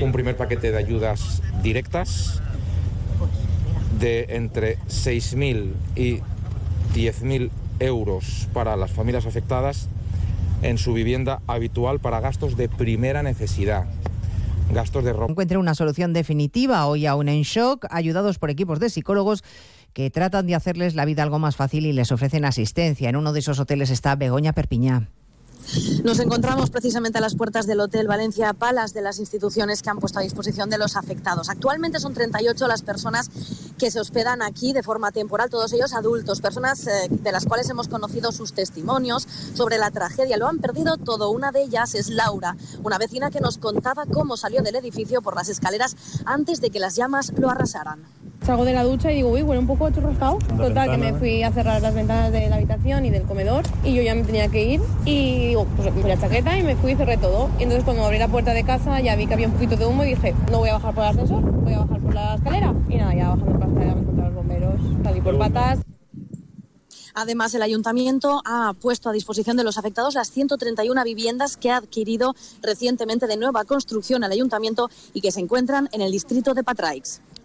un 0.00 0.12
primer 0.12 0.36
paquete 0.36 0.70
de 0.70 0.78
ayudas 0.78 1.42
directas 1.62 2.40
de 3.98 4.26
entre 4.30 4.78
6.000 4.88 5.72
y 5.96 6.20
10.000 6.94 7.50
euros 7.80 8.48
para 8.52 8.76
las 8.76 8.90
familias 8.92 9.26
afectadas 9.26 9.88
en 10.62 10.78
su 10.78 10.92
vivienda 10.92 11.40
habitual 11.46 12.00
para 12.00 12.20
gastos 12.20 12.56
de 12.56 12.68
primera 12.68 13.22
necesidad. 13.22 13.86
Gastos 14.72 15.04
de 15.04 15.12
ropa. 15.12 15.32
Encuentre 15.32 15.56
una 15.56 15.74
solución 15.74 16.12
definitiva 16.12 16.86
hoy 16.86 17.06
aún 17.06 17.28
en 17.28 17.42
shock, 17.42 17.86
ayudados 17.90 18.38
por 18.38 18.50
equipos 18.50 18.80
de 18.80 18.90
psicólogos 18.90 19.42
que 19.94 20.10
tratan 20.10 20.46
de 20.46 20.54
hacerles 20.54 20.94
la 20.94 21.06
vida 21.06 21.22
algo 21.22 21.38
más 21.38 21.56
fácil 21.56 21.86
y 21.86 21.92
les 21.92 22.12
ofrecen 22.12 22.44
asistencia. 22.44 23.08
En 23.08 23.16
uno 23.16 23.32
de 23.32 23.40
esos 23.40 23.58
hoteles 23.58 23.90
está 23.90 24.14
Begoña 24.14 24.52
Perpiñá. 24.52 25.08
Nos 26.02 26.18
encontramos 26.18 26.70
precisamente 26.70 27.18
a 27.18 27.20
las 27.20 27.34
puertas 27.34 27.66
del 27.66 27.80
Hotel 27.80 28.06
Valencia 28.06 28.52
Palas 28.54 28.94
de 28.94 29.02
las 29.02 29.18
instituciones 29.18 29.82
que 29.82 29.90
han 29.90 29.98
puesto 29.98 30.18
a 30.18 30.22
disposición 30.22 30.70
de 30.70 30.78
los 30.78 30.96
afectados. 30.96 31.50
Actualmente 31.50 32.00
son 32.00 32.14
38 32.14 32.66
las 32.66 32.82
personas 32.82 33.30
que 33.76 33.90
se 33.90 34.00
hospedan 34.00 34.40
aquí 34.42 34.72
de 34.72 34.82
forma 34.82 35.12
temporal, 35.12 35.50
todos 35.50 35.72
ellos 35.72 35.92
adultos, 35.92 36.40
personas 36.40 36.86
eh, 36.86 37.08
de 37.10 37.32
las 37.32 37.44
cuales 37.44 37.68
hemos 37.68 37.88
conocido 37.88 38.32
sus 38.32 38.52
testimonios 38.52 39.26
sobre 39.54 39.78
la 39.78 39.90
tragedia. 39.90 40.36
Lo 40.36 40.48
han 40.48 40.58
perdido 40.58 40.96
todo. 40.96 41.30
Una 41.30 41.52
de 41.52 41.62
ellas 41.62 41.94
es 41.94 42.08
Laura, 42.08 42.56
una 42.82 42.98
vecina 42.98 43.30
que 43.30 43.40
nos 43.40 43.58
contaba 43.58 44.06
cómo 44.06 44.36
salió 44.36 44.62
del 44.62 44.76
edificio 44.76 45.22
por 45.22 45.36
las 45.36 45.48
escaleras 45.48 45.96
antes 46.24 46.60
de 46.60 46.70
que 46.70 46.80
las 46.80 46.96
llamas 46.96 47.32
lo 47.36 47.50
arrasaran. 47.50 48.06
Salgo 48.44 48.64
de 48.64 48.72
la 48.72 48.82
ducha 48.82 49.12
y 49.12 49.16
digo, 49.16 49.30
uy, 49.30 49.42
huele 49.42 49.60
un 49.60 49.66
poco 49.66 49.90
churrascado. 49.90 50.38
Total, 50.56 50.90
que 50.90 50.96
me 50.96 51.12
fui 51.14 51.42
a 51.42 51.52
cerrar 51.52 51.82
las 51.82 51.94
ventanas 51.94 52.32
de 52.32 52.48
la 52.48 52.56
habitación 52.56 53.04
y 53.04 53.10
del 53.10 53.24
comedor 53.24 53.64
y 53.84 53.94
yo 53.94 54.02
ya 54.02 54.14
me 54.14 54.22
tenía 54.22 54.48
que 54.48 54.64
ir 54.64 54.80
y 55.04 55.48
digo, 55.48 55.66
pues 55.76 55.94
me 55.94 56.02
la 56.02 56.18
chaqueta 56.18 56.56
y 56.56 56.62
me 56.62 56.76
fui 56.76 56.92
y 56.92 56.96
cerré 56.96 57.18
todo. 57.18 57.50
Y 57.58 57.64
entonces 57.64 57.84
cuando 57.84 58.04
abrí 58.04 58.18
la 58.18 58.28
puerta 58.28 58.54
de 58.54 58.64
casa 58.64 59.00
ya 59.00 59.16
vi 59.16 59.26
que 59.26 59.34
había 59.34 59.48
un 59.48 59.54
poquito 59.54 59.76
de 59.76 59.86
humo 59.86 60.04
y 60.04 60.10
dije, 60.10 60.34
no 60.50 60.58
voy 60.58 60.70
a 60.70 60.74
bajar 60.74 60.94
por 60.94 61.04
el 61.04 61.10
ascensor, 61.10 61.42
voy 61.42 61.74
a 61.74 61.80
bajar 61.80 62.00
por 62.00 62.14
la 62.14 62.34
escalera. 62.36 62.74
Y 62.88 62.96
nada, 62.96 63.14
ya 63.14 63.28
bajando 63.28 63.52
por 63.52 63.60
la 63.60 63.66
escalera 63.66 63.94
me 63.94 64.00
encontré 64.00 64.24
los 64.24 64.34
bomberos, 64.34 64.80
salí 65.02 65.20
por 65.20 65.38
patas. 65.38 65.80
Además, 67.20 67.52
el 67.54 67.62
ayuntamiento 67.62 68.42
ha 68.44 68.74
puesto 68.80 69.10
a 69.10 69.12
disposición 69.12 69.56
de 69.56 69.64
los 69.64 69.76
afectados 69.76 70.14
las 70.14 70.30
131 70.30 71.02
viviendas 71.02 71.56
que 71.56 71.70
ha 71.70 71.78
adquirido 71.78 72.36
recientemente 72.62 73.26
de 73.26 73.36
nueva 73.36 73.64
construcción 73.64 74.22
al 74.22 74.30
ayuntamiento 74.30 74.88
y 75.12 75.20
que 75.20 75.32
se 75.32 75.40
encuentran 75.40 75.88
en 75.90 76.00
el 76.00 76.12
distrito 76.12 76.54
de 76.54 76.62
Patraix. 76.62 77.20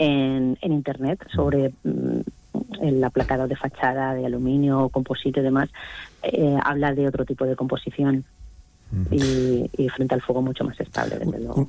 en, 0.00 0.56
en 0.62 0.72
Internet 0.72 1.26
sobre 1.34 1.74
mm, 1.84 2.20
el 2.80 3.04
aplacado 3.04 3.46
de 3.46 3.54
fachada 3.54 4.14
de 4.14 4.24
aluminio, 4.24 4.88
composite 4.88 5.40
y 5.40 5.42
demás, 5.42 5.68
eh, 6.22 6.56
habla 6.64 6.94
de 6.94 7.06
otro 7.06 7.26
tipo 7.26 7.44
de 7.44 7.54
composición. 7.54 8.24
Y, 9.12 9.88
frente 9.94 10.14
al 10.16 10.20
fuego 10.20 10.42
mucho 10.42 10.64
más 10.64 10.80
estable, 10.80 11.16
desde 11.16 11.38
luego. 11.38 11.68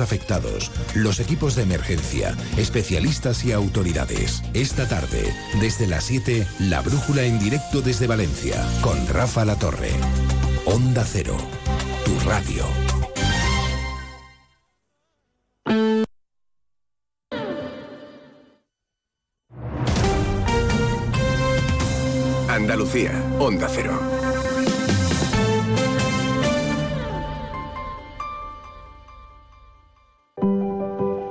afectados, 0.00 0.70
los 0.94 1.20
equipos 1.20 1.54
de 1.54 1.62
emergencia, 1.62 2.36
especialistas 2.56 3.44
y 3.44 3.52
autoridades. 3.52 4.42
Esta 4.52 4.88
tarde, 4.88 5.32
desde 5.60 5.86
las 5.86 6.04
7, 6.04 6.46
La 6.58 6.80
Brújula 6.80 7.22
en 7.22 7.38
directo 7.38 7.80
desde 7.80 8.06
Valencia, 8.06 8.66
con 8.82 9.06
Rafa 9.08 9.44
La 9.44 9.56
Torre. 9.56 9.90
Onda 10.64 11.04
Cero, 11.04 11.36
tu 12.04 12.18
radio. 12.28 12.64
Andalucía, 22.48 23.12
Onda 23.38 23.68
Cero. 23.70 24.35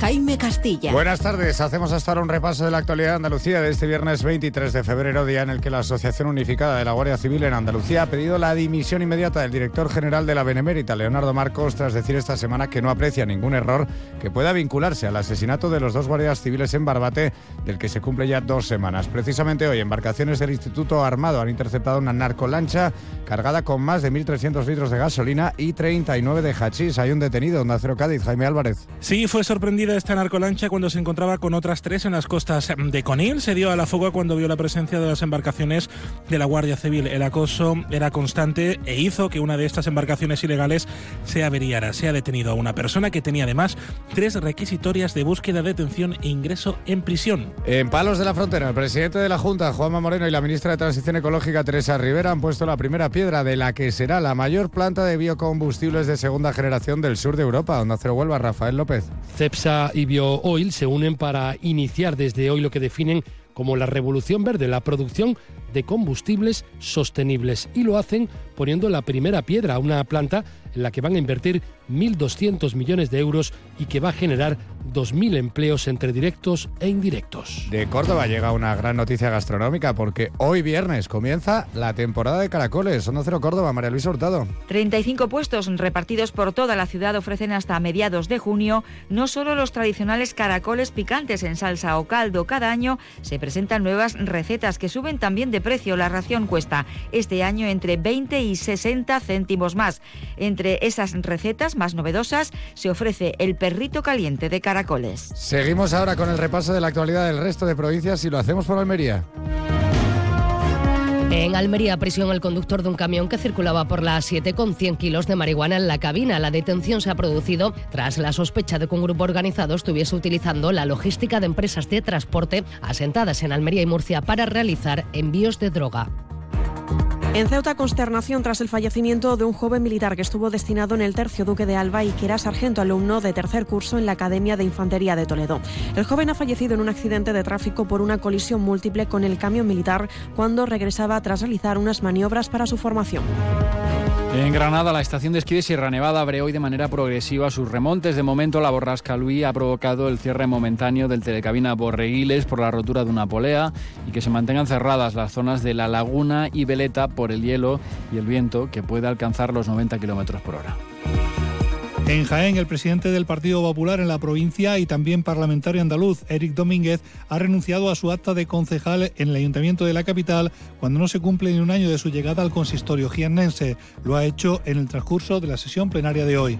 Jaime 0.00 0.36
Castilla. 0.38 0.92
Buenas 0.92 1.20
tardes. 1.20 1.60
Hacemos 1.60 1.92
hasta 1.92 2.10
ahora 2.10 2.22
un 2.22 2.28
repaso 2.28 2.64
de 2.64 2.70
la 2.70 2.78
actualidad 2.78 3.10
de 3.10 3.16
Andalucía 3.16 3.60
de 3.60 3.70
este 3.70 3.86
viernes 3.86 4.22
23 4.22 4.72
de 4.72 4.82
febrero, 4.82 5.24
día 5.24 5.42
en 5.42 5.50
el 5.50 5.60
que 5.60 5.70
la 5.70 5.80
Asociación 5.80 6.28
Unificada 6.28 6.78
de 6.78 6.84
la 6.84 6.92
Guardia 6.92 7.16
Civil 7.16 7.44
en 7.44 7.54
Andalucía 7.54 8.02
ha 8.02 8.06
pedido 8.06 8.38
la 8.38 8.54
dimisión 8.54 9.02
inmediata 9.02 9.40
del 9.40 9.52
director 9.52 9.88
general 9.90 10.26
de 10.26 10.34
la 10.34 10.42
Benemérita, 10.42 10.96
Leonardo 10.96 11.32
Marcos, 11.32 11.76
tras 11.76 11.94
decir 11.94 12.16
esta 12.16 12.36
semana 12.36 12.68
que 12.68 12.82
no 12.82 12.90
aprecia 12.90 13.26
ningún 13.26 13.54
error 13.54 13.86
que 14.20 14.30
pueda 14.30 14.52
vincularse 14.52 15.06
al 15.06 15.16
asesinato 15.16 15.70
de 15.70 15.80
los 15.80 15.92
dos 15.92 16.08
guardias 16.08 16.40
civiles 16.40 16.74
en 16.74 16.84
Barbate, 16.84 17.32
del 17.64 17.78
que 17.78 17.88
se 17.88 18.00
cumple 18.00 18.26
ya 18.26 18.40
dos 18.40 18.66
semanas. 18.66 19.08
Precisamente 19.08 19.68
hoy, 19.68 19.80
embarcaciones 19.80 20.38
del 20.38 20.50
Instituto 20.50 21.04
Armado 21.04 21.40
han 21.40 21.48
interceptado 21.48 21.98
una 21.98 22.12
narcolancha 22.12 22.92
cargada 23.24 23.62
con 23.62 23.80
más 23.80 24.02
de 24.02 24.12
1.300 24.12 24.66
litros 24.66 24.90
de 24.90 24.98
gasolina 24.98 25.52
y 25.56 25.72
39 25.72 26.42
de 26.42 26.54
hachís. 26.54 26.98
Hay 26.98 27.10
un 27.10 27.20
detenido, 27.20 27.62
en 27.62 27.72
Cero 27.78 27.96
Cádiz, 27.96 28.22
Jaime 28.22 28.46
Álvarez. 28.46 28.88
Sí, 29.00 29.26
fue 29.26 29.44
sorprendida 29.82 29.98
esta 29.98 30.14
narcolancha 30.14 30.68
cuando 30.68 30.90
se 30.90 31.00
encontraba 31.00 31.38
con 31.38 31.54
otras 31.54 31.82
tres 31.82 32.04
en 32.04 32.12
las 32.12 32.28
costas 32.28 32.72
de 32.76 33.02
Conil. 33.02 33.40
Se 33.40 33.52
dio 33.54 33.70
a 33.70 33.76
la 33.76 33.86
fuga 33.86 34.12
cuando 34.12 34.36
vio 34.36 34.46
la 34.46 34.56
presencia 34.56 35.00
de 35.00 35.06
las 35.06 35.22
embarcaciones 35.22 35.90
de 36.28 36.38
la 36.38 36.44
Guardia 36.44 36.76
Civil. 36.76 37.08
El 37.08 37.22
acoso 37.22 37.74
era 37.90 38.12
constante 38.12 38.78
e 38.84 39.00
hizo 39.00 39.28
que 39.28 39.40
una 39.40 39.56
de 39.56 39.64
estas 39.64 39.88
embarcaciones 39.88 40.44
ilegales 40.44 40.86
se 41.24 41.42
averiara. 41.42 41.92
Se 41.94 42.06
ha 42.06 42.12
detenido 42.12 42.52
a 42.52 42.54
una 42.54 42.76
persona 42.76 43.10
que 43.10 43.22
tenía 43.22 43.42
además 43.42 43.76
tres 44.14 44.34
requisitorias 44.34 45.14
de 45.14 45.24
búsqueda, 45.24 45.62
detención 45.62 46.14
e 46.22 46.28
ingreso 46.28 46.78
en 46.86 47.02
prisión. 47.02 47.52
En 47.66 47.90
Palos 47.90 48.18
de 48.18 48.24
la 48.24 48.34
Frontera, 48.34 48.68
el 48.68 48.74
presidente 48.74 49.18
de 49.18 49.28
la 49.28 49.38
Junta, 49.38 49.72
Juanma 49.72 50.00
Moreno, 50.00 50.28
y 50.28 50.30
la 50.30 50.40
ministra 50.40 50.72
de 50.72 50.76
Transición 50.76 51.16
Ecológica, 51.16 51.64
Teresa 51.64 51.98
Rivera, 51.98 52.30
han 52.30 52.40
puesto 52.40 52.66
la 52.66 52.76
primera 52.76 53.08
piedra 53.08 53.42
de 53.42 53.56
la 53.56 53.72
que 53.72 53.90
será 53.90 54.20
la 54.20 54.36
mayor 54.36 54.70
planta 54.70 55.04
de 55.04 55.16
biocombustibles 55.16 56.06
de 56.06 56.16
segunda 56.16 56.52
generación 56.52 57.00
del 57.00 57.16
sur 57.16 57.36
de 57.36 57.42
Europa. 57.42 57.78
Donde 57.78 57.96
Cero 57.98 58.14
Huelva, 58.14 58.38
Rafael 58.38 58.76
López. 58.76 59.06
CEPSA 59.36 59.71
y 59.94 60.04
BioOil 60.04 60.72
se 60.72 60.86
unen 60.86 61.16
para 61.16 61.56
iniciar 61.62 62.16
desde 62.16 62.50
hoy 62.50 62.60
lo 62.60 62.70
que 62.70 62.80
definen 62.80 63.22
como 63.54 63.76
la 63.76 63.86
revolución 63.86 64.44
verde, 64.44 64.68
la 64.68 64.80
producción 64.80 65.36
de 65.72 65.82
combustibles 65.82 66.64
sostenibles. 66.78 67.68
Y 67.74 67.82
lo 67.82 67.98
hacen 67.98 68.28
poniendo 68.56 68.88
la 68.88 69.02
primera 69.02 69.42
piedra 69.42 69.78
una 69.78 70.02
planta 70.04 70.44
en 70.74 70.82
la 70.82 70.90
que 70.90 71.00
van 71.00 71.14
a 71.14 71.18
invertir 71.18 71.62
1.200 71.90 72.74
millones 72.74 73.10
de 73.10 73.18
euros 73.18 73.52
y 73.78 73.86
que 73.86 74.00
va 74.00 74.10
a 74.10 74.12
generar 74.12 74.58
2.000 74.92 75.36
empleos 75.36 75.88
entre 75.88 76.12
directos 76.12 76.68
e 76.80 76.88
indirectos. 76.88 77.68
De 77.70 77.86
Córdoba 77.86 78.26
llega 78.26 78.52
una 78.52 78.74
gran 78.74 78.96
noticia 78.96 79.30
gastronómica 79.30 79.94
porque 79.94 80.32
hoy 80.38 80.62
viernes 80.62 81.08
comienza 81.08 81.68
la 81.74 81.94
temporada 81.94 82.40
de 82.40 82.48
caracoles. 82.48 83.04
Son 83.04 83.22
Cero 83.22 83.40
Córdoba, 83.40 83.72
María 83.72 83.90
Luisa 83.90 84.10
Hurtado. 84.10 84.46
35 84.66 85.28
puestos 85.28 85.66
repartidos 85.78 86.32
por 86.32 86.52
toda 86.52 86.76
la 86.76 86.86
ciudad 86.86 87.14
ofrecen 87.14 87.52
hasta 87.52 87.78
mediados 87.78 88.28
de 88.28 88.38
junio 88.38 88.84
no 89.08 89.28
solo 89.28 89.54
los 89.54 89.72
tradicionales 89.72 90.34
caracoles 90.34 90.90
picantes 90.90 91.42
en 91.42 91.56
salsa 91.56 91.98
o 91.98 92.06
caldo. 92.06 92.46
Cada 92.46 92.70
año 92.70 92.98
se 93.22 93.38
presentan 93.38 93.82
nuevas 93.82 94.14
recetas 94.14 94.78
que 94.78 94.88
suben 94.88 95.18
también 95.18 95.50
de 95.50 95.60
precio. 95.60 95.96
La 95.96 96.08
ración 96.08 96.46
cuesta 96.46 96.86
este 97.12 97.42
año 97.42 97.66
entre 97.66 97.96
20 97.96 98.42
y 98.42 98.56
60 98.56 99.20
céntimos 99.20 99.76
más. 99.76 100.02
Entre 100.36 100.78
esas 100.82 101.12
recetas 101.12 101.71
más 101.76 101.94
novedosas 101.94 102.50
se 102.74 102.90
ofrece 102.90 103.34
el 103.38 103.56
perrito 103.56 104.02
caliente 104.02 104.48
de 104.48 104.60
caracoles. 104.60 105.32
Seguimos 105.34 105.92
ahora 105.92 106.16
con 106.16 106.28
el 106.28 106.38
repaso 106.38 106.72
de 106.72 106.80
la 106.80 106.88
actualidad 106.88 107.26
del 107.26 107.38
resto 107.38 107.66
de 107.66 107.76
provincias 107.76 108.24
y 108.24 108.30
lo 108.30 108.38
hacemos 108.38 108.66
por 108.66 108.78
Almería. 108.78 109.24
En 111.32 111.56
Almería, 111.56 111.96
prisión 111.96 112.30
el 112.30 112.42
conductor 112.42 112.82
de 112.82 112.90
un 112.90 112.94
camión 112.94 113.26
que 113.26 113.38
circulaba 113.38 113.88
por 113.88 114.02
la 114.02 114.20
7 114.20 114.52
con 114.52 114.74
100 114.74 114.96
kilos 114.96 115.26
de 115.26 115.34
marihuana 115.34 115.76
en 115.76 115.88
la 115.88 115.96
cabina. 115.96 116.38
La 116.38 116.50
detención 116.50 117.00
se 117.00 117.08
ha 117.08 117.14
producido 117.14 117.72
tras 117.90 118.18
la 118.18 118.34
sospecha 118.34 118.78
de 118.78 118.86
que 118.86 118.94
un 118.94 119.02
grupo 119.02 119.24
organizado 119.24 119.74
estuviese 119.74 120.14
utilizando 120.14 120.72
la 120.72 120.84
logística 120.84 121.40
de 121.40 121.46
empresas 121.46 121.88
de 121.88 122.02
transporte 122.02 122.64
asentadas 122.82 123.42
en 123.42 123.52
Almería 123.52 123.80
y 123.80 123.86
Murcia 123.86 124.20
para 124.20 124.44
realizar 124.44 125.06
envíos 125.14 125.58
de 125.58 125.70
droga. 125.70 126.10
En 127.34 127.48
Ceuta, 127.48 127.74
consternación 127.74 128.42
tras 128.42 128.60
el 128.60 128.68
fallecimiento 128.68 129.38
de 129.38 129.44
un 129.44 129.54
joven 129.54 129.82
militar 129.82 130.16
que 130.16 130.22
estuvo 130.22 130.50
destinado 130.50 130.94
en 130.94 131.00
el 131.00 131.14
Tercio 131.14 131.46
Duque 131.46 131.64
de 131.64 131.76
Alba 131.76 132.04
y 132.04 132.10
que 132.10 132.26
era 132.26 132.36
sargento 132.36 132.82
alumno 132.82 133.22
de 133.22 133.32
tercer 133.32 133.64
curso 133.64 133.96
en 133.96 134.04
la 134.04 134.12
Academia 134.12 134.58
de 134.58 134.64
Infantería 134.64 135.16
de 135.16 135.24
Toledo. 135.24 135.58
El 135.96 136.04
joven 136.04 136.28
ha 136.28 136.34
fallecido 136.34 136.74
en 136.74 136.82
un 136.82 136.90
accidente 136.90 137.32
de 137.32 137.42
tráfico 137.42 137.88
por 137.88 138.02
una 138.02 138.18
colisión 138.18 138.60
múltiple 138.60 139.06
con 139.06 139.24
el 139.24 139.38
camión 139.38 139.66
militar 139.66 140.10
cuando 140.36 140.66
regresaba 140.66 141.22
tras 141.22 141.40
realizar 141.40 141.78
unas 141.78 142.02
maniobras 142.02 142.50
para 142.50 142.66
su 142.66 142.76
formación. 142.76 143.24
En 144.34 144.50
Granada, 144.50 144.94
la 144.94 145.02
estación 145.02 145.34
de 145.34 145.40
esquí 145.40 145.56
de 145.56 145.60
Sierra 145.60 145.90
Nevada 145.90 146.22
abre 146.22 146.40
hoy 146.40 146.52
de 146.52 146.58
manera 146.58 146.88
progresiva 146.88 147.50
sus 147.50 147.70
remontes. 147.70 148.16
De 148.16 148.22
momento, 148.22 148.62
la 148.62 148.70
borrasca 148.70 149.14
Luis 149.14 149.44
ha 149.44 149.52
provocado 149.52 150.08
el 150.08 150.18
cierre 150.18 150.46
momentáneo 150.46 151.06
del 151.06 151.22
telecabina 151.22 151.74
Borreguiles 151.74 152.46
por 152.46 152.58
la 152.58 152.70
rotura 152.70 153.04
de 153.04 153.10
una 153.10 153.26
polea 153.26 153.74
y 154.08 154.10
que 154.10 154.22
se 154.22 154.30
mantengan 154.30 154.66
cerradas 154.66 155.14
las 155.14 155.32
zonas 155.32 155.62
de 155.62 155.74
La 155.74 155.86
Laguna 155.86 156.48
y 156.50 156.64
Veleta 156.64 157.08
por 157.08 157.21
el 157.30 157.42
hielo 157.42 157.78
y 158.12 158.16
el 158.16 158.26
viento 158.26 158.70
que 158.72 158.82
puede 158.82 159.06
alcanzar 159.06 159.52
los 159.52 159.68
90 159.68 159.98
kilómetros 159.98 160.42
por 160.42 160.56
hora. 160.56 160.76
En 162.08 162.24
Jaén, 162.24 162.56
el 162.56 162.66
presidente 162.66 163.10
del 163.10 163.26
Partido 163.26 163.62
Popular 163.62 164.00
en 164.00 164.08
la 164.08 164.18
provincia 164.18 164.78
y 164.78 164.86
también 164.86 165.22
parlamentario 165.22 165.80
andaluz, 165.80 166.24
Eric 166.28 166.52
Domínguez, 166.52 167.00
ha 167.28 167.38
renunciado 167.38 167.90
a 167.90 167.94
su 167.94 168.10
acta 168.10 168.34
de 168.34 168.46
concejal 168.46 169.12
en 169.16 169.28
el 169.28 169.36
ayuntamiento 169.36 169.84
de 169.84 169.92
la 169.92 170.02
capital 170.02 170.50
cuando 170.80 170.98
no 170.98 171.06
se 171.06 171.20
cumple 171.20 171.52
ni 171.52 171.60
un 171.60 171.70
año 171.70 171.88
de 171.88 171.98
su 171.98 172.10
llegada 172.10 172.42
al 172.42 172.50
consistorio 172.50 173.08
jiennense. 173.08 173.76
Lo 174.04 174.16
ha 174.16 174.24
hecho 174.24 174.60
en 174.64 174.78
el 174.78 174.88
transcurso 174.88 175.40
de 175.40 175.46
la 175.46 175.56
sesión 175.56 175.90
plenaria 175.90 176.26
de 176.26 176.36
hoy. 176.36 176.58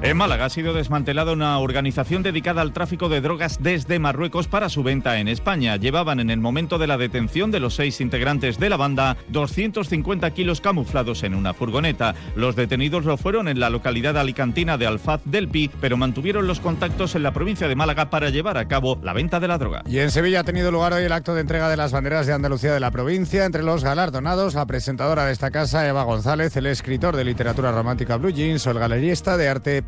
En 0.00 0.16
Málaga 0.16 0.44
ha 0.44 0.48
sido 0.48 0.74
desmantelada 0.74 1.32
una 1.32 1.58
organización 1.58 2.22
dedicada 2.22 2.62
al 2.62 2.72
tráfico 2.72 3.08
de 3.08 3.20
drogas 3.20 3.58
desde 3.60 3.98
Marruecos 3.98 4.46
para 4.46 4.68
su 4.68 4.84
venta 4.84 5.18
en 5.18 5.26
España. 5.26 5.74
Llevaban 5.74 6.20
en 6.20 6.30
el 6.30 6.38
momento 6.38 6.78
de 6.78 6.86
la 6.86 6.96
detención 6.96 7.50
de 7.50 7.58
los 7.58 7.74
seis 7.74 8.00
integrantes 8.00 8.60
de 8.60 8.70
la 8.70 8.76
banda 8.76 9.16
250 9.30 10.30
kilos 10.30 10.60
camuflados 10.60 11.24
en 11.24 11.34
una 11.34 11.52
furgoneta. 11.52 12.14
Los 12.36 12.54
detenidos 12.54 13.04
lo 13.04 13.16
fueron 13.16 13.48
en 13.48 13.58
la 13.58 13.70
localidad 13.70 14.16
alicantina 14.16 14.78
de 14.78 14.86
Alfaz 14.86 15.20
del 15.24 15.48
Pi, 15.48 15.68
pero 15.80 15.96
mantuvieron 15.96 16.46
los 16.46 16.60
contactos 16.60 17.16
en 17.16 17.24
la 17.24 17.32
provincia 17.32 17.66
de 17.66 17.74
Málaga 17.74 18.08
para 18.08 18.30
llevar 18.30 18.56
a 18.56 18.68
cabo 18.68 19.00
la 19.02 19.12
venta 19.12 19.40
de 19.40 19.48
la 19.48 19.58
droga. 19.58 19.82
Y 19.84 19.98
en 19.98 20.12
Sevilla 20.12 20.40
ha 20.40 20.44
tenido 20.44 20.70
lugar 20.70 20.92
hoy 20.92 21.02
el 21.02 21.12
acto 21.12 21.34
de 21.34 21.40
entrega 21.40 21.68
de 21.68 21.76
las 21.76 21.90
banderas 21.90 22.24
de 22.28 22.34
Andalucía 22.34 22.72
de 22.72 22.80
la 22.80 22.92
provincia. 22.92 23.44
Entre 23.44 23.64
los 23.64 23.82
galardonados, 23.82 24.54
la 24.54 24.66
presentadora 24.66 25.24
de 25.24 25.32
esta 25.32 25.50
casa, 25.50 25.88
Eva 25.88 26.04
González, 26.04 26.56
el 26.56 26.66
escritor 26.66 27.16
de 27.16 27.24
literatura 27.24 27.72
romántica 27.72 28.16
Blue 28.16 28.30
Jeans 28.30 28.64
o 28.68 28.70
el 28.70 28.78
galerista 28.78 29.36
de 29.36 29.48
arte 29.48 29.87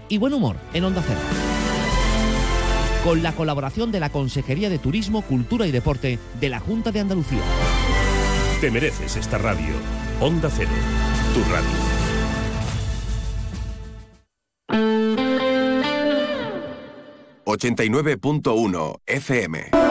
y 0.11 0.17
buen 0.17 0.33
humor 0.33 0.57
en 0.73 0.83
Onda 0.83 1.01
Cero. 1.07 1.19
Con 3.03 3.23
la 3.23 3.31
colaboración 3.31 3.91
de 3.91 4.01
la 4.01 4.09
Consejería 4.09 4.69
de 4.69 4.77
Turismo, 4.77 5.21
Cultura 5.21 5.65
y 5.65 5.71
Deporte 5.71 6.19
de 6.39 6.49
la 6.49 6.59
Junta 6.59 6.91
de 6.91 6.99
Andalucía. 6.99 7.41
Te 8.59 8.69
mereces 8.69 9.15
esta 9.15 9.37
radio. 9.37 9.73
Onda 10.19 10.49
Cero, 10.53 10.69
tu 11.33 11.39
radio. 11.49 11.69
89.1 17.45 18.99
FM. 19.05 19.90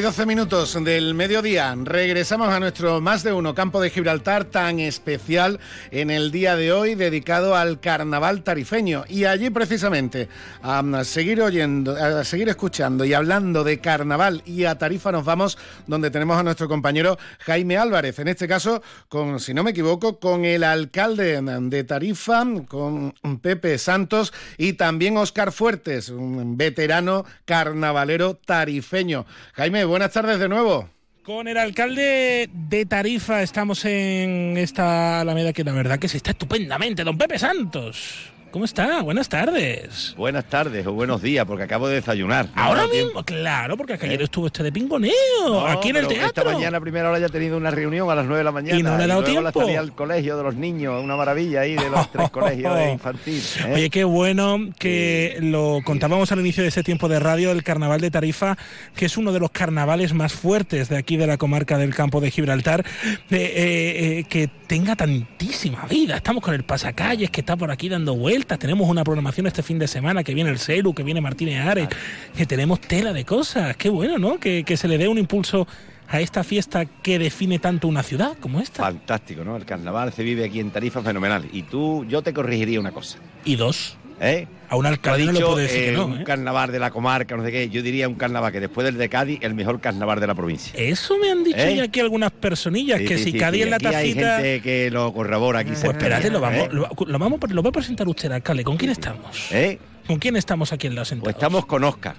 Y 0.00 0.02
12 0.02 0.24
minutos 0.24 0.82
del 0.82 1.12
mediodía. 1.14 1.76
Regresamos 1.76 2.48
a 2.48 2.58
nuestro 2.58 3.02
más 3.02 3.22
de 3.22 3.34
uno 3.34 3.54
campo 3.54 3.82
de 3.82 3.90
Gibraltar 3.90 4.46
tan 4.46 4.80
especial 4.80 5.60
en 5.90 6.10
el 6.10 6.30
día 6.30 6.56
de 6.56 6.72
hoy 6.72 6.94
dedicado 6.94 7.54
al 7.54 7.80
carnaval 7.80 8.42
tarifeño. 8.42 9.04
Y 9.08 9.24
allí 9.24 9.50
precisamente 9.50 10.28
a 10.62 10.82
seguir 11.04 11.42
oyendo, 11.42 11.94
a 11.94 12.24
seguir 12.24 12.48
escuchando 12.48 13.04
y 13.04 13.12
hablando 13.12 13.62
de 13.62 13.80
carnaval 13.80 14.42
y 14.46 14.64
a 14.64 14.78
Tarifa 14.78 15.12
nos 15.12 15.26
vamos 15.26 15.58
donde 15.86 16.10
tenemos 16.10 16.38
a 16.38 16.42
nuestro 16.44 16.66
compañero 16.66 17.18
Jaime 17.40 17.76
Álvarez. 17.76 18.18
En 18.20 18.28
este 18.28 18.48
caso, 18.48 18.82
con, 19.08 19.38
si 19.38 19.52
no 19.52 19.62
me 19.64 19.72
equivoco, 19.72 20.18
con 20.18 20.46
el 20.46 20.64
alcalde 20.64 21.42
de 21.42 21.84
Tarifa, 21.84 22.46
con 22.66 23.12
Pepe 23.42 23.76
Santos 23.76 24.32
y 24.56 24.74
también 24.74 25.18
Oscar 25.18 25.52
Fuertes, 25.52 26.08
un 26.08 26.56
veterano 26.56 27.26
carnavalero 27.44 28.34
tarifeño. 28.36 29.26
Jaime, 29.54 29.89
buenas 29.90 30.12
tardes 30.12 30.38
de 30.38 30.48
nuevo. 30.48 30.88
Con 31.22 31.48
el 31.48 31.58
alcalde 31.58 32.48
de 32.52 32.86
Tarifa 32.86 33.42
estamos 33.42 33.84
en 33.84 34.56
esta 34.56 35.20
Alameda 35.20 35.52
que 35.52 35.64
la 35.64 35.72
verdad 35.72 35.98
que 35.98 36.08
se 36.08 36.16
está 36.16 36.30
estupendamente, 36.30 37.04
don 37.04 37.18
Pepe 37.18 37.38
Santos. 37.38 38.32
¿Cómo 38.50 38.64
está? 38.64 39.00
Buenas 39.02 39.28
tardes. 39.28 40.12
Buenas 40.16 40.44
tardes 40.44 40.84
o 40.84 40.92
buenos 40.92 41.22
días, 41.22 41.46
porque 41.46 41.62
acabo 41.62 41.86
de 41.86 41.94
desayunar. 41.94 42.48
No 42.56 42.60
Ahora 42.60 42.88
mismo, 42.88 43.22
claro, 43.22 43.76
porque 43.76 43.92
ayer 43.92 44.20
¿Eh? 44.20 44.24
estuvo 44.24 44.48
este 44.48 44.64
de 44.64 44.72
pingoneo, 44.72 45.12
No, 45.46 45.66
aquí 45.68 45.90
en 45.90 45.96
el 45.98 46.08
teatro. 46.08 46.26
Esta 46.26 46.44
mañana 46.44 46.78
a 46.78 46.80
primera 46.80 47.08
hora 47.10 47.20
ya 47.20 47.26
he 47.26 47.30
tenido 47.30 47.56
una 47.56 47.70
reunión 47.70 48.10
a 48.10 48.14
las 48.16 48.24
9 48.24 48.38
de 48.38 48.44
la 48.44 48.50
mañana. 48.50 48.76
Y 48.76 48.82
no 48.82 48.98
le 48.98 49.04
ha 49.04 49.06
dado 49.06 49.20
luego 49.20 49.40
la 49.40 49.52
tiempo. 49.52 49.60
salida 49.60 49.78
al 49.78 49.92
colegio 49.94 50.36
de 50.36 50.42
los 50.42 50.56
niños, 50.56 51.00
una 51.00 51.14
maravilla 51.14 51.60
ahí 51.60 51.76
de 51.76 51.90
los 51.90 52.10
tres 52.10 52.28
colegios 52.30 52.74
de 52.76 52.90
infantil. 52.90 53.40
¿eh? 53.66 53.72
Oye, 53.72 53.90
qué 53.90 54.02
bueno 54.02 54.58
que 54.80 55.36
lo 55.40 55.78
contábamos 55.84 56.32
al 56.32 56.40
inicio 56.40 56.64
de 56.64 56.70
este 56.70 56.82
tiempo 56.82 57.08
de 57.08 57.20
radio, 57.20 57.52
el 57.52 57.62
carnaval 57.62 58.00
de 58.00 58.10
Tarifa, 58.10 58.58
que 58.96 59.06
es 59.06 59.16
uno 59.16 59.30
de 59.32 59.38
los 59.38 59.52
carnavales 59.52 60.12
más 60.12 60.32
fuertes 60.32 60.88
de 60.88 60.96
aquí 60.96 61.16
de 61.16 61.28
la 61.28 61.36
comarca 61.36 61.78
del 61.78 61.94
campo 61.94 62.20
de 62.20 62.32
Gibraltar, 62.32 62.84
eh, 62.84 63.16
eh, 63.30 64.18
eh, 64.18 64.24
que 64.28 64.48
tenga 64.66 64.96
tantísima 64.96 65.86
vida. 65.86 66.16
Estamos 66.16 66.42
con 66.42 66.54
el 66.54 66.64
pasacalles 66.64 67.30
que 67.30 67.40
está 67.42 67.56
por 67.56 67.70
aquí 67.70 67.88
dando 67.88 68.14
vueltas, 68.16 68.39
tenemos 68.44 68.88
una 68.88 69.04
programación 69.04 69.46
este 69.46 69.62
fin 69.62 69.78
de 69.78 69.86
semana, 69.86 70.22
que 70.24 70.34
viene 70.34 70.50
el 70.50 70.58
Celu, 70.58 70.94
que 70.94 71.02
viene 71.02 71.20
Martínez 71.20 71.66
Ares, 71.66 71.88
que 72.36 72.46
tenemos 72.46 72.80
tela 72.80 73.12
de 73.12 73.24
cosas. 73.24 73.76
Qué 73.76 73.88
bueno, 73.88 74.18
¿no? 74.18 74.38
Que, 74.38 74.64
que 74.64 74.76
se 74.76 74.88
le 74.88 74.98
dé 74.98 75.08
un 75.08 75.18
impulso 75.18 75.66
a 76.08 76.20
esta 76.20 76.42
fiesta 76.42 76.86
que 76.86 77.18
define 77.18 77.58
tanto 77.58 77.86
una 77.86 78.02
ciudad 78.02 78.36
como 78.40 78.60
esta. 78.60 78.82
Fantástico, 78.82 79.44
¿no? 79.44 79.56
El 79.56 79.64
carnaval 79.64 80.12
se 80.12 80.24
vive 80.24 80.44
aquí 80.44 80.58
en 80.58 80.70
Tarifa 80.70 81.02
fenomenal. 81.02 81.48
Y 81.52 81.62
tú, 81.62 82.04
yo 82.08 82.22
te 82.22 82.34
corregiría 82.34 82.80
una 82.80 82.90
cosa. 82.90 83.18
Y 83.44 83.56
dos. 83.56 83.96
¿Eh? 84.20 84.46
A 84.68 84.76
un 84.76 84.86
alcalde 84.86 85.24
no 85.24 85.32
le 85.32 85.40
puedo 85.40 85.56
decir 85.56 85.80
que 85.80 85.88
eh, 85.88 85.92
no, 85.92 86.04
Un 86.06 86.20
¿eh? 86.20 86.24
carnaval 86.24 86.70
de 86.70 86.78
la 86.78 86.90
comarca, 86.90 87.36
no 87.36 87.42
sé 87.42 87.50
qué. 87.50 87.68
Yo 87.70 87.82
diría 87.82 88.06
un 88.06 88.14
carnaval 88.14 88.52
que 88.52 88.60
después 88.60 88.84
del 88.84 88.98
de 88.98 89.08
Cádiz, 89.08 89.38
el 89.42 89.54
mejor 89.54 89.80
carnaval 89.80 90.20
de 90.20 90.26
la 90.26 90.34
provincia. 90.34 90.72
Eso 90.76 91.16
me 91.18 91.30
han 91.30 91.42
dicho 91.42 91.58
¿Eh? 91.58 91.76
ya 91.76 91.84
aquí 91.84 92.00
algunas 92.00 92.30
personillas, 92.30 92.98
Sí, 93.00 93.06
que 93.06 93.18
sí, 93.18 93.24
si 93.24 93.32
sí, 93.32 93.38
Cádiz 93.38 93.58
sí. 93.60 93.62
en 93.64 93.70
la 93.70 93.76
Aquí 93.76 93.86
hay 93.86 93.94
tacita... 94.14 94.36
gente 94.36 94.60
que 94.62 94.90
lo 94.90 95.12
corrobora 95.14 95.60
aquí. 95.60 95.70
Pues 95.70 95.84
espérate, 95.84 96.30
lo 96.30 96.40
vamos, 96.40 96.58
¿eh? 96.66 96.68
lo, 96.70 96.88
lo 97.06 97.18
vamos, 97.18 97.40
lo 97.50 97.62
va 97.62 97.68
a 97.70 97.72
presentar 97.72 98.06
usted, 98.06 98.30
alcalde. 98.30 98.62
¿Con 98.62 98.76
quién 98.76 98.90
estamos? 98.92 99.48
¿Eh? 99.50 99.78
¿Con 100.06 100.18
quién 100.18 100.36
estamos 100.36 100.72
aquí 100.72 100.86
en 100.86 100.94
la 100.94 101.04
sentados? 101.04 101.24
Pues 101.32 101.36
estamos 101.36 101.66
con 101.66 101.82
Oscar. 101.82 102.14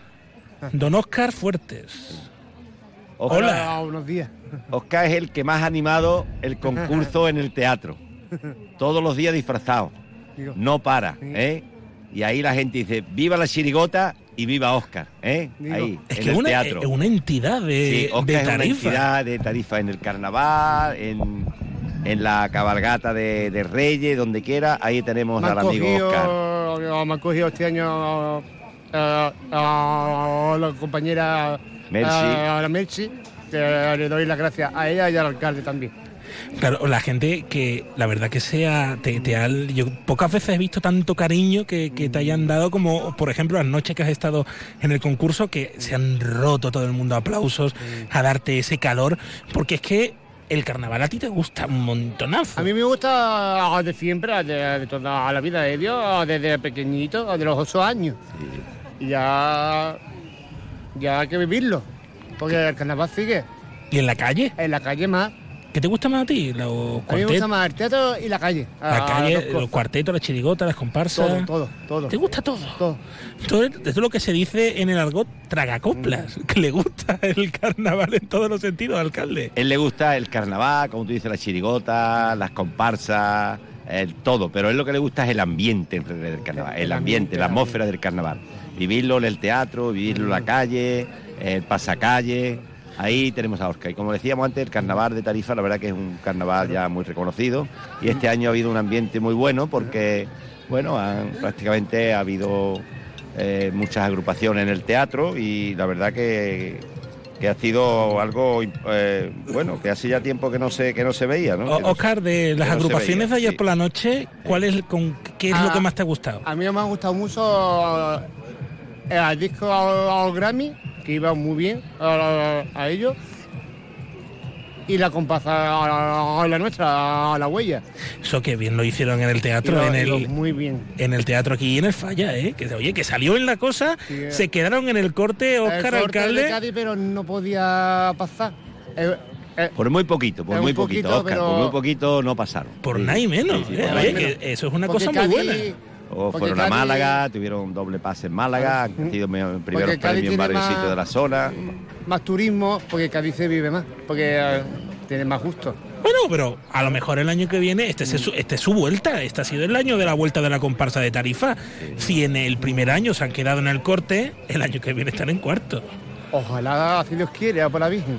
Don 0.73 0.95
Oscar 0.95 1.31
Fuertes. 1.31 2.19
Oscar- 3.17 3.37
Hola. 3.43 3.79
buenos 3.83 4.05
días. 4.05 4.29
Oscar 4.71 5.05
es 5.05 5.13
el 5.13 5.31
que 5.31 5.43
más 5.43 5.61
ha 5.61 5.67
animado 5.67 6.25
el 6.41 6.57
concurso 6.57 7.29
en 7.29 7.37
el 7.37 7.53
teatro. 7.53 7.95
Todos 8.79 9.03
los 9.03 9.15
días 9.15 9.33
disfrazado. 9.33 9.91
No 10.55 10.79
para, 10.79 11.17
¿eh? 11.21 11.63
Y 12.13 12.23
ahí 12.23 12.41
la 12.41 12.53
gente 12.53 12.79
dice, 12.79 13.03
viva 13.11 13.37
la 13.37 13.47
chirigota 13.47 14.15
y 14.35 14.45
viva 14.45 14.73
Oscar, 14.73 15.07
¿eh? 15.21 15.49
Digo, 15.59 15.75
Ahí, 15.75 15.99
es 16.09 16.17
en 16.17 16.23
que 16.23 16.29
el 16.31 16.35
una, 16.37 16.49
teatro. 16.49 16.79
es 16.81 16.85
una 16.87 17.05
entidad 17.05 17.61
de, 17.61 17.89
Sí, 17.91 18.01
de 18.07 18.09
Oscar 18.13 18.35
es 18.35 18.41
una 18.47 18.57
tarifa. 18.57 18.87
entidad 18.87 19.25
de 19.25 19.39
tarifa 19.39 19.79
en 19.79 19.89
el 19.89 19.99
carnaval, 19.99 20.95
en, 20.97 21.45
en 22.05 22.23
la 22.23 22.49
cabalgata 22.51 23.13
de, 23.13 23.49
de 23.51 23.63
Reyes, 23.63 24.17
donde 24.17 24.41
quiera, 24.41 24.77
ahí 24.81 25.01
tenemos 25.01 25.43
al 25.43 25.57
amigo 25.59 25.85
cogido- 25.85 26.07
Oscar. 26.07 27.05
Me 27.05 27.13
han 27.13 27.19
cogido 27.19 27.47
este 27.47 27.65
año 27.65 28.39
eh, 28.39 29.31
a 29.51 30.57
la 30.59 30.71
compañera 30.79 31.59
Mercy. 31.89 32.09
a 32.09 32.59
la 32.61 32.69
Mercy, 32.69 33.09
que 33.49 33.57
le 33.97 34.09
doy 34.09 34.25
las 34.25 34.37
gracias 34.37 34.71
a 34.73 34.89
ella 34.89 35.09
y 35.09 35.17
al 35.17 35.27
alcalde 35.27 35.61
también. 35.61 35.91
Claro, 36.59 36.85
la 36.87 36.99
gente 36.99 37.43
que 37.49 37.85
la 37.97 38.05
verdad 38.07 38.29
que 38.29 38.39
sea, 38.39 38.97
te, 39.01 39.19
te 39.19 39.35
ha- 39.35 39.47
yo 39.47 39.87
pocas 40.05 40.31
veces 40.31 40.55
he 40.55 40.57
visto 40.57 40.81
tanto 40.81 41.15
cariño 41.15 41.65
que, 41.65 41.91
que 41.95 42.09
te 42.09 42.19
hayan 42.19 42.47
dado 42.47 42.71
como, 42.71 43.15
por 43.17 43.29
ejemplo, 43.29 43.57
las 43.57 43.65
noches 43.67 43.95
que 43.95 44.03
has 44.03 44.09
estado 44.09 44.45
en 44.81 44.91
el 44.91 44.99
concurso, 44.99 45.47
que 45.49 45.73
se 45.77 45.95
han 45.95 46.19
roto 46.19 46.71
todo 46.71 46.85
el 46.85 46.91
mundo 46.91 47.15
a 47.15 47.19
aplausos, 47.19 47.73
a 48.11 48.21
darte 48.21 48.59
ese 48.59 48.77
calor, 48.77 49.17
porque 49.53 49.75
es 49.75 49.81
que 49.81 50.13
el 50.49 50.65
carnaval 50.65 51.01
a 51.01 51.07
ti 51.07 51.17
te 51.17 51.29
gusta 51.29 51.65
un 51.65 51.81
montonazo. 51.85 52.59
A 52.59 52.63
mí 52.63 52.73
me 52.73 52.83
gusta 52.83 53.81
de 53.83 53.93
siempre, 53.93 54.43
de, 54.43 54.79
de 54.79 54.87
toda 54.87 55.31
la 55.31 55.39
vida 55.41 55.61
de 55.61 55.77
Dios, 55.77 56.27
desde 56.27 56.59
pequeñito, 56.59 57.37
de 57.37 57.45
los 57.45 57.57
ocho 57.57 57.81
años. 57.81 58.15
Y 58.99 59.07
ya, 59.07 59.97
ya 60.99 61.21
hay 61.21 61.27
que 61.29 61.37
vivirlo, 61.37 61.81
porque 62.37 62.67
el 62.69 62.75
carnaval 62.75 63.09
sigue. 63.09 63.43
¿Y 63.91 63.99
en 63.99 64.05
la 64.05 64.15
calle? 64.15 64.51
En 64.57 64.71
la 64.71 64.79
calle 64.81 65.07
más. 65.07 65.31
¿Qué 65.73 65.79
te 65.79 65.87
gusta 65.87 66.09
más 66.09 66.23
a 66.23 66.25
ti? 66.25 66.51
Los 66.51 67.01
A 67.07 67.13
mí 67.15 67.19
me 67.21 67.25
gusta 67.25 67.47
más 67.47 67.65
el 67.67 67.73
teatro 67.75 68.19
y 68.19 68.27
la 68.27 68.39
calle. 68.39 68.67
la 68.81 68.97
Ah, 68.97 69.05
calle, 69.05 69.35
cosas. 69.35 69.51
los 69.53 69.69
cuartetos, 69.69 70.13
las 70.13 70.21
chirigotas, 70.21 70.67
las 70.67 70.75
comparsas. 70.75 71.27
Todo, 71.27 71.45
todo, 71.45 71.69
todo. 71.87 72.07
¿Te 72.09 72.17
gusta 72.17 72.41
todo? 72.41 72.57
Todo. 72.77 72.97
Todo 73.47 73.63
es- 73.63 73.71
es 73.85 73.95
lo 73.97 74.09
que 74.09 74.19
se 74.19 74.33
dice 74.33 74.81
en 74.81 74.89
el 74.89 74.97
argot 74.99 75.27
tragacoplas, 75.47 76.37
Mm. 76.37 76.41
que 76.41 76.59
le 76.59 76.71
gusta 76.71 77.17
el 77.21 77.51
carnaval 77.51 78.13
en 78.13 78.27
todos 78.27 78.49
los 78.49 78.59
sentidos, 78.59 78.99
alcalde. 78.99 79.51
Él 79.55 79.69
le 79.69 79.77
gusta 79.77 80.17
el 80.17 80.27
carnaval, 80.29 80.89
como 80.89 81.05
tú 81.05 81.13
dices, 81.13 81.31
la 81.31 81.37
chirigota, 81.37 82.35
las 82.35 82.51
comparsas, 82.51 83.59
el 83.87 84.13
todo, 84.15 84.49
pero 84.51 84.69
él 84.69 84.77
lo 84.77 84.83
que 84.83 84.91
le 84.91 84.99
gusta 84.99 85.23
es 85.23 85.29
el 85.31 85.39
ambiente 85.39 85.95
en 85.97 86.03
realidad 86.05 86.31
del 86.31 86.43
carnaval, 86.43 86.73
el 86.77 86.91
ambiente, 86.91 87.37
la 87.37 87.45
atmósfera 87.45 87.85
del 87.85 87.99
carnaval. 87.99 88.39
Vivirlo 88.77 89.17
en 89.19 89.25
el 89.25 89.37
teatro, 89.39 89.91
vivirlo 89.93 90.25
en 90.25 90.29
la 90.31 90.41
calle, 90.41 91.07
el 91.39 91.63
pasacalle. 91.63 92.59
Ahí 92.97 93.31
tenemos 93.31 93.61
a 93.61 93.69
Oscar. 93.69 93.91
Y 93.91 93.93
como 93.95 94.11
decíamos 94.13 94.45
antes, 94.45 94.63
el 94.63 94.69
carnaval 94.69 95.15
de 95.15 95.21
Tarifa, 95.23 95.55
la 95.55 95.61
verdad 95.61 95.79
que 95.79 95.87
es 95.87 95.93
un 95.93 96.19
carnaval 96.23 96.69
ya 96.69 96.87
muy 96.89 97.03
reconocido. 97.03 97.67
Y 98.01 98.09
este 98.09 98.27
año 98.29 98.49
ha 98.49 98.51
habido 98.51 98.69
un 98.69 98.77
ambiente 98.77 99.19
muy 99.19 99.33
bueno 99.33 99.67
porque, 99.67 100.27
bueno, 100.69 100.97
han- 100.99 101.29
prácticamente 101.39 102.13
ha 102.13 102.19
habido 102.19 102.81
eh, 103.37 103.71
muchas 103.73 104.05
agrupaciones 104.05 104.63
en 104.63 104.69
el 104.69 104.83
teatro 104.83 105.37
y 105.37 105.73
la 105.75 105.85
verdad 105.85 106.11
que, 106.11 106.79
que 107.39 107.47
ha 107.47 107.55
sido 107.55 108.19
algo 108.19 108.61
eh, 108.87 109.31
bueno 109.53 109.81
que 109.81 109.89
hace 109.89 110.09
ya 110.09 110.19
tiempo 110.19 110.51
que 110.51 110.59
no 110.59 110.69
se 110.69 110.93
que 110.93 111.03
no 111.05 111.13
se 111.13 111.25
veía 111.27 111.55
¿no? 111.55 111.63
O- 111.71 111.77
Que 111.77 111.81
no- 111.83 111.89
Oscar, 111.91 112.21
de 112.21 112.55
las 112.57 112.67
no 112.67 112.73
agrupaciones 112.73 113.17
veía, 113.17 113.27
de 113.29 113.35
ayer 113.37 113.51
sí. 113.51 113.55
por 113.57 113.65
la 113.67 113.75
noche, 113.77 114.27
¿cuál 114.43 114.65
es, 114.65 114.83
con, 114.83 115.15
¿qué 115.39 115.51
es 115.51 115.59
lo 115.61 115.69
Ah, 115.69 115.73
que 115.73 115.79
más 115.79 115.95
te 115.95 116.01
ha 116.01 116.05
gustado? 116.05 116.41
A 116.43 116.53
mí 116.55 116.69
me 116.69 116.79
ha 116.79 116.83
gustado 116.83 117.13
mucho 117.13 118.19
eh, 119.09 119.29
el 119.31 119.39
disco 119.39 119.71
a, 119.71 120.25
a 120.25 120.31
Grammy, 120.31 120.73
que 121.03 121.13
iba 121.13 121.33
muy 121.33 121.55
bien 121.57 121.81
a, 121.99 122.63
a 122.73 122.89
ellos. 122.89 123.15
Y 124.87 124.97
la 124.97 125.09
comparsa 125.09 125.51
a, 125.51 126.41
a 126.43 126.47
la 126.47 126.59
nuestra, 126.59 127.33
a 127.35 127.39
la 127.39 127.47
huella. 127.47 127.81
Eso 128.21 128.41
que 128.41 128.57
bien 128.57 128.75
lo 128.75 128.83
hicieron 128.83 129.21
en 129.21 129.29
el 129.29 129.41
teatro, 129.41 129.81
en 129.85 129.95
el, 129.95 130.27
muy 130.27 130.51
bien. 130.51 130.81
en 130.97 131.13
el 131.13 131.23
teatro 131.23 131.53
aquí 131.53 131.75
y 131.75 131.77
en 131.77 131.85
el 131.85 131.93
Falla, 131.93 132.35
¿eh? 132.35 132.53
Que, 132.57 132.73
oye, 132.73 132.93
que 132.93 133.03
salió 133.05 133.37
en 133.37 133.45
la 133.45 133.55
cosa, 133.57 133.97
eh. 134.09 134.29
se 134.31 134.49
quedaron 134.49 134.89
en 134.89 134.97
el 134.97 135.13
corte, 135.13 135.59
Oscar, 135.59 135.93
El 135.93 136.01
corte 136.01 136.19
alcalde. 136.19 136.43
de 136.43 136.49
Cádiz, 136.49 136.71
pero 136.73 136.95
no 136.97 137.23
podía 137.23 138.11
pasar. 138.17 138.53
Eh, 138.97 139.15
eh, 139.55 139.69
por 139.75 139.89
muy 139.89 140.03
poquito 140.03 140.43
por 140.43 140.61
muy 140.61 140.73
poquito, 140.73 141.07
poquito, 141.09 141.17
Oscar 141.19 141.33
pero- 141.37 141.47
por 141.51 141.59
muy 141.59 141.71
poquito 141.71 142.23
no 142.23 142.35
pasaron 142.35 142.71
Por 142.81 142.97
Sí, 142.97 143.03
nada 143.03 143.19
y 143.19 143.27
menos, 143.27 143.59
sí, 143.59 143.75
sí, 143.75 143.81
¿eh? 143.81 143.83
por 143.83 143.85
Oye, 143.85 143.95
nada 143.95 144.09
y 144.09 144.13
menos. 144.13 144.37
que 144.39 144.51
eso 144.51 144.67
es 144.67 144.73
una 144.73 144.87
Porque 144.87 145.05
cosa 145.05 145.11
muy 145.27 145.35
Cádiz- 145.37 145.45
buena. 145.45 145.75
O 146.13 146.31
fueron 146.31 146.59
a 146.59 146.63
Cádiz- 146.65 146.69
Málaga, 146.69 147.29
tuvieron 147.29 147.73
doble 147.73 147.99
pase 147.99 148.27
en 148.27 148.33
Málaga, 148.33 148.83
han 148.83 149.11
sido 149.11 149.27
me- 149.27 149.59
primeros 149.59 149.91
Porque 149.91 149.97
premios 149.97 150.31
en 150.33 150.37
varios 150.37 150.63
sitios 150.65 150.89
de 150.89 150.95
la 150.95 151.05
zona. 151.05 151.51
más 152.05 152.21
turismo, 152.21 152.81
porque 152.89 153.09
Cádiz 153.09 153.35
se 153.35 153.47
vive 153.47 153.71
más, 153.71 153.83
porque 154.07 154.37
eh, 154.39 154.61
tiene 155.07 155.25
más 155.25 155.41
gusto. 155.41 155.75
Bueno, 156.03 156.19
pero 156.29 156.57
a 156.71 156.81
lo 156.83 156.89
mejor 156.91 157.19
el 157.19 157.29
año 157.29 157.47
que 157.47 157.59
viene, 157.59 157.87
este, 157.89 158.03
es 158.05 158.09
su, 158.19 158.31
este 158.31 158.55
es 158.55 158.61
su 158.61 158.73
vuelta, 158.73 159.21
este 159.21 159.41
ha 159.41 159.43
sido 159.43 159.63
el 159.65 159.75
año 159.75 159.97
de 159.97 160.05
la 160.05 160.13
vuelta 160.13 160.41
de 160.41 160.49
la 160.49 160.59
comparsa 160.59 160.99
de 160.99 161.11
Tarifa. 161.11 161.55
Si 161.97 162.23
en 162.23 162.35
el 162.35 162.57
primer 162.57 162.89
año 162.89 163.13
se 163.13 163.23
han 163.23 163.31
quedado 163.31 163.59
en 163.59 163.67
el 163.67 163.81
corte, 163.83 164.33
el 164.47 164.61
año 164.63 164.81
que 164.81 164.93
viene 164.93 165.11
están 165.11 165.29
en 165.29 165.37
cuarto. 165.37 165.83
Ojalá, 166.31 167.05
si 167.07 167.15
Dios 167.15 167.29
quiere, 167.31 167.61
a 167.61 167.69
por 167.69 167.81
la 167.81 167.89
Virgen. 167.89 168.17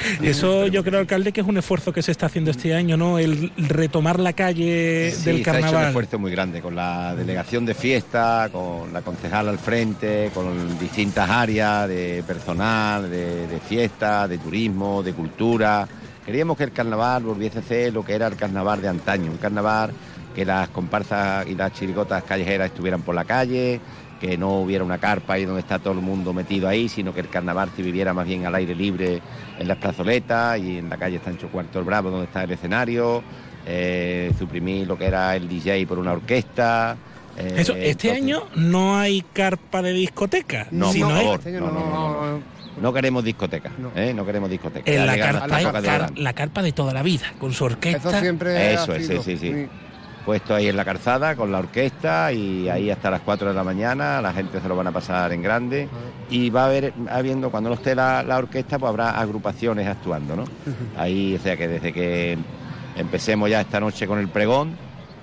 Eso 0.22 0.66
yo 0.66 0.82
creo, 0.84 1.00
alcalde, 1.00 1.32
que 1.32 1.40
es 1.40 1.46
un 1.46 1.56
esfuerzo 1.56 1.92
que 1.92 2.02
se 2.02 2.10
está 2.12 2.26
haciendo 2.26 2.50
este 2.50 2.74
año, 2.74 2.96
¿no? 2.96 3.18
El 3.18 3.52
retomar 3.56 4.18
la 4.20 4.32
calle 4.32 5.12
Sí, 5.14 5.24
del 5.24 5.44
se 5.44 5.50
ha 5.50 5.52
hecho 5.54 5.58
un 5.58 5.62
carnaval. 5.62 5.86
esfuerzo 5.88 6.18
muy 6.18 6.30
grande 6.30 6.60
con 6.60 6.74
la 6.74 7.14
delegación 7.14 7.64
de 7.66 7.74
fiesta, 7.74 8.48
con 8.52 8.92
la 8.92 9.02
concejal 9.02 9.48
al 9.48 9.58
frente, 9.58 10.30
con 10.34 10.78
distintas 10.78 11.28
áreas 11.28 11.88
de 11.88 12.22
personal, 12.26 13.10
de, 13.10 13.46
de 13.46 13.60
fiesta, 13.60 14.26
de 14.28 14.38
turismo, 14.38 15.02
de 15.02 15.12
cultura. 15.12 15.86
Queríamos 16.24 16.56
que 16.56 16.64
el 16.64 16.72
carnaval 16.72 17.24
volviese 17.24 17.58
a 17.58 17.62
ser 17.62 17.92
lo 17.92 18.04
que 18.04 18.14
era 18.14 18.26
el 18.28 18.36
carnaval 18.36 18.80
de 18.80 18.88
antaño, 18.88 19.30
un 19.30 19.38
carnaval 19.38 19.90
que 20.34 20.44
las 20.46 20.68
comparsas 20.70 21.46
y 21.46 21.54
las 21.54 21.72
chirigotas 21.74 22.22
callejeras 22.22 22.68
estuvieran 22.70 23.02
por 23.02 23.14
la 23.14 23.24
calle, 23.24 23.80
que 24.22 24.38
no 24.38 24.60
hubiera 24.60 24.84
una 24.84 24.98
carpa 24.98 25.32
ahí 25.34 25.44
donde 25.44 25.60
está 25.62 25.80
todo 25.80 25.94
el 25.94 26.00
mundo 26.00 26.32
metido 26.32 26.68
ahí, 26.68 26.88
sino 26.88 27.12
que 27.12 27.18
el 27.18 27.28
carnaval 27.28 27.70
se 27.74 27.82
viviera 27.82 28.14
más 28.14 28.24
bien 28.24 28.46
al 28.46 28.54
aire 28.54 28.72
libre 28.72 29.20
en 29.58 29.66
las 29.66 29.78
plazoletas 29.78 30.60
y 30.60 30.78
en 30.78 30.88
la 30.88 30.96
calle 30.96 31.20
Sancho 31.24 31.48
Cuarto 31.48 31.80
el 31.80 31.84
Bravo 31.84 32.08
donde 32.08 32.26
está 32.26 32.44
el 32.44 32.52
escenario, 32.52 33.20
eh, 33.66 34.32
suprimir 34.38 34.86
lo 34.86 34.96
que 34.96 35.06
era 35.06 35.34
el 35.34 35.48
DJ 35.48 35.84
por 35.88 35.98
una 35.98 36.12
orquesta. 36.12 36.96
eh, 37.36 37.54
Eso, 37.56 37.72
este 37.74 38.10
entonces- 38.10 38.12
año 38.12 38.42
no 38.54 38.96
hay 38.96 39.22
carpa 39.32 39.82
de 39.82 39.92
discoteca. 39.92 40.68
No, 40.70 40.92
sino 40.92 41.08
por 41.08 41.16
hay- 41.16 41.24
favor, 41.24 41.46
no, 41.46 41.60
no, 41.60 41.72
no, 41.72 42.26
no. 42.38 42.52
No 42.80 42.92
queremos 42.92 43.22
discoteca, 43.24 43.70
¿eh? 43.96 44.14
no 44.14 44.24
queremos 44.24 44.48
discoteca. 44.48 44.88
en 44.90 44.98
Ya 44.98 45.04
la 45.04 45.12
llegan 45.14 45.32
carpa, 45.32 45.46
la 46.16 46.32
carpa 46.32 46.62
de 46.62 46.72
toda 46.72 46.94
la 46.94 47.02
vida, 47.02 47.32
con 47.40 47.52
su 47.52 47.64
orquesta. 47.64 48.18
Eso 48.20 48.94
es, 48.94 49.06
sí, 49.06 49.18
sí, 49.24 49.36
sí. 49.36 49.66
Puesto 50.24 50.54
ahí 50.54 50.68
en 50.68 50.76
la 50.76 50.84
calzada 50.84 51.34
con 51.34 51.50
la 51.50 51.58
orquesta 51.58 52.30
y 52.32 52.68
ahí 52.68 52.90
hasta 52.90 53.10
las 53.10 53.22
4 53.22 53.48
de 53.48 53.54
la 53.54 53.64
mañana 53.64 54.22
la 54.22 54.32
gente 54.32 54.60
se 54.60 54.68
lo 54.68 54.76
van 54.76 54.86
a 54.86 54.92
pasar 54.92 55.32
en 55.32 55.42
grande 55.42 55.88
y 56.30 56.48
va 56.48 56.62
a 56.62 56.66
haber, 56.66 56.92
habiendo, 57.10 57.50
cuando 57.50 57.70
no 57.70 57.74
esté 57.74 57.94
la, 57.96 58.22
la 58.22 58.38
orquesta, 58.38 58.78
pues 58.78 58.88
habrá 58.90 59.10
agrupaciones 59.18 59.88
actuando, 59.88 60.36
¿no? 60.36 60.44
Ahí, 60.96 61.34
o 61.34 61.40
sea 61.42 61.56
que 61.56 61.66
desde 61.66 61.92
que 61.92 62.38
empecemos 62.96 63.50
ya 63.50 63.60
esta 63.62 63.80
noche 63.80 64.06
con 64.06 64.20
el 64.20 64.28
pregón, 64.28 64.76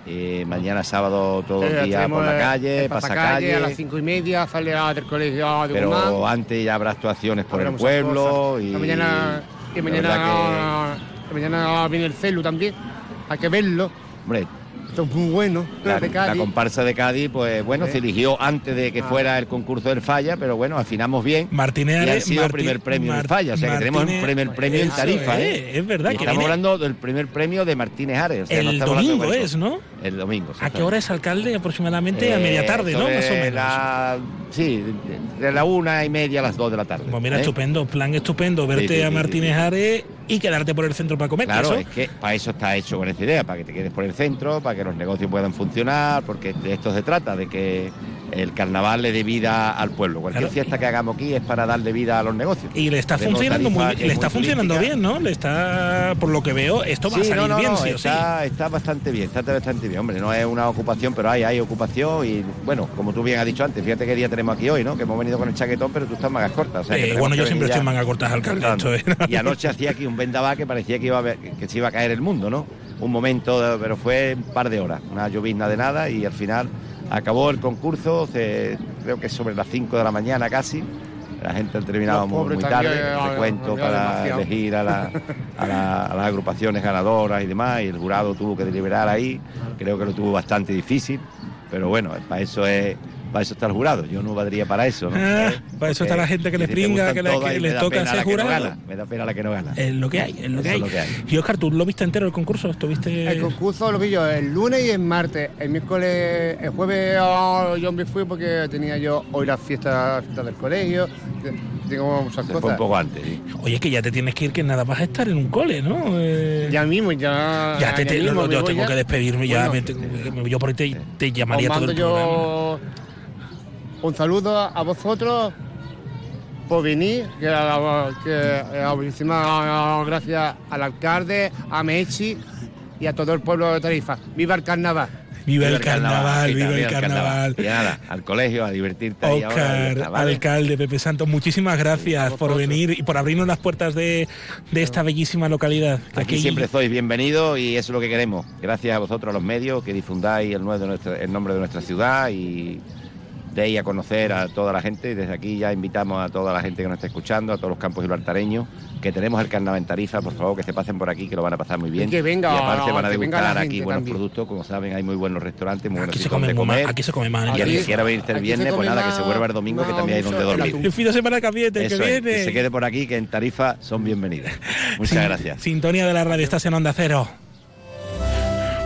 eh, 0.05 0.43
mañana 0.47 0.83
sábado 0.83 1.43
todo 1.47 1.63
el 1.63 1.77
Eh, 1.77 1.83
día 1.85 2.07
por 2.09 2.25
la 2.25 2.37
calle, 2.37 2.83
el 2.83 2.89
pasacalle. 2.89 3.55
A 3.55 3.59
las 3.61 3.75
cinco 3.75 3.97
y 3.97 4.01
media 4.01 4.47
sale 4.47 4.73
a- 4.73 4.93
del 4.93 5.05
colegio 5.05 5.61
de 5.67 5.73
pero 5.75 5.89
Guzmán. 5.91 6.33
antes 6.39 6.63
ya 6.65 6.75
habrá 6.75 6.91
actuaciones 6.91 7.45
por 7.45 7.61
Habrá 7.61 7.71
el 7.71 7.77
pueblo 7.77 8.59
y, 8.59 8.71
Que 8.73 8.77
mañana, 8.77 9.41
que 9.73 9.81
la 9.81 9.89
mañana, 9.89 10.97
que 11.29 11.33
mañana 11.35 11.87
viene 11.87 12.05
el 12.07 12.13
celu 12.13 12.41
también. 12.41 12.73
Hay 13.29 13.37
que 13.37 13.47
verlo. 13.49 13.89
Hombre, 14.25 14.45
Esto 14.89 15.03
es 15.03 15.11
muy 15.15 15.29
bueno. 15.31 15.65
La, 15.83 15.99
de 15.99 16.07
la 16.07 16.13
Cádiz. 16.13 16.39
comparsa 16.39 16.83
de 16.83 16.93
Cádiz, 16.93 17.29
pues 17.31 17.63
bueno, 17.63 17.85
Sí. 17.85 17.93
se 17.93 17.97
eligió 17.99 18.41
antes 18.41 18.75
de 18.75 18.91
que 18.91 18.99
Ah. 19.01 19.05
fuera 19.07 19.37
el 19.37 19.47
concurso 19.47 19.89
del 19.89 20.01
Falla, 20.01 20.35
pero 20.37 20.57
bueno, 20.57 20.77
afinamos 20.77 21.23
bien. 21.23 21.47
Martínez 21.51 22.05
y 22.05 22.09
ha 22.09 22.21
sido 22.21 22.43
el 22.43 22.49
Martí- 22.49 22.53
primer 22.53 22.79
premio 22.79 23.11
del 23.13 23.17
Mar- 23.21 23.27
Falla, 23.27 23.53
o 23.53 23.57
sea 23.57 23.71
que 23.73 23.77
tenemos 23.79 24.03
un 24.03 24.21
primer 24.21 24.49
premio 24.53 24.81
en 24.81 24.89
tarifa, 24.89 25.39
es, 25.39 25.57
¿eh? 25.57 25.77
es 25.79 25.85
verdad 25.87 26.11
Y 26.11 26.17
que 26.17 26.23
estamos 26.23 26.39
viene- 26.39 26.43
hablando 26.53 26.77
del 26.77 26.95
primer 26.95 27.27
premio 27.27 27.65
de 27.65 27.75
Martínez 27.75 28.17
Ares. 28.17 28.43
o 28.43 28.45
sea, 28.47 28.63
no 28.63 28.69
El 28.71 28.79
de 28.79 28.85
domingo 28.85 29.33
es, 29.33 29.55
¿no? 29.55 29.79
El 30.03 30.17
domingo. 30.17 30.53
¿A 30.59 30.69
qué 30.69 30.81
hora 30.81 30.97
es 30.97 31.09
alcalde? 31.09 31.55
Aproximadamente 31.55 32.33
a 32.33 32.39
Eh, 32.39 32.43
media 32.43 32.65
tarde, 32.65 32.93
¿no? 32.93 33.03
Más 33.03 33.29
o 33.29 33.33
menos. 33.33 33.53
la- 33.53 34.17
sí, 34.49 34.83
de, 35.39 35.51
la 35.51 35.63
una 35.63 36.03
y 36.03 36.09
media 36.09 36.39
a 36.39 36.43
las 36.43 36.57
dos 36.57 36.71
de 36.71 36.77
la 36.77 36.85
tarde. 36.85 37.05
Pues 37.09 37.21
mira, 37.23 37.37
¿eh? 37.37 37.41
estupendo, 37.41 37.85
plan 37.85 38.13
estupendo, 38.15 38.65
verte 38.65 38.87
Sí, 38.87 38.95
sí, 38.95 39.01
a 39.01 39.09
sí, 39.09 39.13
Martínez 39.13 39.55
Ares 39.55 40.03
y 40.30 40.39
quedarte 40.39 40.73
por 40.73 40.86
el 40.86 40.93
centro 40.93 41.17
para 41.17 41.27
comer. 41.27 41.47
Claro, 41.47 41.67
eso- 41.71 41.80
es 41.80 41.88
que 41.88 42.09
para 42.21 42.34
eso 42.36 42.51
está 42.51 42.75
hecho 42.75 42.97
con 42.97 43.09
esa 43.09 43.23
idea, 43.23 43.43
para 43.43 43.57
que 43.57 43.65
te 43.65 43.73
quedes 43.73 43.91
por 43.91 44.03
el 44.05 44.13
centro, 44.13 44.61
para 44.61 44.75
que 44.77 44.84
los 44.86 44.95
negocios 44.95 45.30
puedan 45.30 45.53
funcionar, 45.53 46.23
porque 46.23 46.53
de 46.53 46.73
esto 46.73 46.93
se 46.93 47.01
trata, 47.03 47.36
de 47.36 47.47
que 47.49 47.91
el 48.32 48.53
carnaval 48.53 49.01
le 49.01 49.11
dé 49.11 49.23
vida 49.23 49.71
al 49.71 49.89
pueblo. 49.89 50.21
Cualquier 50.21 50.43
Claro. 50.43 50.53
fiesta 50.53 50.77
que 50.77 50.86
hagamos 50.86 51.15
aquí 51.15 51.34
es 51.34 51.41
para 51.41 51.65
darle 51.65 51.91
vida 51.91 52.19
a 52.19 52.23
los 52.23 52.36
negocios. 52.36 52.71
Y 52.75 52.89
le 52.91 52.99
está 52.99 53.17
Tenemos 53.17 53.39
funcionando 53.39 53.69
muy, 53.71 53.95
le 53.95 54.05
es 54.05 54.11
está 54.13 54.30
funcionando 54.30 54.75
turística. 54.75 54.95
bien, 54.95 55.01
¿no? 55.13 55.19
Le 55.19 55.32
está, 55.32 56.13
por 56.19 56.30
lo 56.30 56.43
que 56.43 56.53
veo, 56.53 56.84
esto 56.84 57.09
va 57.09 57.17
a 57.17 57.23
salir 57.23 57.36
no, 57.38 57.47
no, 57.47 57.57
bien, 57.57 57.71
no, 57.71 57.77
sí 57.77 57.89
o 57.89 57.97
sí. 57.97 58.07
está, 58.07 58.45
está 58.45 58.69
bastante 58.69 59.11
bien, 59.11 59.25
está 59.34 59.41
bastante 59.41 59.88
bien. 59.88 59.99
Hombre, 60.01 60.19
no 60.19 60.32
es 60.32 60.45
una 60.45 60.69
ocupación, 60.69 61.15
pero 61.15 61.32
hay, 61.32 61.41
hay 61.43 61.59
ocupación 61.59 62.23
y, 62.23 62.45
bueno, 62.65 62.88
como 62.95 63.13
tú 63.13 63.23
bien 63.23 63.39
has 63.39 63.45
dicho 63.47 63.63
antes, 63.63 63.84
fíjate 63.84 64.05
qué 64.05 64.13
día 64.15 64.30
tenemos 64.30 64.55
aquí 64.55 64.69
hoy, 64.69 64.84
¿no? 64.84 64.95
Que 64.95 65.03
hemos 65.03 65.17
venido 65.17 65.39
con 65.39 65.49
el 65.49 65.55
chaquetón, 65.55 65.91
pero 65.91 66.05
tú 66.05 66.13
estás 66.13 66.27
en 66.27 66.34
mangas 66.34 66.51
cortas. 66.51 66.82
o 66.82 66.88
sea, 66.88 66.97
que 66.97 67.13
Eh, 67.13 67.17
bueno, 67.17 67.34
yo 67.34 67.47
siempre 67.47 67.65
estoy 67.65 67.80
en 67.80 67.86
ya 67.86 67.91
manga 67.91 68.05
cortas, 68.05 68.32
esto 68.32 68.93
es- 68.93 69.03
Y 69.27 69.36
anoche 69.38 69.67
hacía 69.67 69.89
aquí 69.89 70.05
un 70.05 70.15
vendaval 70.20 70.55
que 70.55 70.67
parecía 70.67 70.99
que, 70.99 71.07
iba 71.07 71.15
a 71.15 71.20
haber- 71.20 71.38
que 71.39 71.67
se 71.67 71.80
iba 71.80 71.88
a 71.88 71.91
caer 71.91 72.11
el 72.11 72.22
mundo, 72.22 72.49
¿no? 72.51 72.67
Un 72.99 73.11
momento, 73.11 73.78
pero 73.82 73.95
fue 73.97 74.36
un 74.38 74.43
par 74.53 74.70
de 74.70 74.80
horas, 74.80 75.01
una 75.11 75.28
llovizna 75.30 75.67
de 75.67 75.78
nada 75.78 76.09
y 76.09 76.26
al 76.26 76.34
final 76.34 76.70
acabó 77.09 77.49
el 77.49 77.59
concurso, 77.59 78.28
se 78.28 78.78
creo 79.03 79.20
que 79.20 79.30
sobre 79.30 79.55
las 79.55 79.67
5 79.67 79.97
de 79.97 80.03
la 80.03 80.11
mañana 80.11 80.49
casi. 80.49 80.84
La 81.41 81.53
gente 81.53 81.78
ha 81.78 81.82
terminado 81.82 82.28
muy, 82.28 82.57
tarde, 82.57 82.89
eh, 82.99 83.30
recuento 83.30 83.72
había 83.72 83.84
para 83.86 83.99
demasiado. 84.09 84.41
elegir 84.41 84.76
a, 84.76 84.84
la- 84.84 85.11
a 85.57 85.65
la- 85.67 86.05
a 86.07 86.15
las 86.15 86.26
agrupaciones 86.28 86.84
ganadoras 86.84 87.41
y 87.41 87.47
demás, 87.47 87.82
y 87.82 87.86
el 87.88 87.97
jurado 87.97 88.36
tuvo 88.36 88.57
que 88.57 88.65
deliberar 88.65 89.07
ahí, 89.07 89.39
creo 89.78 89.97
que 89.97 90.03
lo 90.05 90.11
tuvo 90.13 90.34
bastante 90.34 90.74
difícil, 90.74 91.17
pero 91.72 91.88
bueno, 91.88 92.11
para 92.28 92.41
eso 92.41 92.67
es 92.67 92.97
para 93.32 93.41
eso 93.43 93.53
está 93.53 93.65
el 93.67 93.73
jurado, 93.73 94.05
yo 94.05 94.21
no 94.23 94.34
valdría 94.34 94.65
para 94.65 94.88
eso. 94.88 95.09
¿no? 95.09 95.15
Ah, 95.15 95.49
¿Eh? 95.51 95.61
para 95.80 95.91
eso 95.91 96.03
está 96.03 96.15
la 96.17 96.27
gente 96.27 96.51
que 96.51 96.57
le 96.57 96.65
si 96.65 96.69
te 96.69 96.73
pringa, 96.73 97.13
que 97.13 97.23
le- 97.23 97.30
todas 97.32 97.49
que 97.51 97.57
y 97.57 97.59
le 97.59 97.67
me 97.69 97.73
da 97.75 97.80
toca 97.82 98.05
ser 98.05 98.17
no 98.17 98.23
jurado. 98.23 98.75
me 98.88 98.95
da 98.95 99.05
pena 99.05 99.25
la 99.25 99.34
que 99.34 99.43
no 99.43 99.51
gana. 99.51 99.73
Es 99.75 99.93
lo 99.93 100.09
que 100.09 100.21
hay, 100.21 100.36
es 100.41 100.49
lo 100.49 100.61
que 100.61 100.69
hay. 100.69 100.75
es 100.75 100.82
lo 100.82 100.88
que 100.88 100.99
hay. 100.99 101.09
Y 101.27 101.38
Oscar, 101.38 101.57
¿tú 101.57 101.71
lo 101.71 101.86
viste 101.86 102.03
entero 102.03 102.25
el 102.25 102.32
concurso? 102.32 102.69
¿Estuviste...? 102.69 103.27
El 103.32 103.41
concurso 103.41 103.91
lo 103.91 103.99
vi 103.99 104.09
yo 104.09 104.25
el 104.30 104.53
lunes 104.53 104.84
y 104.86 104.89
el 104.91 104.99
martes. 104.99 105.49
El 105.59 105.69
miércoles, 105.69 106.57
el 106.61 106.69
jueves 106.69 107.17
oh, 107.21 107.77
yo 107.77 107.91
me 107.91 108.05
fui 108.05 108.25
porque 108.25 108.67
tenía 108.69 108.97
yo 108.97 109.23
hoy 109.32 109.45
la 109.45 109.57
fiesta, 109.57 110.15
la 110.17 110.21
fiesta 110.21 110.43
del 110.43 110.55
colegio. 110.55 111.07
Tengo 111.88 112.21
muchas 112.23 112.45
Se 112.45 112.51
cosas. 112.53 112.61
fue 112.61 112.71
un 112.71 112.77
poco 112.77 112.95
antes. 112.97 113.23
sí. 113.23 113.41
Oye, 113.63 113.80
que 113.80 113.89
ya 113.89 114.01
te 114.01 114.11
tienes 114.11 114.36
que 114.36 114.45
ir, 114.45 114.51
que 114.51 114.61
nada 114.63 114.84
vas 114.84 114.99
a 114.99 115.03
estar 115.05 115.27
en 115.27 115.38
un 115.38 115.47
cole, 115.47 115.82
¿no? 115.82 116.03
Eh, 116.19 116.69
Ya 116.71 116.84
mismo, 116.86 117.11
ya. 117.11 117.77
ya 117.80 117.95
te, 117.95 118.03
ya 118.03 118.09
te- 118.11 118.19
mismo 118.19 118.41
lo- 118.43 118.47
me 118.47 118.53
yo 118.53 118.63
tengo 118.63 118.82
ya. 118.82 118.88
que 118.88 118.95
despedirme 118.95 119.47
ya. 119.47 119.69
Me 119.71 119.82
tengo 119.82 120.01
que- 120.43 120.49
yo 120.49 120.59
por 120.59 120.69
ahí 120.69 120.95
te, 121.17 121.32
llamaría 121.32 121.67
todo 121.69 121.89
el 121.89 121.95
programa. 121.95 122.80
Un 124.01 124.15
saludo 124.15 124.57
a 124.57 124.81
vosotros 124.83 125.53
por 126.67 126.83
venir, 126.83 127.25
que, 127.39 127.47
que 128.23 128.63
eh, 128.73 128.93
muchísimas 128.95 130.05
gracias 130.05 130.55
al 130.69 130.83
alcalde, 130.83 131.51
a 131.69 131.83
Mechi 131.83 132.37
y 132.99 133.07
a 133.07 133.13
todo 133.13 133.33
el 133.33 133.41
pueblo 133.41 133.73
de 133.73 133.81
Tarifa. 133.81 134.17
¡Viva 134.35 134.55
el 134.55 134.63
carnaval! 134.63 135.09
Viva 135.45 135.67
el 135.67 135.79
carnaval, 135.79 136.49
sí, 136.49 136.55
viva 136.55 136.75
el 136.75 136.87
carnaval. 136.87 137.55
Y 137.57 137.63
nada, 137.63 137.99
al 138.07 138.23
colegio, 138.23 138.65
a 138.65 138.71
divertirte 138.71 139.39
y 139.39 139.43
Oscar, 139.43 140.11
¿vale? 140.11 140.33
alcalde 140.33 140.77
Pepe 140.77 140.99
Santos, 140.99 141.27
muchísimas 141.27 141.79
gracias 141.79 142.33
por 142.33 142.55
venir 142.55 142.91
y 142.91 143.01
por 143.01 143.17
abrirnos 143.17 143.47
las 143.47 143.57
puertas 143.57 143.95
de, 143.95 144.27
de 144.71 144.83
esta 144.83 145.01
bellísima 145.01 145.49
localidad. 145.49 145.99
Aquí 146.13 146.37
siempre 146.37 146.67
sois 146.67 146.91
bienvenidos 146.91 147.57
y 147.57 147.77
eso 147.77 147.91
es 147.91 147.93
lo 147.93 147.99
que 147.99 148.09
queremos. 148.09 148.45
Gracias 148.61 148.95
a 148.95 148.99
vosotros, 148.99 149.31
a 149.31 149.33
los 149.33 149.41
medios, 149.41 149.83
que 149.83 149.91
difundáis 149.91 150.53
el 150.53 150.63
nombre 150.63 151.53
de 151.53 151.59
nuestra 151.59 151.81
ciudad 151.81 152.29
y 152.29 152.79
deis 153.53 153.79
a 153.79 153.83
conocer 153.83 154.31
a 154.33 154.47
toda 154.47 154.71
la 154.73 154.81
gente. 154.81 155.15
Desde 155.15 155.33
aquí 155.33 155.57
ya 155.57 155.71
invitamos 155.73 156.19
a 156.23 156.29
toda 156.29 156.53
la 156.53 156.61
gente 156.61 156.81
que 156.83 156.87
nos 156.89 156.97
está 156.97 157.07
escuchando, 157.07 157.53
a 157.53 157.57
todos 157.57 157.69
los 157.69 157.77
campos 157.79 158.03
gibraltareños, 158.03 158.67
que 159.01 159.11
tenemos 159.11 159.41
el 159.41 159.47
carnaval 159.47 159.79
en 159.79 159.85
Tarifa, 159.85 160.21
por 160.21 160.33
favor, 160.33 160.57
que 160.57 160.63
se 160.63 160.73
pasen 160.73 160.97
por 160.97 161.09
aquí, 161.09 161.27
que 161.27 161.35
lo 161.35 161.41
van 161.41 161.53
a 161.53 161.57
pasar 161.57 161.79
muy 161.79 161.89
bien. 161.89 162.07
Y 162.07 162.11
que 162.11 162.21
venga, 162.21 162.53
Y 162.53 162.57
aparte 162.57 162.91
van 162.91 163.05
a 163.05 163.09
degustar 163.09 163.57
aquí 163.57 163.81
buenos 163.81 163.99
también. 164.01 164.15
productos, 164.17 164.47
como 164.47 164.63
saben, 164.63 164.95
hay 164.95 165.03
muy 165.03 165.15
buenos 165.15 165.41
restaurantes, 165.41 165.89
muy 165.89 165.99
buenos 165.99 166.09
Aquí 166.15 166.19
se 166.19 166.23
sitios 166.23 166.33
come 166.33 166.47
donde 166.47 166.59
comer. 166.59 166.87
aquí 166.87 167.03
se 167.03 167.11
come 167.11 167.29
mal. 167.29 167.57
Y 167.57 167.61
el 167.61 167.71
que 167.71 167.83
quiera 167.83 168.03
venirse 168.03 168.31
el 168.31 168.41
viernes, 168.41 168.73
pues 168.73 168.87
nada, 168.87 169.05
que 169.05 169.11
se 169.11 169.21
vuelva 169.21 169.45
el 169.45 169.53
domingo, 169.53 169.85
que 169.85 169.93
también 169.93 170.17
hay 170.17 170.23
donde 170.23 170.43
dormir. 170.43 170.75
El 170.83 170.91
fin 170.91 171.05
de 171.05 171.13
semana 171.13 171.41
que 171.41 171.51
viene, 171.51 171.71
que 171.71 171.85
es, 171.85 171.99
viene. 171.99 172.21
que 172.21 172.43
se 172.45 172.53
quede 172.53 172.69
por 172.71 172.83
aquí, 172.83 173.07
que 173.07 173.17
en 173.17 173.27
Tarifa 173.27 173.77
son 173.79 174.03
bienvenidos. 174.03 174.51
Muchas 174.97 175.23
gracias. 175.23 175.61
Sintonía 175.61 176.05
de 176.05 176.13
la 176.13 176.23
radio, 176.23 176.43
estás 176.43 176.65
en 176.65 176.73
Onda 176.73 176.93
Cero. 176.93 177.27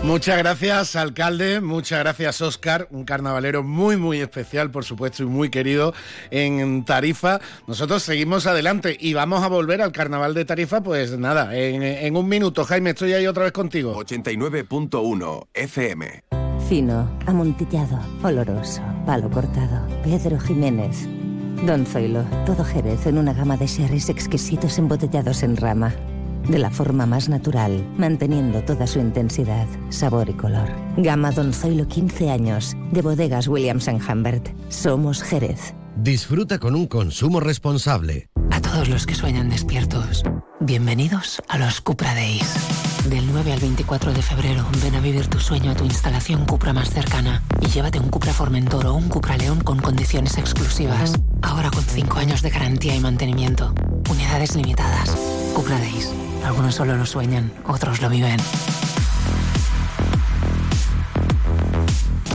Muchas 0.04 0.38
gracias, 0.38 0.97
alcalde. 0.97 1.62
Muchas 1.62 1.99
gracias, 1.99 2.41
Oscar. 2.41 2.88
Un 2.91 3.06
carnavalero 3.06 3.64
muy, 3.64 3.95
muy 3.95 4.20
especial, 4.20 4.70
por 4.70 4.84
supuesto, 4.84 5.24
y 5.24 5.28
muy 5.28 5.49
querido 5.49 5.93
en 6.30 6.84
Tarifa. 6.84 7.39
Nosotros 7.68 8.04
seguimos 8.04 8.45
adelante 8.45 8.97
y 8.99 9.14
vamos 9.14 9.43
a 9.43 9.47
volver 9.47 9.82
al 9.82 9.93
carnaval 9.93 10.34
de 10.34 10.43
Tarifa, 10.43 10.84
pues 10.84 11.18
nada, 11.18 11.56
en, 11.56 11.84
en 11.84 12.18
un 12.18 12.28
minuto. 12.28 12.66
Jaime, 12.66 12.89
estoy 12.89 13.14
ahí 13.14 13.26
otra 13.28 13.43
vez 13.43 13.54
contigo. 13.54 13.95
89.1 13.95 15.47
FM. 15.54 16.24
Fino, 16.68 17.10
amontillado, 17.26 17.97
oloroso, 18.24 18.82
palo 19.06 19.30
cortado. 19.30 19.88
Pedro 20.04 20.38
Jiménez. 20.38 21.08
Don 21.66 21.86
Zoilo, 21.86 22.24
todo 22.45 22.66
Jerez 22.66 23.06
en 23.06 23.18
una 23.18 23.34
gama 23.34 23.56
de 23.56 23.68
sherries 23.68 24.10
exquisitos 24.10 24.78
embotellados 24.78 25.43
en 25.43 25.56
rama. 25.56 25.93
De 26.48 26.60
la 26.60 26.70
forma 26.70 27.06
más 27.06 27.30
natural, 27.30 27.88
manteniendo 27.98 28.62
toda 28.64 28.86
su 28.86 29.00
intensidad, 29.00 29.66
sabor 29.89 30.30
y 30.30 30.34
color. 30.34 30.70
Gama 30.98 31.32
Don 31.32 31.54
Zoilo 31.54 31.88
15 31.88 32.30
años, 32.30 32.76
de 32.91 33.02
bodegas 33.02 33.48
Williams⁇ 33.48 33.88
Humbert. 34.12 34.50
Somos 34.68 35.24
Jerez. 35.24 35.74
Disfruta 35.96 36.60
con 36.60 36.76
un 36.76 36.88
consumo 36.88 37.39
responsable. 37.39 38.30
A 38.52 38.62
todos 38.62 38.89
los 38.89 39.06
que 39.06 39.16
sueñan 39.16 39.50
despiertos, 39.50 40.24
bienvenidos 40.60 41.41
a 41.48 41.58
los 41.58 41.80
Cupra 41.80 42.14
Days. 42.14 42.54
Del 43.10 43.26
9 43.32 43.54
al 43.54 43.60
24 43.60 44.12
de 44.12 44.22
febrero, 44.22 44.66
ven 44.84 44.96
a 44.96 45.00
vivir 45.00 45.28
tu 45.28 45.39
sueño 45.39 45.72
a 45.72 45.76
tu 45.76 45.86
instalación 45.86 46.46
Cupra 46.46 46.74
más 46.74 46.89
cercana 46.89 47.41
y 47.62 47.68
llévate 47.68 48.00
un 48.00 48.10
Cupra 48.10 48.34
Formentor 48.34 48.86
o 48.88 48.96
un 48.96 49.08
Cupra 49.08 49.38
León 49.38 49.62
con 49.62 49.80
condiciones 49.80 50.38
exclusivas. 50.38 51.14
Ahora 51.41 51.72
con 51.72 51.84
5 51.84 52.18
años 52.18 52.41
de 52.41 52.50
garantía 52.50 52.96
y 52.96 53.00
mantenimiento. 53.00 53.74
Unidades 54.10 54.56
limitadas. 54.56 55.10
Cupra 55.54 55.78
Days. 55.80 56.12
Algunos 56.44 56.76
solo 56.76 56.96
lo 56.96 57.06
sueñan, 57.06 57.52
otros 57.66 58.02
lo 58.02 58.10
viven. 58.10 58.38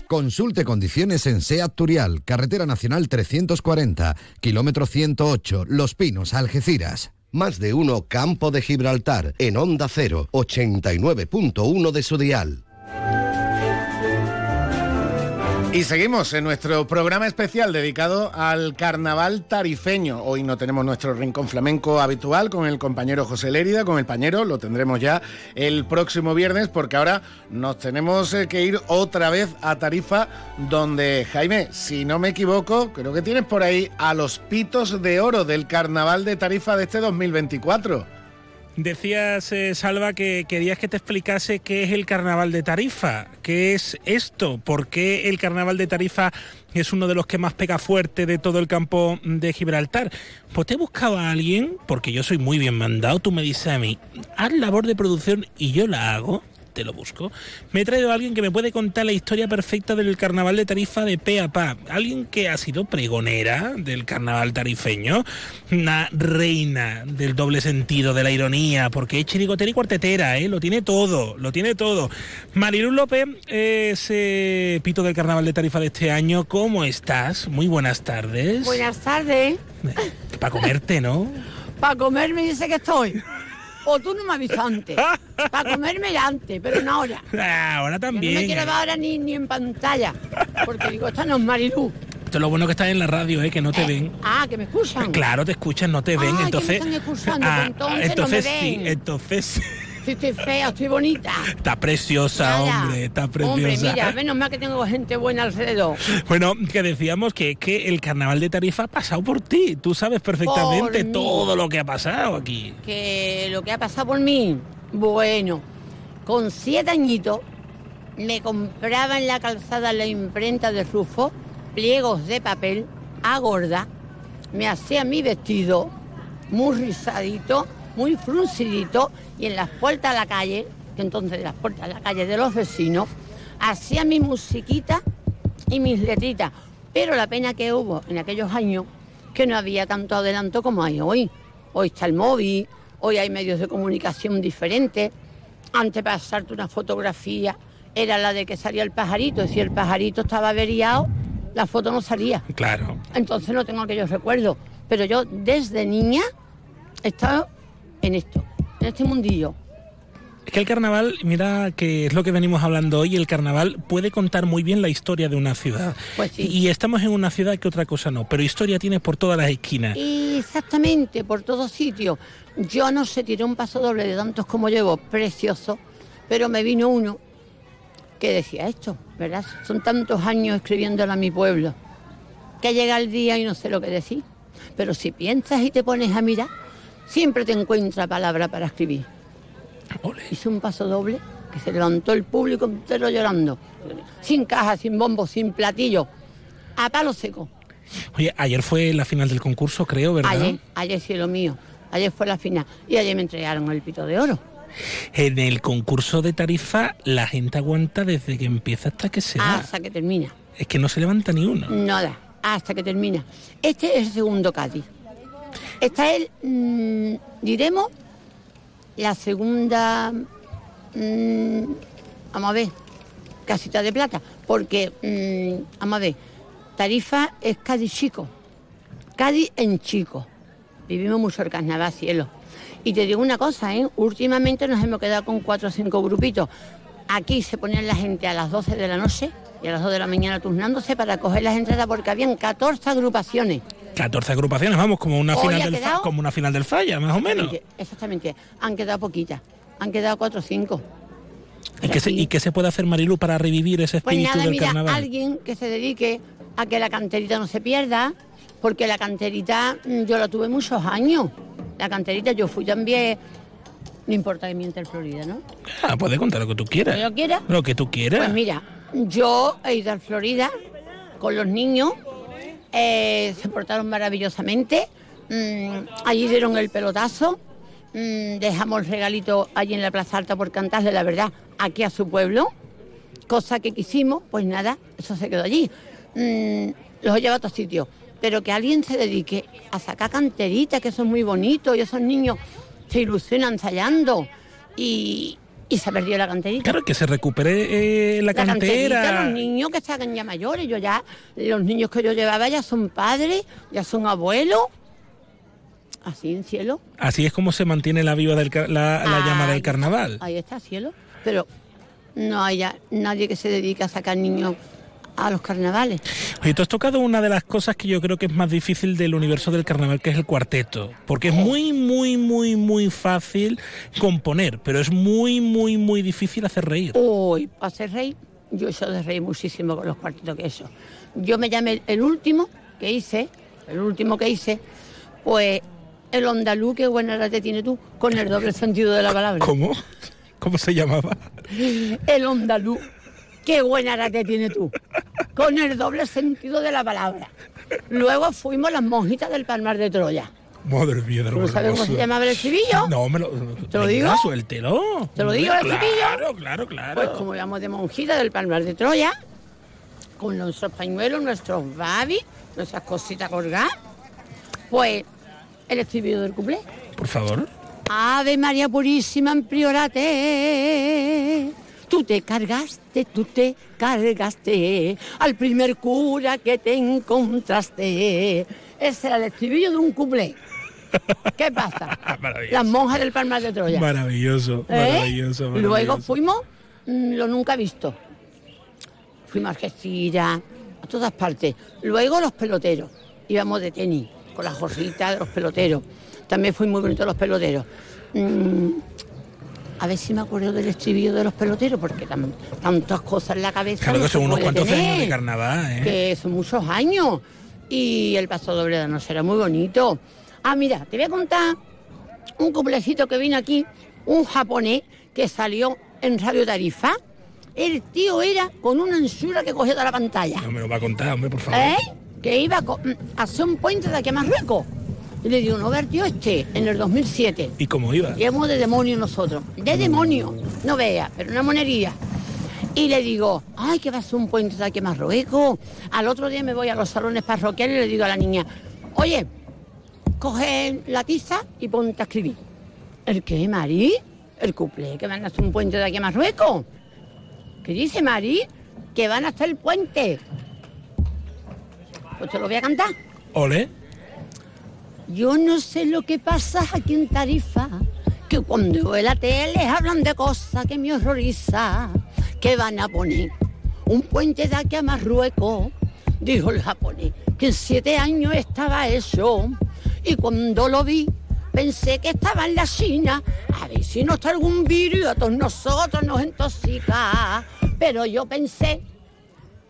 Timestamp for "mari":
443.48-443.94, 448.02-448.42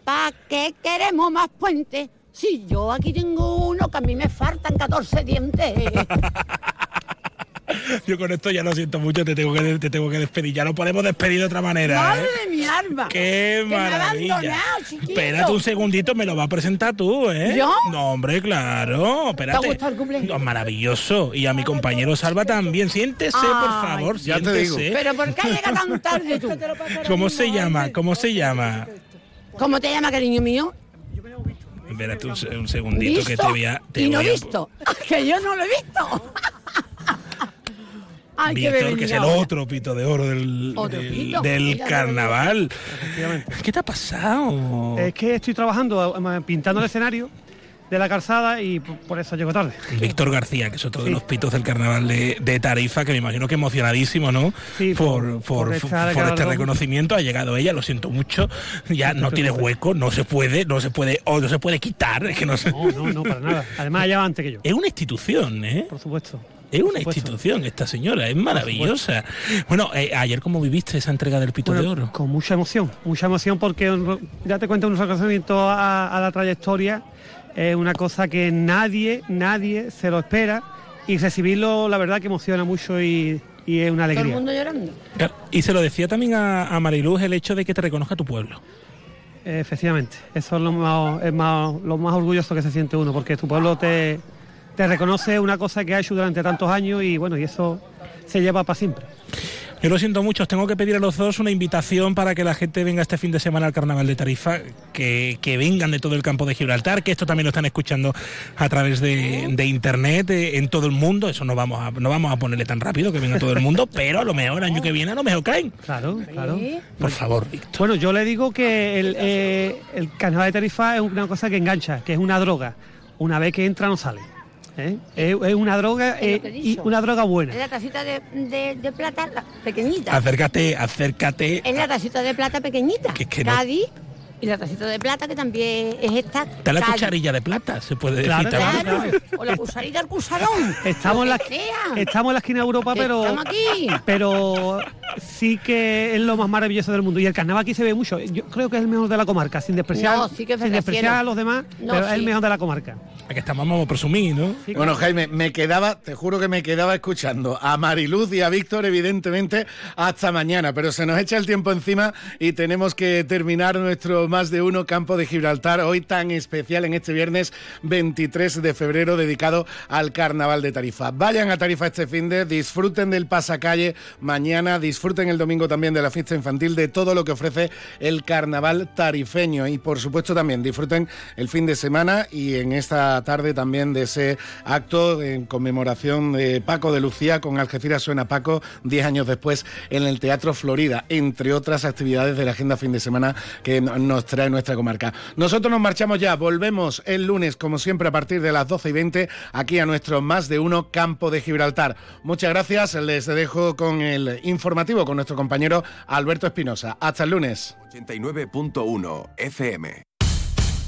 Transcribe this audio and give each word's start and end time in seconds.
¿para 0.02 0.36
qué 0.48 0.74
queremos 0.82 1.30
más 1.30 1.48
puentes? 1.56 2.10
Si 2.38 2.64
yo 2.68 2.92
aquí 2.92 3.12
tengo 3.12 3.66
uno 3.66 3.90
que 3.90 3.98
a 3.98 4.00
mí 4.00 4.14
me 4.14 4.28
faltan 4.28 4.78
14 4.78 5.24
dientes. 5.24 5.74
Yo 8.06 8.16
con 8.16 8.32
esto 8.32 8.50
ya 8.50 8.62
lo 8.62 8.72
siento 8.72 8.98
mucho, 8.98 9.24
te 9.24 9.34
tengo 9.34 9.52
que, 9.52 9.78
te 9.78 9.90
tengo 9.90 10.08
que 10.08 10.20
despedir. 10.20 10.54
Ya 10.54 10.64
no 10.64 10.74
podemos 10.74 11.02
despedir 11.02 11.40
de 11.40 11.46
otra 11.46 11.60
manera. 11.60 12.00
¡Madre 12.00 12.22
¿eh? 12.22 12.48
de 12.48 12.56
mi 12.56 12.64
alma! 12.64 13.08
¡Qué 13.08 13.18
Que 13.18 13.68
me 13.68 13.76
abandonado. 13.76 14.56
Espérate 15.02 15.52
un 15.52 15.60
segundito, 15.60 16.14
me 16.14 16.24
lo 16.24 16.36
va 16.36 16.44
a 16.44 16.48
presentar 16.48 16.94
tú, 16.94 17.28
¿eh? 17.30 17.56
¿Yo? 17.58 17.74
No, 17.90 18.12
hombre, 18.12 18.40
claro. 18.40 19.30
Espérate. 19.30 19.58
¿Te 19.58 19.66
ha 19.66 19.68
gustado 19.70 19.90
el 19.90 19.98
cumpleaños? 19.98 20.28
No, 20.30 20.38
maravilloso. 20.38 21.34
Y 21.34 21.46
a 21.46 21.52
mi 21.52 21.64
compañero 21.64 22.14
Salva 22.16 22.44
también. 22.44 22.88
Siéntese, 22.88 23.36
por 23.36 23.70
favor, 23.82 24.16
Ya 24.18 24.40
te 24.40 24.52
digo. 24.52 24.76
siéntese. 24.76 25.02
¿Pero 25.02 25.14
por 25.14 25.34
qué 25.34 25.48
llega 25.48 25.72
tan 25.74 26.00
tarde 26.00 26.38
tú? 26.38 26.48
¿Cómo 27.08 27.28
se 27.28 27.50
llama? 27.50 27.92
¿Cómo 27.92 28.14
se 28.14 28.32
llama? 28.32 28.86
¿Cómo 29.58 29.80
te 29.80 29.90
llama, 29.90 30.10
cariño 30.10 30.40
mío? 30.40 30.72
Espérate 31.90 32.26
un, 32.26 32.58
un 32.60 32.68
segundito 32.68 33.24
que 33.24 33.36
te 33.36 33.46
voy 33.46 33.64
a... 33.64 33.80
te 33.92 34.02
y 34.02 34.10
no 34.10 34.18
voy 34.18 34.28
a- 34.28 34.32
visto. 34.32 34.70
Que 35.08 35.26
yo 35.26 35.40
no 35.40 35.56
lo 35.56 35.62
he 35.64 35.68
visto. 35.68 36.32
Ay, 38.40 38.54
qué 38.54 38.70
Víctor, 38.70 38.96
que 38.98 39.04
es 39.06 39.10
el 39.10 39.24
otro 39.24 39.66
pito 39.66 39.94
de 39.96 40.04
oro 40.04 40.28
del, 40.28 40.72
del- 40.90 41.08
pito. 41.10 41.40
del 41.40 41.78
carnaval. 41.88 42.70
¿Qué 43.64 43.72
te 43.72 43.78
ha 43.80 43.82
pasado? 43.82 44.96
Es 44.96 45.12
que 45.12 45.34
estoy 45.36 45.54
trabajando 45.54 46.42
pintando 46.46 46.78
el 46.80 46.86
escenario 46.86 47.28
de 47.90 47.98
la 47.98 48.08
calzada 48.08 48.60
y 48.60 48.80
por 48.80 49.18
eso 49.18 49.36
llego 49.36 49.52
tarde. 49.52 49.72
Víctor 50.00 50.30
García, 50.30 50.70
que 50.70 50.76
es 50.76 50.84
otro 50.84 51.04
de 51.04 51.10
los 51.10 51.22
pitos 51.22 51.52
del 51.52 51.62
carnaval 51.62 52.06
de, 52.06 52.36
de 52.40 52.60
Tarifa, 52.60 53.04
que 53.04 53.12
me 53.12 53.18
imagino 53.18 53.48
que 53.48 53.54
emocionadísimo, 53.54 54.30
¿no? 54.32 54.52
Sí, 54.76 54.94
por, 54.94 55.40
este 55.72 56.44
reconocimiento 56.44 57.14
ha 57.14 57.20
llegado 57.20 57.56
ella, 57.56 57.72
lo 57.72 57.82
siento 57.82 58.10
mucho. 58.10 58.48
Ya 58.88 59.14
no 59.14 59.30
tiene 59.30 59.50
hueco, 59.50 59.94
no 59.94 60.10
se 60.10 60.24
puede, 60.24 60.64
no 60.64 60.80
se 60.80 60.90
puede, 60.90 61.20
o 61.24 61.40
no 61.40 61.48
se 61.48 61.58
puede 61.58 61.78
quitar, 61.78 62.26
es 62.26 62.38
que 62.38 62.46
no 62.46 62.56
se. 62.56 62.70
No, 62.70 62.90
no, 62.92 63.12
no, 63.12 63.22
para 63.22 63.40
nada. 63.40 63.64
Además, 63.78 64.04
ella 64.06 64.18
va 64.18 64.24
antes 64.24 64.44
que 64.44 64.52
yo. 64.52 64.60
Es 64.62 64.72
una 64.72 64.86
institución, 64.86 65.64
¿eh? 65.64 65.86
Por 65.88 65.98
supuesto. 65.98 66.40
Es 66.70 66.82
una 66.82 67.00
institución 67.00 67.64
esta 67.64 67.86
señora, 67.86 68.28
es 68.28 68.36
maravillosa. 68.36 69.24
Bueno, 69.68 69.90
eh, 69.94 70.10
ayer 70.14 70.40
cómo 70.42 70.60
viviste 70.60 70.98
esa 70.98 71.10
entrega 71.10 71.40
del 71.40 71.52
pito 71.52 71.72
Bueno, 71.72 71.82
de 71.82 71.88
oro. 71.88 72.12
Con 72.12 72.28
mucha 72.28 72.52
emoción, 72.52 72.90
mucha 73.06 73.24
emoción 73.24 73.58
porque 73.58 73.90
un- 73.90 74.28
ya 74.44 74.58
te 74.58 74.68
cuento 74.68 74.86
un 74.86 74.98
reconocimiento 74.98 75.58
a, 75.58 76.08
a 76.14 76.20
la 76.20 76.30
trayectoria, 76.30 77.02
es 77.58 77.74
una 77.74 77.92
cosa 77.92 78.28
que 78.28 78.52
nadie, 78.52 79.22
nadie 79.28 79.90
se 79.90 80.10
lo 80.10 80.20
espera 80.20 80.62
y 81.08 81.18
recibirlo 81.18 81.88
la 81.88 81.98
verdad 81.98 82.20
que 82.20 82.26
emociona 82.28 82.62
mucho 82.64 83.00
y, 83.00 83.40
y 83.66 83.80
es 83.80 83.90
una 83.90 84.04
Todo 84.04 84.10
el 84.12 84.18
alegría. 84.18 84.34
mundo 84.36 84.52
llorando. 84.52 84.92
Y 85.50 85.62
se 85.62 85.72
lo 85.72 85.80
decía 85.80 86.06
también 86.06 86.34
a, 86.34 86.68
a 86.68 86.78
Mariluz 86.80 87.20
el 87.22 87.32
hecho 87.32 87.54
de 87.54 87.64
que 87.64 87.74
te 87.74 87.80
reconozca 87.80 88.14
tu 88.14 88.24
pueblo. 88.24 88.60
Efectivamente, 89.44 90.16
eso 90.34 90.56
es 90.56 90.62
lo 90.62 90.72
más, 90.72 91.22
es 91.24 91.32
más- 91.32 91.74
lo 91.82 91.96
más 91.96 92.14
orgulloso 92.14 92.54
que 92.54 92.62
se 92.62 92.70
siente 92.70 92.96
uno, 92.96 93.12
porque 93.12 93.36
tu 93.36 93.48
pueblo 93.48 93.76
te, 93.78 94.20
te 94.76 94.86
reconoce 94.86 95.40
una 95.40 95.56
cosa 95.56 95.84
que 95.84 95.94
ha 95.94 96.00
hecho 96.00 96.14
durante 96.14 96.42
tantos 96.42 96.68
años 96.70 97.02
y 97.02 97.16
bueno, 97.16 97.36
y 97.38 97.44
eso 97.44 97.80
se 98.26 98.40
lleva 98.42 98.62
para 98.64 98.74
siempre. 98.78 99.06
Yo 99.80 99.88
lo 99.88 99.98
siento 99.98 100.24
mucho, 100.24 100.42
os 100.42 100.48
tengo 100.48 100.66
que 100.66 100.76
pedir 100.76 100.96
a 100.96 100.98
los 100.98 101.16
dos 101.16 101.38
una 101.38 101.52
invitación 101.52 102.16
para 102.16 102.34
que 102.34 102.42
la 102.42 102.54
gente 102.54 102.82
venga 102.82 103.00
este 103.00 103.16
fin 103.16 103.30
de 103.30 103.38
semana 103.38 103.66
al 103.66 103.72
Carnaval 103.72 104.08
de 104.08 104.16
Tarifa, 104.16 104.58
que, 104.92 105.38
que 105.40 105.56
vengan 105.56 105.92
de 105.92 106.00
todo 106.00 106.16
el 106.16 106.22
campo 106.22 106.46
de 106.46 106.56
Gibraltar, 106.56 107.04
que 107.04 107.12
esto 107.12 107.26
también 107.26 107.44
lo 107.44 107.50
están 107.50 107.64
escuchando 107.64 108.12
a 108.56 108.68
través 108.68 108.98
de, 109.00 109.46
de 109.50 109.66
internet 109.66 110.30
eh, 110.30 110.58
en 110.58 110.68
todo 110.68 110.86
el 110.86 110.92
mundo. 110.92 111.28
Eso 111.28 111.44
no 111.44 111.54
vamos, 111.54 111.80
a, 111.80 111.92
no 111.92 112.10
vamos 112.10 112.32
a 112.32 112.36
ponerle 112.36 112.64
tan 112.64 112.80
rápido 112.80 113.12
que 113.12 113.20
venga 113.20 113.38
todo 113.38 113.52
el 113.52 113.60
mundo, 113.60 113.86
pero 113.86 114.18
a 114.18 114.24
lo 114.24 114.34
mejor 114.34 114.64
año 114.64 114.82
que 114.82 114.90
viene 114.90 115.12
a 115.12 115.14
lo 115.14 115.22
mejor 115.22 115.44
caen. 115.44 115.70
Claro, 115.84 116.18
claro. 116.32 116.58
Por 116.98 117.10
favor, 117.12 117.48
Víctor. 117.48 117.70
Bueno, 117.78 117.94
yo 117.94 118.12
le 118.12 118.24
digo 118.24 118.50
que 118.50 118.98
el, 118.98 119.14
eh, 119.16 119.80
el 119.94 120.10
carnaval 120.16 120.48
de 120.48 120.52
Tarifa 120.54 120.96
es 120.96 121.02
una 121.02 121.28
cosa 121.28 121.48
que 121.48 121.56
engancha, 121.56 122.02
que 122.04 122.14
es 122.14 122.18
una 122.18 122.40
droga. 122.40 122.74
Una 123.18 123.38
vez 123.38 123.52
que 123.52 123.64
entra 123.64 123.86
no 123.86 123.96
sale. 123.96 124.20
¿Eh? 124.78 124.96
Es, 125.16 125.36
es 125.48 125.54
una 125.54 125.76
droga 125.76 126.18
Es 126.20 126.40
eh, 126.44 126.78
una 126.84 127.00
droga 127.00 127.24
buena. 127.24 127.52
Es 127.52 127.58
la 127.58 127.68
tacita 127.68 128.04
de, 128.04 128.20
de- 128.32 128.76
de 128.80 128.92
plata 128.92 129.26
la 129.34 129.44
pequeñita. 129.64 130.16
Acércate, 130.16 130.76
acércate. 130.76 131.62
Es 131.68 131.76
la 131.76 131.88
tacita 131.88 132.22
de 132.22 132.34
plata 132.34 132.60
pequeñita. 132.60 133.12
Que- 133.12 133.26
que 133.26 133.44
no-. 133.44 133.52
Y 134.40 134.46
la 134.46 134.56
tacita 134.56 134.86
de 134.86 134.98
plata 134.98 135.26
que 135.26 135.34
también 135.34 135.96
es 136.00 136.12
esta. 136.12 136.42
Está 136.44 136.72
la 136.72 136.80
cucharilla 136.82 137.32
de 137.32 137.42
plata, 137.42 137.80
se 137.80 137.96
puede 137.96 138.16
decir 138.16 138.30
Claro, 138.30 138.50
también. 138.50 138.82
Claro. 138.84 139.20
O 139.38 139.44
la 139.44 139.56
cucharita 139.56 139.98
del 139.98 140.08
cucharón. 140.08 140.76
Estamos 140.84 141.24
en, 141.24 141.28
la, 141.30 141.38
estamos 141.96 142.30
en 142.30 142.34
la 142.34 142.38
esquina 142.38 142.58
de 142.60 142.64
Europa, 142.66 142.94
Que 142.94 143.00
pero, 143.00 143.22
estamos 143.22 143.44
aquí. 143.46 143.88
pero 144.04 144.78
sí 145.20 145.58
que 145.58 146.14
es 146.14 146.20
lo 146.20 146.36
más 146.36 146.48
maravilloso 146.48 146.92
del 146.92 147.02
mundo. 147.02 147.18
Y 147.20 147.26
el 147.26 147.32
carnaval 147.32 147.62
aquí 147.62 147.74
se 147.74 147.82
ve 147.82 147.94
mucho. 147.94 148.18
Yo 148.18 148.44
creo 148.44 148.68
que 148.68 148.76
es 148.76 148.82
el 148.82 148.88
mejor 148.88 149.08
de 149.08 149.16
la 149.16 149.26
comarca, 149.26 149.60
sin 149.60 149.74
despreciar, 149.76 150.16
No, 150.16 150.28
sí 150.28 150.46
que 150.46 150.56
sin 150.56 150.70
despreciar 150.72 151.14
a 151.14 151.22
los 151.22 151.36
demás, 151.36 151.64
No, 151.80 151.94
pero 151.94 152.06
es 152.06 152.12
el 152.12 152.22
mejor 152.22 152.42
de 152.42 152.48
la 152.48 152.58
comarca. 152.58 152.96
Aquí 153.28 153.40
estamos, 153.40 153.68
vamos 153.68 153.84
a 153.84 153.88
presumir, 153.88 154.34
¿no? 154.34 154.54
Bueno, 154.74 154.94
Jaime, 154.94 155.26
me 155.26 155.52
quedaba, 155.52 156.00
te 156.00 156.14
juro 156.14 156.38
que 156.38 156.48
me 156.48 156.62
quedaba 156.62 156.94
escuchando 156.94 157.58
a 157.60 157.76
Mariluz 157.76 158.32
y 158.32 158.40
a 158.40 158.48
Víctor, 158.48 158.86
evidentemente, 158.86 159.66
hasta 159.96 160.32
mañana, 160.32 160.72
pero 160.72 160.92
se 160.92 161.04
nos 161.04 161.18
echa 161.18 161.36
el 161.36 161.44
tiempo 161.44 161.70
encima 161.72 162.14
y 162.38 162.52
tenemos 162.52 162.94
que 162.94 163.24
terminar 163.24 163.76
nuestro 163.76 164.27
más 164.28 164.50
de 164.50 164.62
uno 164.62 164.86
campo 164.86 165.16
de 165.16 165.26
Gibraltar, 165.26 165.80
hoy 165.80 166.00
tan 166.00 166.30
especial 166.30 166.84
en 166.84 166.94
este 166.94 167.12
viernes 167.12 167.52
23 167.82 168.62
de 168.62 168.74
febrero, 168.74 169.16
dedicado 169.16 169.66
al 169.88 170.12
Carnaval 170.12 170.62
de 170.62 170.72
Tarifa. 170.72 171.10
Vayan 171.10 171.50
a 171.50 171.58
Tarifa 171.58 171.86
este 171.86 172.06
fin 172.06 172.28
de, 172.28 172.44
disfruten 172.44 173.10
del 173.10 173.26
pasacalle 173.26 173.94
mañana, 174.20 174.78
disfruten 174.78 175.28
el 175.28 175.38
domingo 175.38 175.68
también 175.68 175.94
de 175.94 176.02
la 176.02 176.10
fiesta 176.10 176.34
infantil, 176.34 176.74
de 176.74 176.88
todo 176.88 177.14
lo 177.14 177.24
que 177.24 177.32
ofrece 177.32 177.70
el 178.00 178.24
Carnaval 178.24 178.94
tarifeño 178.94 179.66
y, 179.66 179.78
por 179.78 179.98
supuesto, 179.98 180.34
también 180.34 180.62
disfruten 180.62 181.08
el 181.36 181.48
fin 181.48 181.66
de 181.66 181.76
semana 181.76 182.26
y 182.30 182.54
en 182.56 182.72
esta 182.72 183.22
tarde 183.24 183.54
también 183.54 183.92
de 183.92 184.02
ese 184.02 184.38
acto 184.64 185.22
en 185.22 185.46
conmemoración 185.46 186.32
de 186.32 186.60
Paco 186.60 186.92
de 186.92 187.00
Lucía 187.00 187.40
con 187.40 187.58
Algeciras 187.58 188.02
Suena 188.02 188.28
Paco, 188.28 188.62
10 188.84 189.06
años 189.06 189.26
después 189.26 189.64
en 189.90 190.02
el 190.04 190.20
Teatro 190.20 190.54
Florida, 190.54 191.04
entre 191.08 191.52
otras 191.52 191.84
actividades 191.84 192.36
de 192.36 192.44
la 192.44 192.52
agenda 192.52 192.76
fin 192.76 192.92
de 192.92 193.00
semana 193.00 193.34
que 193.62 193.80
no- 193.80 194.17
nos 194.18 194.26
trae 194.26 194.50
nuestra 194.50 194.74
comarca. 194.74 195.14
Nosotros 195.36 195.70
nos 195.70 195.80
marchamos 195.80 196.18
ya, 196.18 196.34
volvemos 196.34 197.02
el 197.06 197.24
lunes, 197.24 197.56
como 197.56 197.78
siempre, 197.78 198.08
a 198.08 198.10
partir 198.10 198.42
de 198.42 198.50
las 198.50 198.66
12 198.66 198.88
y 198.88 198.92
20, 198.92 199.28
aquí 199.52 199.78
a 199.78 199.86
nuestro 199.86 200.20
más 200.20 200.48
de 200.48 200.58
uno 200.58 200.90
campo 200.90 201.30
de 201.30 201.40
Gibraltar. 201.40 201.96
Muchas 202.24 202.50
gracias, 202.50 202.94
les 202.94 203.26
dejo 203.26 203.76
con 203.76 204.00
el 204.00 204.40
informativo 204.42 205.04
con 205.04 205.16
nuestro 205.16 205.36
compañero 205.36 205.84
Alberto 206.08 206.48
Espinosa. 206.48 206.96
Hasta 207.00 207.22
el 207.22 207.30
lunes. 207.30 207.76
89.1 207.92 209.30
FM. 209.36 210.07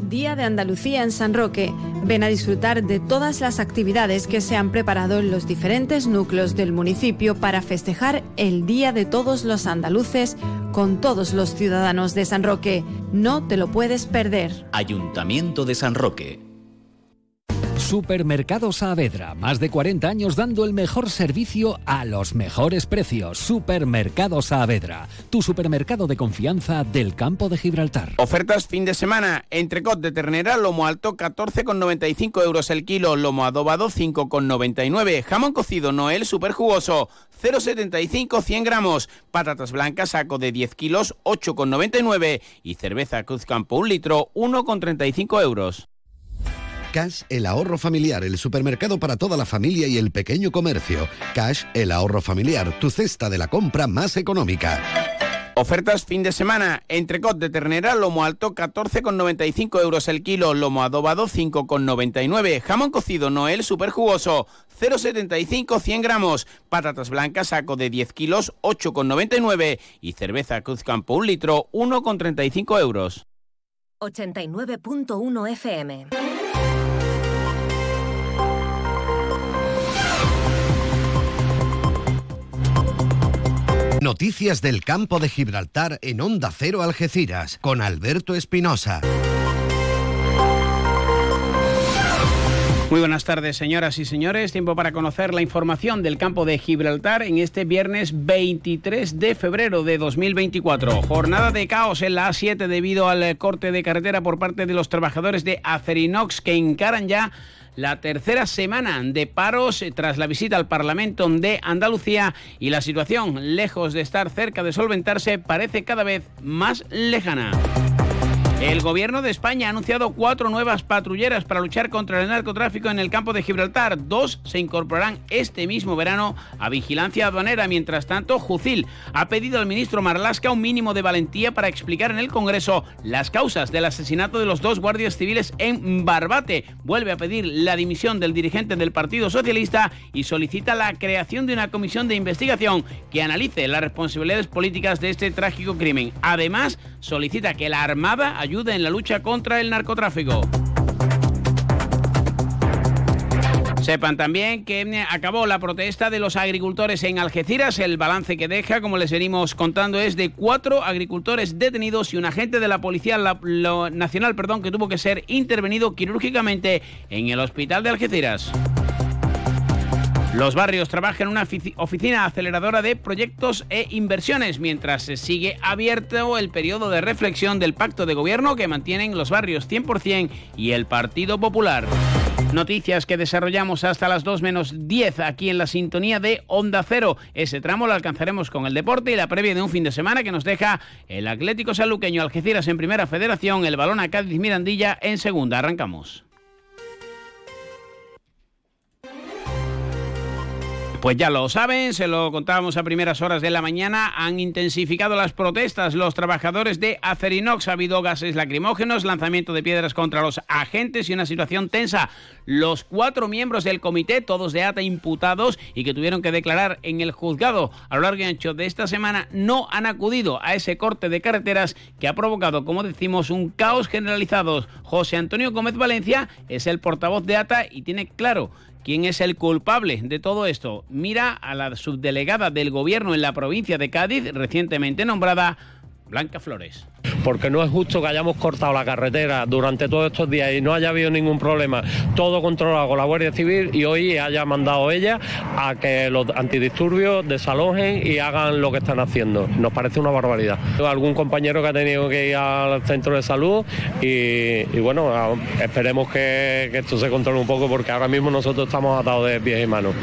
Día 0.00 0.36
de 0.36 0.44
Andalucía 0.44 1.02
en 1.02 1.12
San 1.12 1.34
Roque. 1.34 1.72
Ven 2.04 2.22
a 2.22 2.28
disfrutar 2.28 2.84
de 2.84 3.00
todas 3.00 3.40
las 3.40 3.58
actividades 3.58 4.26
que 4.26 4.40
se 4.40 4.56
han 4.56 4.70
preparado 4.70 5.18
en 5.18 5.30
los 5.30 5.46
diferentes 5.46 6.06
núcleos 6.06 6.56
del 6.56 6.72
municipio 6.72 7.34
para 7.34 7.62
festejar 7.62 8.22
el 8.36 8.66
Día 8.66 8.92
de 8.92 9.04
todos 9.04 9.44
los 9.44 9.66
andaluces 9.66 10.36
con 10.72 11.00
todos 11.00 11.34
los 11.34 11.54
ciudadanos 11.54 12.14
de 12.14 12.24
San 12.24 12.42
Roque. 12.42 12.84
No 13.12 13.46
te 13.46 13.56
lo 13.56 13.70
puedes 13.70 14.06
perder. 14.06 14.66
Ayuntamiento 14.72 15.64
de 15.64 15.74
San 15.74 15.94
Roque. 15.94 16.47
Supermercado 17.88 18.70
Saavedra, 18.70 19.34
más 19.34 19.60
de 19.60 19.70
40 19.70 20.06
años 20.06 20.36
dando 20.36 20.66
el 20.66 20.74
mejor 20.74 21.08
servicio 21.08 21.80
a 21.86 22.04
los 22.04 22.34
mejores 22.34 22.84
precios. 22.84 23.38
Supermercado 23.38 24.42
Saavedra, 24.42 25.08
tu 25.30 25.40
supermercado 25.40 26.06
de 26.06 26.14
confianza 26.14 26.84
del 26.84 27.14
campo 27.14 27.48
de 27.48 27.56
Gibraltar. 27.56 28.12
Ofertas 28.18 28.66
fin 28.66 28.84
de 28.84 28.92
semana. 28.92 29.46
Entrecot 29.48 30.00
de 30.00 30.12
ternera, 30.12 30.58
lomo 30.58 30.86
alto 30.86 31.16
14,95 31.16 32.44
euros 32.44 32.68
el 32.68 32.84
kilo, 32.84 33.16
lomo 33.16 33.46
adobado 33.46 33.88
5,99, 33.88 35.22
jamón 35.22 35.54
cocido 35.54 35.90
Noel 35.90 36.26
super 36.26 36.52
jugoso 36.52 37.08
0,75 37.42 38.42
100 38.42 38.64
gramos, 38.64 39.08
patatas 39.30 39.72
blancas 39.72 40.10
saco 40.10 40.36
de 40.36 40.52
10 40.52 40.74
kilos 40.74 41.14
8,99 41.24 42.42
y 42.62 42.74
cerveza 42.74 43.24
Cruzcampo 43.24 43.76
un 43.76 43.88
litro 43.88 44.28
1,35 44.34 45.42
euros. 45.42 45.88
Cash, 46.92 47.22
el 47.28 47.44
ahorro 47.44 47.76
familiar, 47.76 48.24
el 48.24 48.38
supermercado 48.38 48.98
para 48.98 49.16
toda 49.16 49.36
la 49.36 49.44
familia 49.44 49.86
y 49.86 49.98
el 49.98 50.10
pequeño 50.10 50.50
comercio. 50.50 51.06
Cash, 51.34 51.64
el 51.74 51.92
ahorro 51.92 52.22
familiar, 52.22 52.78
tu 52.80 52.90
cesta 52.90 53.28
de 53.28 53.36
la 53.36 53.48
compra 53.48 53.86
más 53.86 54.16
económica. 54.16 54.82
Ofertas 55.54 56.04
fin 56.04 56.22
de 56.22 56.32
semana. 56.32 56.84
Entrecot 56.88 57.36
de 57.36 57.50
ternera, 57.50 57.94
lomo 57.94 58.24
alto 58.24 58.54
14,95 58.54 59.82
euros 59.82 60.08
el 60.08 60.22
kilo, 60.22 60.54
lomo 60.54 60.82
adobado 60.82 61.26
5,99, 61.26 62.62
jamón 62.62 62.90
cocido 62.90 63.28
Noel 63.28 63.64
super 63.64 63.90
jugoso 63.90 64.46
0,75 64.80 65.80
100 65.80 66.00
gramos, 66.00 66.46
patatas 66.68 67.10
blancas 67.10 67.48
saco 67.48 67.76
de 67.76 67.90
10 67.90 68.12
kilos 68.12 68.54
8,99 68.62 69.78
y 70.00 70.12
cerveza 70.12 70.62
Cruzcampo 70.62 71.14
un 71.14 71.26
litro 71.26 71.68
1,35 71.72 72.80
euros. 72.80 73.26
89.1 74.00 75.50
FM. 75.50 76.06
Noticias 84.00 84.60
del 84.60 84.84
campo 84.84 85.18
de 85.18 85.28
Gibraltar 85.28 85.98
en 86.02 86.20
Onda 86.20 86.52
Cero 86.56 86.82
Algeciras 86.82 87.58
con 87.60 87.82
Alberto 87.82 88.36
Espinosa. 88.36 89.00
Muy 92.90 93.00
buenas 93.00 93.24
tardes, 93.24 93.58
señoras 93.58 93.98
y 93.98 94.06
señores. 94.06 94.50
Tiempo 94.50 94.74
para 94.74 94.92
conocer 94.92 95.34
la 95.34 95.42
información 95.42 96.02
del 96.02 96.16
campo 96.16 96.46
de 96.46 96.56
Gibraltar 96.56 97.22
en 97.22 97.36
este 97.36 97.66
viernes 97.66 98.24
23 98.24 99.18
de 99.18 99.34
febrero 99.34 99.82
de 99.82 99.98
2024. 99.98 101.02
Jornada 101.02 101.50
de 101.50 101.68
caos 101.68 102.00
en 102.00 102.14
la 102.14 102.30
A7 102.30 102.66
debido 102.66 103.10
al 103.10 103.36
corte 103.36 103.72
de 103.72 103.82
carretera 103.82 104.22
por 104.22 104.38
parte 104.38 104.64
de 104.64 104.72
los 104.72 104.88
trabajadores 104.88 105.44
de 105.44 105.60
Acerinox 105.64 106.40
que 106.40 106.54
encaran 106.54 107.08
ya 107.08 107.30
la 107.76 108.00
tercera 108.00 108.46
semana 108.46 109.02
de 109.04 109.26
paros 109.26 109.84
tras 109.94 110.16
la 110.16 110.26
visita 110.26 110.56
al 110.56 110.66
Parlamento 110.66 111.28
de 111.28 111.60
Andalucía 111.62 112.34
y 112.58 112.70
la 112.70 112.80
situación, 112.80 113.54
lejos 113.54 113.92
de 113.92 114.00
estar 114.00 114.30
cerca 114.30 114.62
de 114.62 114.72
solventarse, 114.72 115.38
parece 115.38 115.84
cada 115.84 116.04
vez 116.04 116.24
más 116.42 116.84
lejana. 116.88 117.50
El 118.60 118.80
gobierno 118.80 119.22
de 119.22 119.30
España 119.30 119.68
ha 119.68 119.70
anunciado 119.70 120.10
cuatro 120.14 120.50
nuevas 120.50 120.82
patrulleras 120.82 121.44
para 121.44 121.60
luchar 121.60 121.90
contra 121.90 122.20
el 122.20 122.28
narcotráfico 122.28 122.90
en 122.90 122.98
el 122.98 123.08
campo 123.08 123.32
de 123.32 123.44
Gibraltar. 123.44 124.08
Dos 124.08 124.40
se 124.42 124.58
incorporarán 124.58 125.20
este 125.30 125.68
mismo 125.68 125.94
verano 125.94 126.34
a 126.58 126.68
vigilancia 126.68 127.28
aduanera. 127.28 127.68
Mientras 127.68 128.06
tanto, 128.06 128.40
Jucil 128.40 128.88
ha 129.12 129.28
pedido 129.28 129.60
al 129.60 129.66
ministro 129.66 130.02
Marlasca 130.02 130.50
un 130.50 130.60
mínimo 130.60 130.92
de 130.92 131.02
valentía 131.02 131.52
para 131.52 131.68
explicar 131.68 132.10
en 132.10 132.18
el 132.18 132.32
Congreso 132.32 132.82
las 133.04 133.30
causas 133.30 133.70
del 133.70 133.84
asesinato 133.84 134.40
de 134.40 134.46
los 134.46 134.60
dos 134.60 134.80
guardias 134.80 135.16
civiles 135.16 135.54
en 135.58 136.04
Barbate. 136.04 136.64
Vuelve 136.82 137.12
a 137.12 137.16
pedir 137.16 137.46
la 137.46 137.76
dimisión 137.76 138.18
del 138.18 138.34
dirigente 138.34 138.74
del 138.74 138.90
Partido 138.90 139.30
Socialista 139.30 139.92
y 140.12 140.24
solicita 140.24 140.74
la 140.74 140.92
creación 140.94 141.46
de 141.46 141.52
una 141.52 141.70
comisión 141.70 142.08
de 142.08 142.16
investigación 142.16 142.84
que 143.12 143.22
analice 143.22 143.68
las 143.68 143.82
responsabilidades 143.82 144.48
políticas 144.48 144.98
de 144.98 145.10
este 145.10 145.30
trágico 145.30 145.78
crimen. 145.78 146.12
Además, 146.22 146.76
solicita 147.00 147.54
que 147.54 147.68
la 147.68 147.82
Armada 147.82 148.38
ayuda 148.40 148.74
en 148.74 148.82
la 148.82 148.90
lucha 148.90 149.22
contra 149.22 149.60
el 149.60 149.70
narcotráfico. 149.70 150.40
Sepan 153.82 154.18
también 154.18 154.66
que 154.66 155.02
acabó 155.08 155.46
la 155.46 155.58
protesta 155.58 156.10
de 156.10 156.18
los 156.18 156.36
agricultores 156.36 157.02
en 157.04 157.18
Algeciras. 157.18 157.78
El 157.78 157.96
balance 157.96 158.36
que 158.36 158.46
deja, 158.46 158.82
como 158.82 158.98
les 158.98 159.10
venimos 159.10 159.54
contando, 159.54 159.98
es 159.98 160.14
de 160.14 160.30
cuatro 160.30 160.84
agricultores 160.84 161.58
detenidos 161.58 162.12
y 162.12 162.18
un 162.18 162.26
agente 162.26 162.60
de 162.60 162.68
la 162.68 162.82
Policía 162.82 163.16
Nacional 163.16 164.34
perdón, 164.34 164.60
que 164.60 164.70
tuvo 164.70 164.88
que 164.88 164.98
ser 164.98 165.24
intervenido 165.26 165.94
quirúrgicamente 165.94 166.82
en 167.08 167.30
el 167.30 167.40
hospital 167.40 167.82
de 167.82 167.88
Algeciras. 167.88 168.52
Los 170.38 170.54
barrios 170.54 170.88
trabajan 170.88 171.22
en 171.22 171.28
una 171.32 171.48
oficina 171.74 172.24
aceleradora 172.24 172.80
de 172.80 172.94
proyectos 172.94 173.66
e 173.70 173.88
inversiones 173.90 174.60
mientras 174.60 175.02
se 175.02 175.16
sigue 175.16 175.58
abierto 175.62 176.38
el 176.38 176.48
periodo 176.48 176.90
de 176.90 177.00
reflexión 177.00 177.58
del 177.58 177.74
pacto 177.74 178.06
de 178.06 178.14
gobierno 178.14 178.54
que 178.54 178.68
mantienen 178.68 179.18
los 179.18 179.30
barrios 179.30 179.68
100% 179.68 180.30
y 180.56 180.70
el 180.70 180.86
Partido 180.86 181.40
Popular. 181.40 181.88
Noticias 182.52 183.04
que 183.04 183.16
desarrollamos 183.16 183.82
hasta 183.82 184.06
las 184.06 184.22
2 184.22 184.40
menos 184.40 184.74
10 184.86 185.18
aquí 185.18 185.50
en 185.50 185.58
la 185.58 185.66
sintonía 185.66 186.20
de 186.20 186.44
Onda 186.46 186.84
Cero. 186.84 187.16
Ese 187.34 187.60
tramo 187.60 187.88
lo 187.88 187.94
alcanzaremos 187.94 188.48
con 188.48 188.64
el 188.64 188.74
deporte 188.74 189.10
y 189.10 189.16
la 189.16 189.26
previa 189.26 189.56
de 189.56 189.62
un 189.62 189.70
fin 189.70 189.82
de 189.82 189.90
semana 189.90 190.22
que 190.22 190.30
nos 190.30 190.44
deja 190.44 190.78
el 191.08 191.26
Atlético 191.26 191.74
Saluqueño 191.74 192.22
Algeciras 192.22 192.68
en 192.68 192.76
Primera 192.76 193.08
Federación, 193.08 193.66
el 193.66 193.76
balón 193.76 193.98
a 193.98 194.08
Cádiz 194.08 194.38
Mirandilla 194.38 194.96
en 195.02 195.18
Segunda. 195.18 195.58
Arrancamos. 195.58 196.27
Pues 201.00 201.16
ya 201.16 201.30
lo 201.30 201.48
saben, 201.48 201.94
se 201.94 202.08
lo 202.08 202.32
contábamos 202.32 202.76
a 202.76 202.82
primeras 202.82 203.22
horas 203.22 203.40
de 203.40 203.50
la 203.50 203.62
mañana, 203.62 204.12
han 204.16 204.40
intensificado 204.40 205.14
las 205.14 205.32
protestas 205.32 205.94
los 205.94 206.12
trabajadores 206.12 206.80
de 206.80 206.98
Acerinox, 207.02 207.68
ha 207.68 207.72
habido 207.72 208.02
gases 208.02 208.34
lacrimógenos, 208.34 209.04
lanzamiento 209.04 209.52
de 209.52 209.62
piedras 209.62 209.94
contra 209.94 210.22
los 210.22 210.40
agentes 210.48 211.08
y 211.08 211.12
una 211.12 211.24
situación 211.24 211.68
tensa. 211.68 212.10
Los 212.46 212.82
cuatro 212.82 213.28
miembros 213.28 213.62
del 213.62 213.80
comité, 213.80 214.22
todos 214.22 214.52
de 214.52 214.64
ATA 214.64 214.82
imputados 214.82 215.60
y 215.72 215.84
que 215.84 215.94
tuvieron 215.94 216.20
que 216.20 216.32
declarar 216.32 216.80
en 216.82 217.00
el 217.00 217.12
juzgado 217.12 217.70
a 217.90 217.94
lo 217.94 218.02
largo 218.02 218.22
y 218.22 218.24
ancho 218.24 218.52
de 218.52 218.66
esta 218.66 218.88
semana, 218.88 219.28
no 219.30 219.68
han 219.70 219.86
acudido 219.86 220.42
a 220.42 220.54
ese 220.54 220.78
corte 220.78 221.08
de 221.08 221.20
carreteras 221.20 221.76
que 222.00 222.08
ha 222.08 222.14
provocado, 222.14 222.64
como 222.64 222.82
decimos, 222.82 223.30
un 223.30 223.50
caos 223.50 223.86
generalizado. 223.86 224.66
José 224.82 225.16
Antonio 225.16 225.52
Gómez 225.52 225.76
Valencia 225.76 226.28
es 226.48 226.66
el 226.66 226.80
portavoz 226.80 227.24
de 227.24 227.36
ATA 227.36 227.66
y 227.70 227.82
tiene 227.82 228.08
claro 228.08 228.50
¿Quién 228.88 229.04
es 229.04 229.20
el 229.20 229.36
culpable 229.36 230.00
de 230.02 230.18
todo 230.18 230.46
esto? 230.46 230.86
Mira 230.88 231.34
a 231.34 231.54
la 231.54 231.76
subdelegada 231.76 232.50
del 232.50 232.70
gobierno 232.70 233.12
en 233.12 233.20
la 233.20 233.34
provincia 233.34 233.76
de 233.76 233.90
Cádiz, 233.90 234.32
recientemente 234.32 235.04
nombrada 235.04 235.58
Blanca 236.08 236.40
Flores. 236.40 236.86
Porque 237.24 237.50
no 237.50 237.62
es 237.62 237.70
justo 237.70 238.00
que 238.00 238.08
hayamos 238.08 238.36
cortado 238.36 238.72
la 238.72 238.84
carretera 238.84 239.44
durante 239.46 239.88
todos 239.88 240.10
estos 240.10 240.30
días 240.30 240.52
y 240.52 240.60
no 240.60 240.72
haya 240.72 240.90
habido 240.90 241.10
ningún 241.10 241.38
problema, 241.38 241.82
todo 242.14 242.40
controlado 242.42 242.88
con 242.88 242.98
la 242.98 243.04
Guardia 243.04 243.32
Civil 243.32 243.70
y 243.74 243.84
hoy 243.84 244.16
haya 244.18 244.44
mandado 244.44 244.90
ella 244.90 245.18
a 245.56 245.74
que 245.74 246.10
los 246.10 246.28
antidisturbios 246.34 247.26
desalojen 247.26 248.06
y 248.06 248.18
hagan 248.18 248.60
lo 248.60 248.72
que 248.72 248.78
están 248.78 249.00
haciendo. 249.00 249.48
Nos 249.58 249.72
parece 249.72 250.00
una 250.00 250.10
barbaridad. 250.10 250.58
Algún 250.84 251.14
compañero 251.14 251.62
que 251.62 251.68
ha 251.68 251.72
tenido 251.72 252.08
que 252.08 252.30
ir 252.30 252.36
al 252.36 252.82
centro 252.86 253.14
de 253.14 253.22
salud 253.22 253.64
y, 254.00 254.64
bueno, 254.80 255.38
esperemos 255.60 256.08
que, 256.08 256.68
que 256.72 256.78
esto 256.78 256.98
se 256.98 257.10
controle 257.10 257.40
un 257.40 257.46
poco 257.46 257.68
porque 257.68 257.92
ahora 257.92 258.08
mismo 258.08 258.30
nosotros 258.30 258.66
estamos 258.66 258.98
atados 259.00 259.28
de 259.28 259.40
pies 259.40 259.62
y 259.62 259.66
manos. 259.66 259.94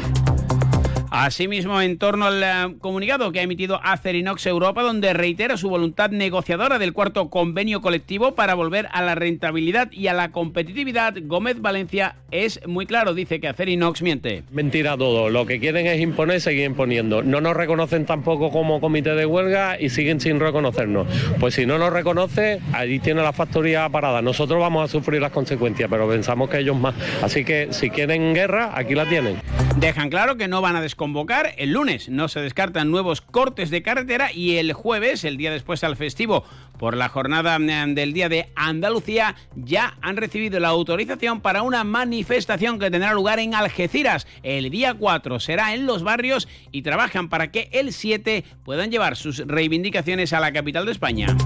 Asimismo, 1.18 1.80
en 1.80 1.96
torno 1.96 2.26
al 2.26 2.42
eh, 2.42 2.76
comunicado 2.78 3.32
que 3.32 3.40
ha 3.40 3.42
emitido 3.42 3.80
Acerinox 3.82 4.44
Europa, 4.44 4.82
donde 4.82 5.14
reitera 5.14 5.56
su 5.56 5.70
voluntad 5.70 6.10
negociadora 6.10 6.78
del 6.78 6.92
cuarto 6.92 7.30
convenio 7.30 7.80
colectivo 7.80 8.34
para 8.34 8.52
volver 8.52 8.86
a 8.92 9.00
la 9.00 9.14
rentabilidad 9.14 9.90
y 9.92 10.08
a 10.08 10.12
la 10.12 10.30
competitividad, 10.30 11.14
Gómez 11.22 11.62
Valencia 11.62 12.16
es 12.30 12.60
muy 12.66 12.84
claro, 12.84 13.14
dice 13.14 13.40
que 13.40 13.48
Acerinox 13.48 14.02
miente. 14.02 14.42
Mentira 14.50 14.94
todo, 14.98 15.30
lo 15.30 15.46
que 15.46 15.58
quieren 15.58 15.86
es 15.86 16.02
imponer, 16.02 16.38
seguir 16.42 16.64
imponiendo. 16.64 17.22
No 17.22 17.40
nos 17.40 17.56
reconocen 17.56 18.04
tampoco 18.04 18.50
como 18.50 18.78
comité 18.82 19.14
de 19.14 19.24
huelga 19.24 19.80
y 19.80 19.88
siguen 19.88 20.20
sin 20.20 20.38
reconocernos. 20.38 21.06
Pues 21.40 21.54
si 21.54 21.64
no 21.64 21.78
nos 21.78 21.94
reconoce, 21.94 22.60
allí 22.74 22.98
tiene 22.98 23.22
la 23.22 23.32
factoría 23.32 23.88
parada. 23.88 24.20
Nosotros 24.20 24.60
vamos 24.60 24.84
a 24.84 24.92
sufrir 24.92 25.22
las 25.22 25.32
consecuencias, 25.32 25.88
pero 25.88 26.06
pensamos 26.06 26.50
que 26.50 26.58
ellos 26.58 26.76
más. 26.76 26.94
Así 27.22 27.42
que 27.42 27.68
si 27.70 27.88
quieren 27.88 28.34
guerra, 28.34 28.72
aquí 28.74 28.94
la 28.94 29.08
tienen. 29.08 29.40
Dejan 29.78 30.10
claro 30.10 30.36
que 30.36 30.46
no 30.46 30.60
van 30.60 30.76
a 30.76 30.82
desconfiar 30.82 31.05
convocar. 31.06 31.54
El 31.56 31.70
lunes 31.70 32.08
no 32.08 32.26
se 32.26 32.40
descartan 32.40 32.90
nuevos 32.90 33.20
cortes 33.20 33.70
de 33.70 33.80
carretera 33.80 34.32
y 34.32 34.56
el 34.56 34.72
jueves, 34.72 35.22
el 35.22 35.36
día 35.36 35.52
después 35.52 35.84
al 35.84 35.94
festivo, 35.94 36.42
por 36.80 36.96
la 36.96 37.08
jornada 37.08 37.56
mm, 37.60 37.94
del 37.94 38.12
Día 38.12 38.28
de 38.28 38.50
Andalucía, 38.56 39.36
ya 39.54 39.96
han 40.02 40.16
recibido 40.16 40.58
la 40.58 40.66
autorización 40.66 41.42
para 41.42 41.62
una 41.62 41.84
manifestación 41.84 42.80
que 42.80 42.90
tendrá 42.90 43.12
lugar 43.12 43.38
en 43.38 43.54
Algeciras. 43.54 44.26
El 44.42 44.68
día 44.70 44.94
4 44.94 45.38
será 45.38 45.74
en 45.74 45.86
los 45.86 46.02
barrios 46.02 46.48
y 46.72 46.82
trabajan 46.82 47.28
para 47.28 47.52
que 47.52 47.68
el 47.70 47.92
7 47.92 48.42
puedan 48.64 48.90
llevar 48.90 49.14
sus 49.14 49.46
reivindicaciones 49.46 50.32
a 50.32 50.40
la 50.40 50.52
capital 50.52 50.86
de 50.86 50.90
España. 50.90 51.36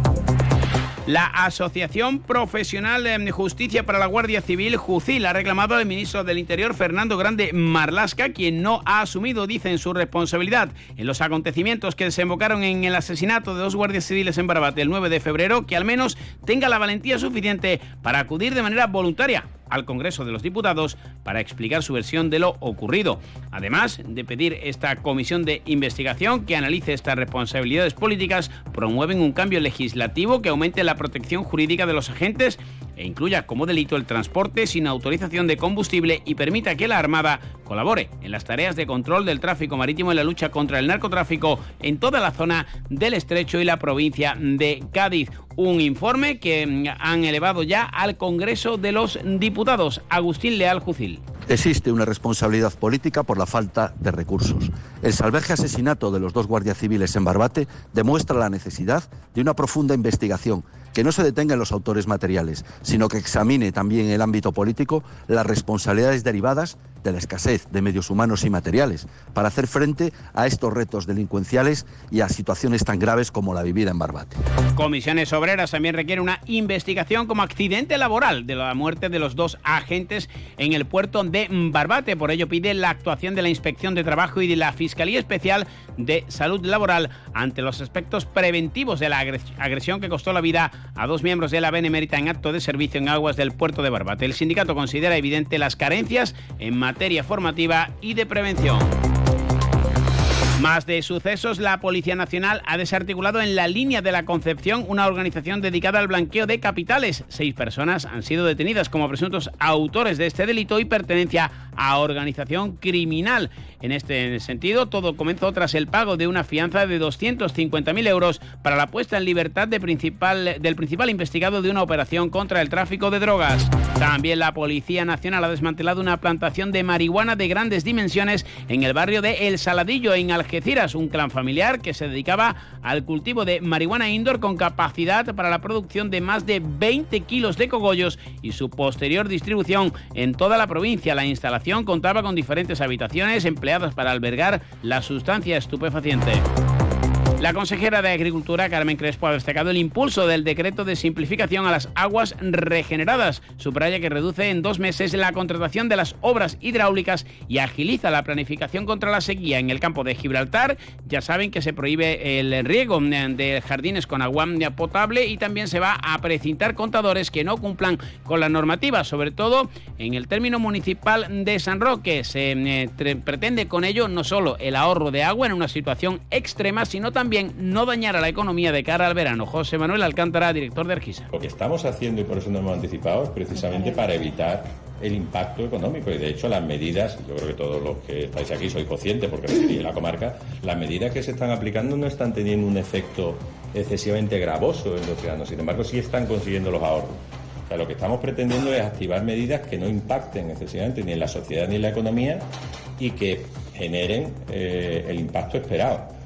La 1.06 1.24
Asociación 1.24 2.20
Profesional 2.20 3.04
de 3.04 3.30
Justicia 3.30 3.86
para 3.86 3.98
la 3.98 4.06
Guardia 4.06 4.42
Civil, 4.42 4.76
JUCIL, 4.76 5.24
ha 5.24 5.32
reclamado 5.32 5.74
al 5.74 5.86
ministro 5.86 6.24
del 6.24 6.38
Interior, 6.38 6.74
Fernando 6.74 7.16
Grande 7.16 7.52
Marlasca, 7.54 8.32
quien 8.32 8.62
no 8.62 8.82
ha 8.84 9.00
asumido, 9.00 9.46
dicen, 9.46 9.78
su 9.78 9.94
responsabilidad. 9.94 10.70
En 10.96 11.06
los 11.06 11.22
acontecimientos 11.22 11.96
que 11.96 12.04
desembocaron 12.04 12.62
en 12.62 12.84
el 12.84 12.94
asesinato 12.94 13.54
de 13.54 13.62
dos 13.62 13.76
guardias 13.76 14.04
civiles 14.04 14.36
en 14.38 14.46
Barbate 14.46 14.82
el 14.82 14.90
9 14.90 15.08
de 15.08 15.20
febrero, 15.20 15.66
que 15.66 15.76
al 15.76 15.86
menos 15.86 16.18
tenga 16.44 16.68
la 16.68 16.78
valentía 16.78 17.18
suficiente 17.18 17.80
para 18.02 18.20
acudir 18.20 18.54
de 18.54 18.62
manera 18.62 18.86
voluntaria 18.86 19.46
al 19.70 19.84
Congreso 19.84 20.24
de 20.24 20.32
los 20.32 20.42
Diputados 20.42 20.98
para 21.22 21.40
explicar 21.40 21.82
su 21.82 21.92
versión 21.92 22.30
de 22.30 22.38
lo 22.38 22.56
ocurrido, 22.60 23.20
además 23.50 24.00
de 24.04 24.24
pedir 24.24 24.58
esta 24.62 24.96
comisión 24.96 25.44
de 25.44 25.62
investigación 25.64 26.44
que 26.44 26.56
analice 26.56 26.92
estas 26.92 27.16
responsabilidades 27.16 27.94
políticas, 27.94 28.50
promueven 28.72 29.20
un 29.20 29.32
cambio 29.32 29.60
legislativo 29.60 30.42
que 30.42 30.48
aumente 30.48 30.84
la 30.84 30.96
protección 30.96 31.44
jurídica 31.44 31.86
de 31.86 31.92
los 31.92 32.10
agentes 32.10 32.58
e 32.96 33.06
incluya 33.06 33.46
como 33.46 33.64
delito 33.64 33.96
el 33.96 34.04
transporte 34.04 34.66
sin 34.66 34.86
autorización 34.86 35.46
de 35.46 35.56
combustible 35.56 36.22
y 36.26 36.34
permita 36.34 36.76
que 36.76 36.88
la 36.88 36.98
Armada 36.98 37.40
colabore 37.64 38.10
en 38.20 38.30
las 38.30 38.44
tareas 38.44 38.76
de 38.76 38.86
control 38.86 39.24
del 39.24 39.40
tráfico 39.40 39.76
marítimo 39.76 40.12
y 40.12 40.16
la 40.16 40.24
lucha 40.24 40.50
contra 40.50 40.78
el 40.78 40.86
narcotráfico 40.86 41.58
en 41.80 41.98
toda 41.98 42.20
la 42.20 42.32
zona 42.32 42.66
del 42.90 43.14
estrecho 43.14 43.60
y 43.60 43.64
la 43.64 43.78
provincia 43.78 44.36
de 44.38 44.84
Cádiz. 44.92 45.30
Un 45.62 45.82
informe 45.82 46.40
que 46.40 46.66
mm, 46.66 46.86
han 46.98 47.24
elevado 47.26 47.62
ya 47.62 47.82
al 47.82 48.16
Congreso 48.16 48.78
de 48.78 48.92
los 48.92 49.18
Diputados. 49.22 50.00
Agustín 50.08 50.56
Leal 50.56 50.80
Jucil. 50.80 51.20
Existe 51.48 51.92
una 51.92 52.06
responsabilidad 52.06 52.72
política 52.72 53.24
por 53.24 53.36
la 53.36 53.44
falta 53.44 53.92
de 54.00 54.10
recursos. 54.10 54.70
El 55.02 55.12
salvaje 55.12 55.52
asesinato 55.52 56.10
de 56.10 56.18
los 56.18 56.32
dos 56.32 56.46
guardias 56.46 56.78
civiles 56.78 57.14
en 57.14 57.24
Barbate 57.24 57.68
demuestra 57.92 58.38
la 58.38 58.48
necesidad 58.48 59.04
de 59.34 59.42
una 59.42 59.52
profunda 59.52 59.94
investigación 59.94 60.64
que 60.94 61.04
no 61.04 61.12
se 61.12 61.22
detenga 61.22 61.52
en 61.52 61.60
los 61.60 61.72
autores 61.72 62.06
materiales, 62.06 62.64
sino 62.80 63.08
que 63.08 63.18
examine 63.18 63.70
también 63.70 64.06
en 64.06 64.12
el 64.12 64.22
ámbito 64.22 64.52
político 64.52 65.04
las 65.28 65.44
responsabilidades 65.44 66.24
derivadas 66.24 66.78
de 67.02 67.12
la 67.12 67.18
escasez 67.18 67.66
de 67.70 67.82
medios 67.82 68.10
humanos 68.10 68.44
y 68.44 68.50
materiales 68.50 69.06
para 69.32 69.48
hacer 69.48 69.66
frente 69.66 70.12
a 70.34 70.46
estos 70.46 70.72
retos 70.72 71.06
delincuenciales 71.06 71.86
y 72.10 72.20
a 72.20 72.28
situaciones 72.28 72.84
tan 72.84 72.98
graves 72.98 73.30
como 73.30 73.54
la 73.54 73.62
vivida 73.62 73.90
en 73.90 73.98
Barbate. 73.98 74.36
Comisiones 74.74 75.32
Obreras 75.32 75.70
también 75.70 75.94
requiere 75.94 76.20
una 76.20 76.40
investigación 76.46 77.26
como 77.26 77.42
accidente 77.42 77.98
laboral 77.98 78.46
de 78.46 78.56
la 78.56 78.74
muerte 78.74 79.08
de 79.08 79.18
los 79.18 79.34
dos 79.34 79.58
agentes 79.62 80.28
en 80.58 80.72
el 80.72 80.86
puerto 80.86 81.24
de 81.24 81.48
Barbate. 81.50 82.16
Por 82.16 82.30
ello 82.30 82.48
pide 82.48 82.74
la 82.74 82.90
actuación 82.90 83.34
de 83.34 83.42
la 83.42 83.48
Inspección 83.48 83.94
de 83.94 84.04
Trabajo 84.04 84.42
y 84.42 84.46
de 84.46 84.56
la 84.56 84.72
Fiscalía 84.72 85.18
Especial 85.18 85.66
de 85.96 86.24
Salud 86.28 86.64
Laboral 86.64 87.10
ante 87.34 87.62
los 87.62 87.80
aspectos 87.80 88.24
preventivos 88.26 89.00
de 89.00 89.08
la 89.08 89.18
agresión 89.18 90.00
que 90.00 90.08
costó 90.08 90.32
la 90.32 90.40
vida 90.40 90.70
a 90.94 91.06
dos 91.06 91.22
miembros 91.22 91.50
de 91.50 91.60
la 91.60 91.70
Benemérita 91.70 92.18
en 92.18 92.28
acto 92.28 92.52
de 92.52 92.60
servicio 92.60 92.98
en 92.98 93.08
aguas 93.08 93.36
del 93.36 93.52
puerto 93.52 93.82
de 93.82 93.90
Barbate. 93.90 94.24
El 94.24 94.34
sindicato 94.34 94.74
considera 94.74 95.16
evidente 95.16 95.58
las 95.58 95.76
carencias 95.76 96.34
en 96.58 96.76
materia 96.76 96.89
formativa 97.24 97.90
y 98.00 98.14
de 98.14 98.26
prevención. 98.26 98.78
Más 100.60 100.84
de 100.84 101.00
sucesos, 101.00 101.58
la 101.58 101.80
Policía 101.80 102.16
Nacional 102.16 102.60
ha 102.66 102.76
desarticulado 102.76 103.40
en 103.40 103.56
la 103.56 103.66
línea 103.66 104.02
de 104.02 104.12
la 104.12 104.26
Concepción 104.26 104.84
una 104.88 105.06
organización 105.06 105.62
dedicada 105.62 105.98
al 105.98 106.08
blanqueo 106.08 106.46
de 106.46 106.60
capitales. 106.60 107.24
Seis 107.28 107.54
personas 107.54 108.04
han 108.04 108.22
sido 108.22 108.44
detenidas 108.44 108.90
como 108.90 109.08
presuntos 109.08 109.50
autores 109.58 110.18
de 110.18 110.26
este 110.26 110.44
delito 110.44 110.78
y 110.78 110.84
pertenencia 110.84 111.50
a 111.76 111.98
organización 111.98 112.72
criminal. 112.76 113.50
En 113.82 113.92
este 113.92 114.38
sentido, 114.40 114.86
todo 114.88 115.16
comenzó 115.16 115.52
tras 115.52 115.74
el 115.74 115.86
pago 115.86 116.16
de 116.18 116.26
una 116.26 116.44
fianza 116.44 116.86
de 116.86 117.00
250.000 117.00 118.08
euros 118.08 118.40
para 118.62 118.76
la 118.76 118.88
puesta 118.88 119.16
en 119.16 119.24
libertad 119.24 119.68
del 119.68 119.80
principal 119.80 121.10
investigado 121.10 121.62
de 121.62 121.70
una 121.70 121.82
operación 121.82 122.28
contra 122.28 122.60
el 122.60 122.68
tráfico 122.68 123.10
de 123.10 123.20
drogas. 123.20 123.70
También 123.98 124.38
la 124.38 124.52
Policía 124.52 125.04
Nacional 125.04 125.44
ha 125.44 125.48
desmantelado 125.48 126.00
una 126.00 126.18
plantación 126.18 126.72
de 126.72 126.82
marihuana 126.82 127.36
de 127.36 127.48
grandes 127.48 127.84
dimensiones 127.84 128.46
en 128.68 128.82
el 128.82 128.92
barrio 128.92 129.22
de 129.22 129.48
El 129.48 129.58
Saladillo, 129.58 130.14
en 130.14 130.30
Algeciras, 130.30 130.94
un 130.94 131.08
clan 131.08 131.30
familiar 131.30 131.80
que 131.80 131.94
se 131.94 132.08
dedicaba 132.08 132.56
al 132.82 133.04
cultivo 133.04 133.44
de 133.44 133.60
marihuana 133.60 134.10
indoor 134.10 134.40
con 134.40 134.56
capacidad 134.56 135.34
para 135.34 135.50
la 135.50 135.60
producción 135.60 136.10
de 136.10 136.20
más 136.20 136.46
de 136.46 136.60
20 136.60 137.20
kilos 137.20 137.56
de 137.56 137.68
cogollos 137.68 138.18
y 138.42 138.52
su 138.52 138.70
posterior 138.70 139.28
distribución 139.28 139.92
en 140.14 140.34
toda 140.34 140.58
la 140.58 140.66
provincia. 140.66 141.14
La 141.14 141.26
instalación 141.26 141.84
contaba 141.84 142.22
con 142.22 142.34
diferentes 142.34 142.80
habitaciones 142.80 143.44
para 143.78 144.10
albergar 144.10 144.62
la 144.82 145.00
sustancia 145.00 145.56
estupefaciente. 145.56 146.32
La 147.40 147.54
consejera 147.54 148.02
de 148.02 148.10
Agricultura, 148.10 148.68
Carmen 148.68 148.98
Crespo, 148.98 149.26
ha 149.26 149.32
destacado 149.32 149.70
el 149.70 149.78
impulso 149.78 150.26
del 150.26 150.44
decreto 150.44 150.84
de 150.84 150.94
simplificación 150.94 151.66
a 151.66 151.70
las 151.70 151.88
aguas 151.94 152.34
regeneradas. 152.38 153.40
Subraya 153.56 153.98
que 153.98 154.10
reduce 154.10 154.50
en 154.50 154.60
dos 154.60 154.78
meses 154.78 155.14
la 155.14 155.32
contratación 155.32 155.88
de 155.88 155.96
las 155.96 156.16
obras 156.20 156.58
hidráulicas 156.60 157.24
y 157.48 157.56
agiliza 157.56 158.10
la 158.10 158.24
planificación 158.24 158.84
contra 158.84 159.10
la 159.10 159.22
sequía 159.22 159.58
en 159.58 159.70
el 159.70 159.80
campo 159.80 160.04
de 160.04 160.16
Gibraltar. 160.16 160.76
Ya 161.08 161.22
saben 161.22 161.50
que 161.50 161.62
se 161.62 161.72
prohíbe 161.72 162.40
el 162.40 162.62
riego 162.66 163.00
de 163.00 163.62
jardines 163.66 164.06
con 164.06 164.20
agua 164.20 164.46
potable 164.76 165.24
y 165.24 165.38
también 165.38 165.66
se 165.66 165.80
va 165.80 165.94
a 165.94 166.18
precintar 166.20 166.74
contadores 166.74 167.30
que 167.30 167.42
no 167.42 167.56
cumplan 167.56 167.98
con 168.22 168.40
la 168.40 168.50
normativa, 168.50 169.02
sobre 169.02 169.30
todo 169.30 169.70
en 169.96 170.12
el 170.12 170.28
término 170.28 170.58
municipal 170.58 171.44
de 171.46 171.58
San 171.58 171.80
Roque. 171.80 172.22
Se 172.22 172.52
eh, 172.52 173.16
pretende 173.24 173.66
con 173.66 173.84
ello 173.84 174.08
no 174.08 174.24
solo 174.24 174.58
el 174.58 174.76
ahorro 174.76 175.10
de 175.10 175.22
agua 175.22 175.46
en 175.46 175.54
una 175.54 175.68
situación 175.68 176.20
extrema, 176.30 176.84
sino 176.84 177.12
también 177.12 177.29
no 177.56 177.86
dañar 177.86 178.16
a 178.16 178.20
la 178.20 178.28
economía 178.28 178.72
de 178.72 178.82
cara 178.82 179.06
al 179.06 179.14
verano. 179.14 179.46
José 179.46 179.78
Manuel 179.78 180.02
Alcántara, 180.02 180.52
director 180.52 180.86
de 180.86 180.92
Argisa. 180.92 181.28
Lo 181.32 181.38
que 181.38 181.46
estamos 181.46 181.84
haciendo, 181.84 182.20
y 182.20 182.24
por 182.24 182.38
eso 182.38 182.50
nos 182.50 182.60
hemos 182.60 182.74
anticipado, 182.74 183.24
es 183.24 183.30
precisamente 183.30 183.92
para 183.92 184.14
evitar 184.14 184.64
el 185.00 185.14
impacto 185.14 185.64
económico 185.64 186.10
y 186.10 186.18
de 186.18 186.28
hecho 186.28 186.48
las 186.48 186.62
medidas, 186.62 187.18
yo 187.26 187.34
creo 187.34 187.48
que 187.48 187.54
todos 187.54 187.82
los 187.82 187.96
que 187.98 188.24
estáis 188.24 188.50
aquí 188.50 188.68
sois 188.68 188.86
conscientes 188.86 189.30
porque 189.30 189.46
en 189.50 189.82
la 189.82 189.92
comarca, 189.92 190.36
las 190.62 190.76
medidas 190.76 191.10
que 191.12 191.22
se 191.22 191.30
están 191.30 191.50
aplicando 191.50 191.96
no 191.96 192.06
están 192.06 192.34
teniendo 192.34 192.66
un 192.66 192.76
efecto 192.76 193.36
excesivamente 193.72 194.38
gravoso 194.38 194.96
en 194.96 195.06
los 195.06 195.18
ciudadanos, 195.18 195.48
sin 195.48 195.60
embargo 195.60 195.84
sí 195.84 195.98
están 195.98 196.26
consiguiendo 196.26 196.70
los 196.70 196.82
ahorros. 196.82 197.10
O 197.64 197.68
sea, 197.68 197.76
lo 197.76 197.86
que 197.86 197.94
estamos 197.94 198.20
pretendiendo 198.20 198.74
es 198.74 198.82
activar 198.82 199.22
medidas 199.22 199.60
que 199.62 199.78
no 199.78 199.88
impacten 199.88 200.50
excesivamente 200.50 201.02
ni 201.02 201.12
en 201.12 201.20
la 201.20 201.28
sociedad 201.28 201.68
ni 201.68 201.76
en 201.76 201.82
la 201.82 201.90
economía 201.90 202.38
y 202.98 203.12
que 203.12 203.46
generen 203.74 204.34
eh, 204.50 205.06
el 205.08 205.20
impacto 205.20 205.56
esperado. 205.56 206.19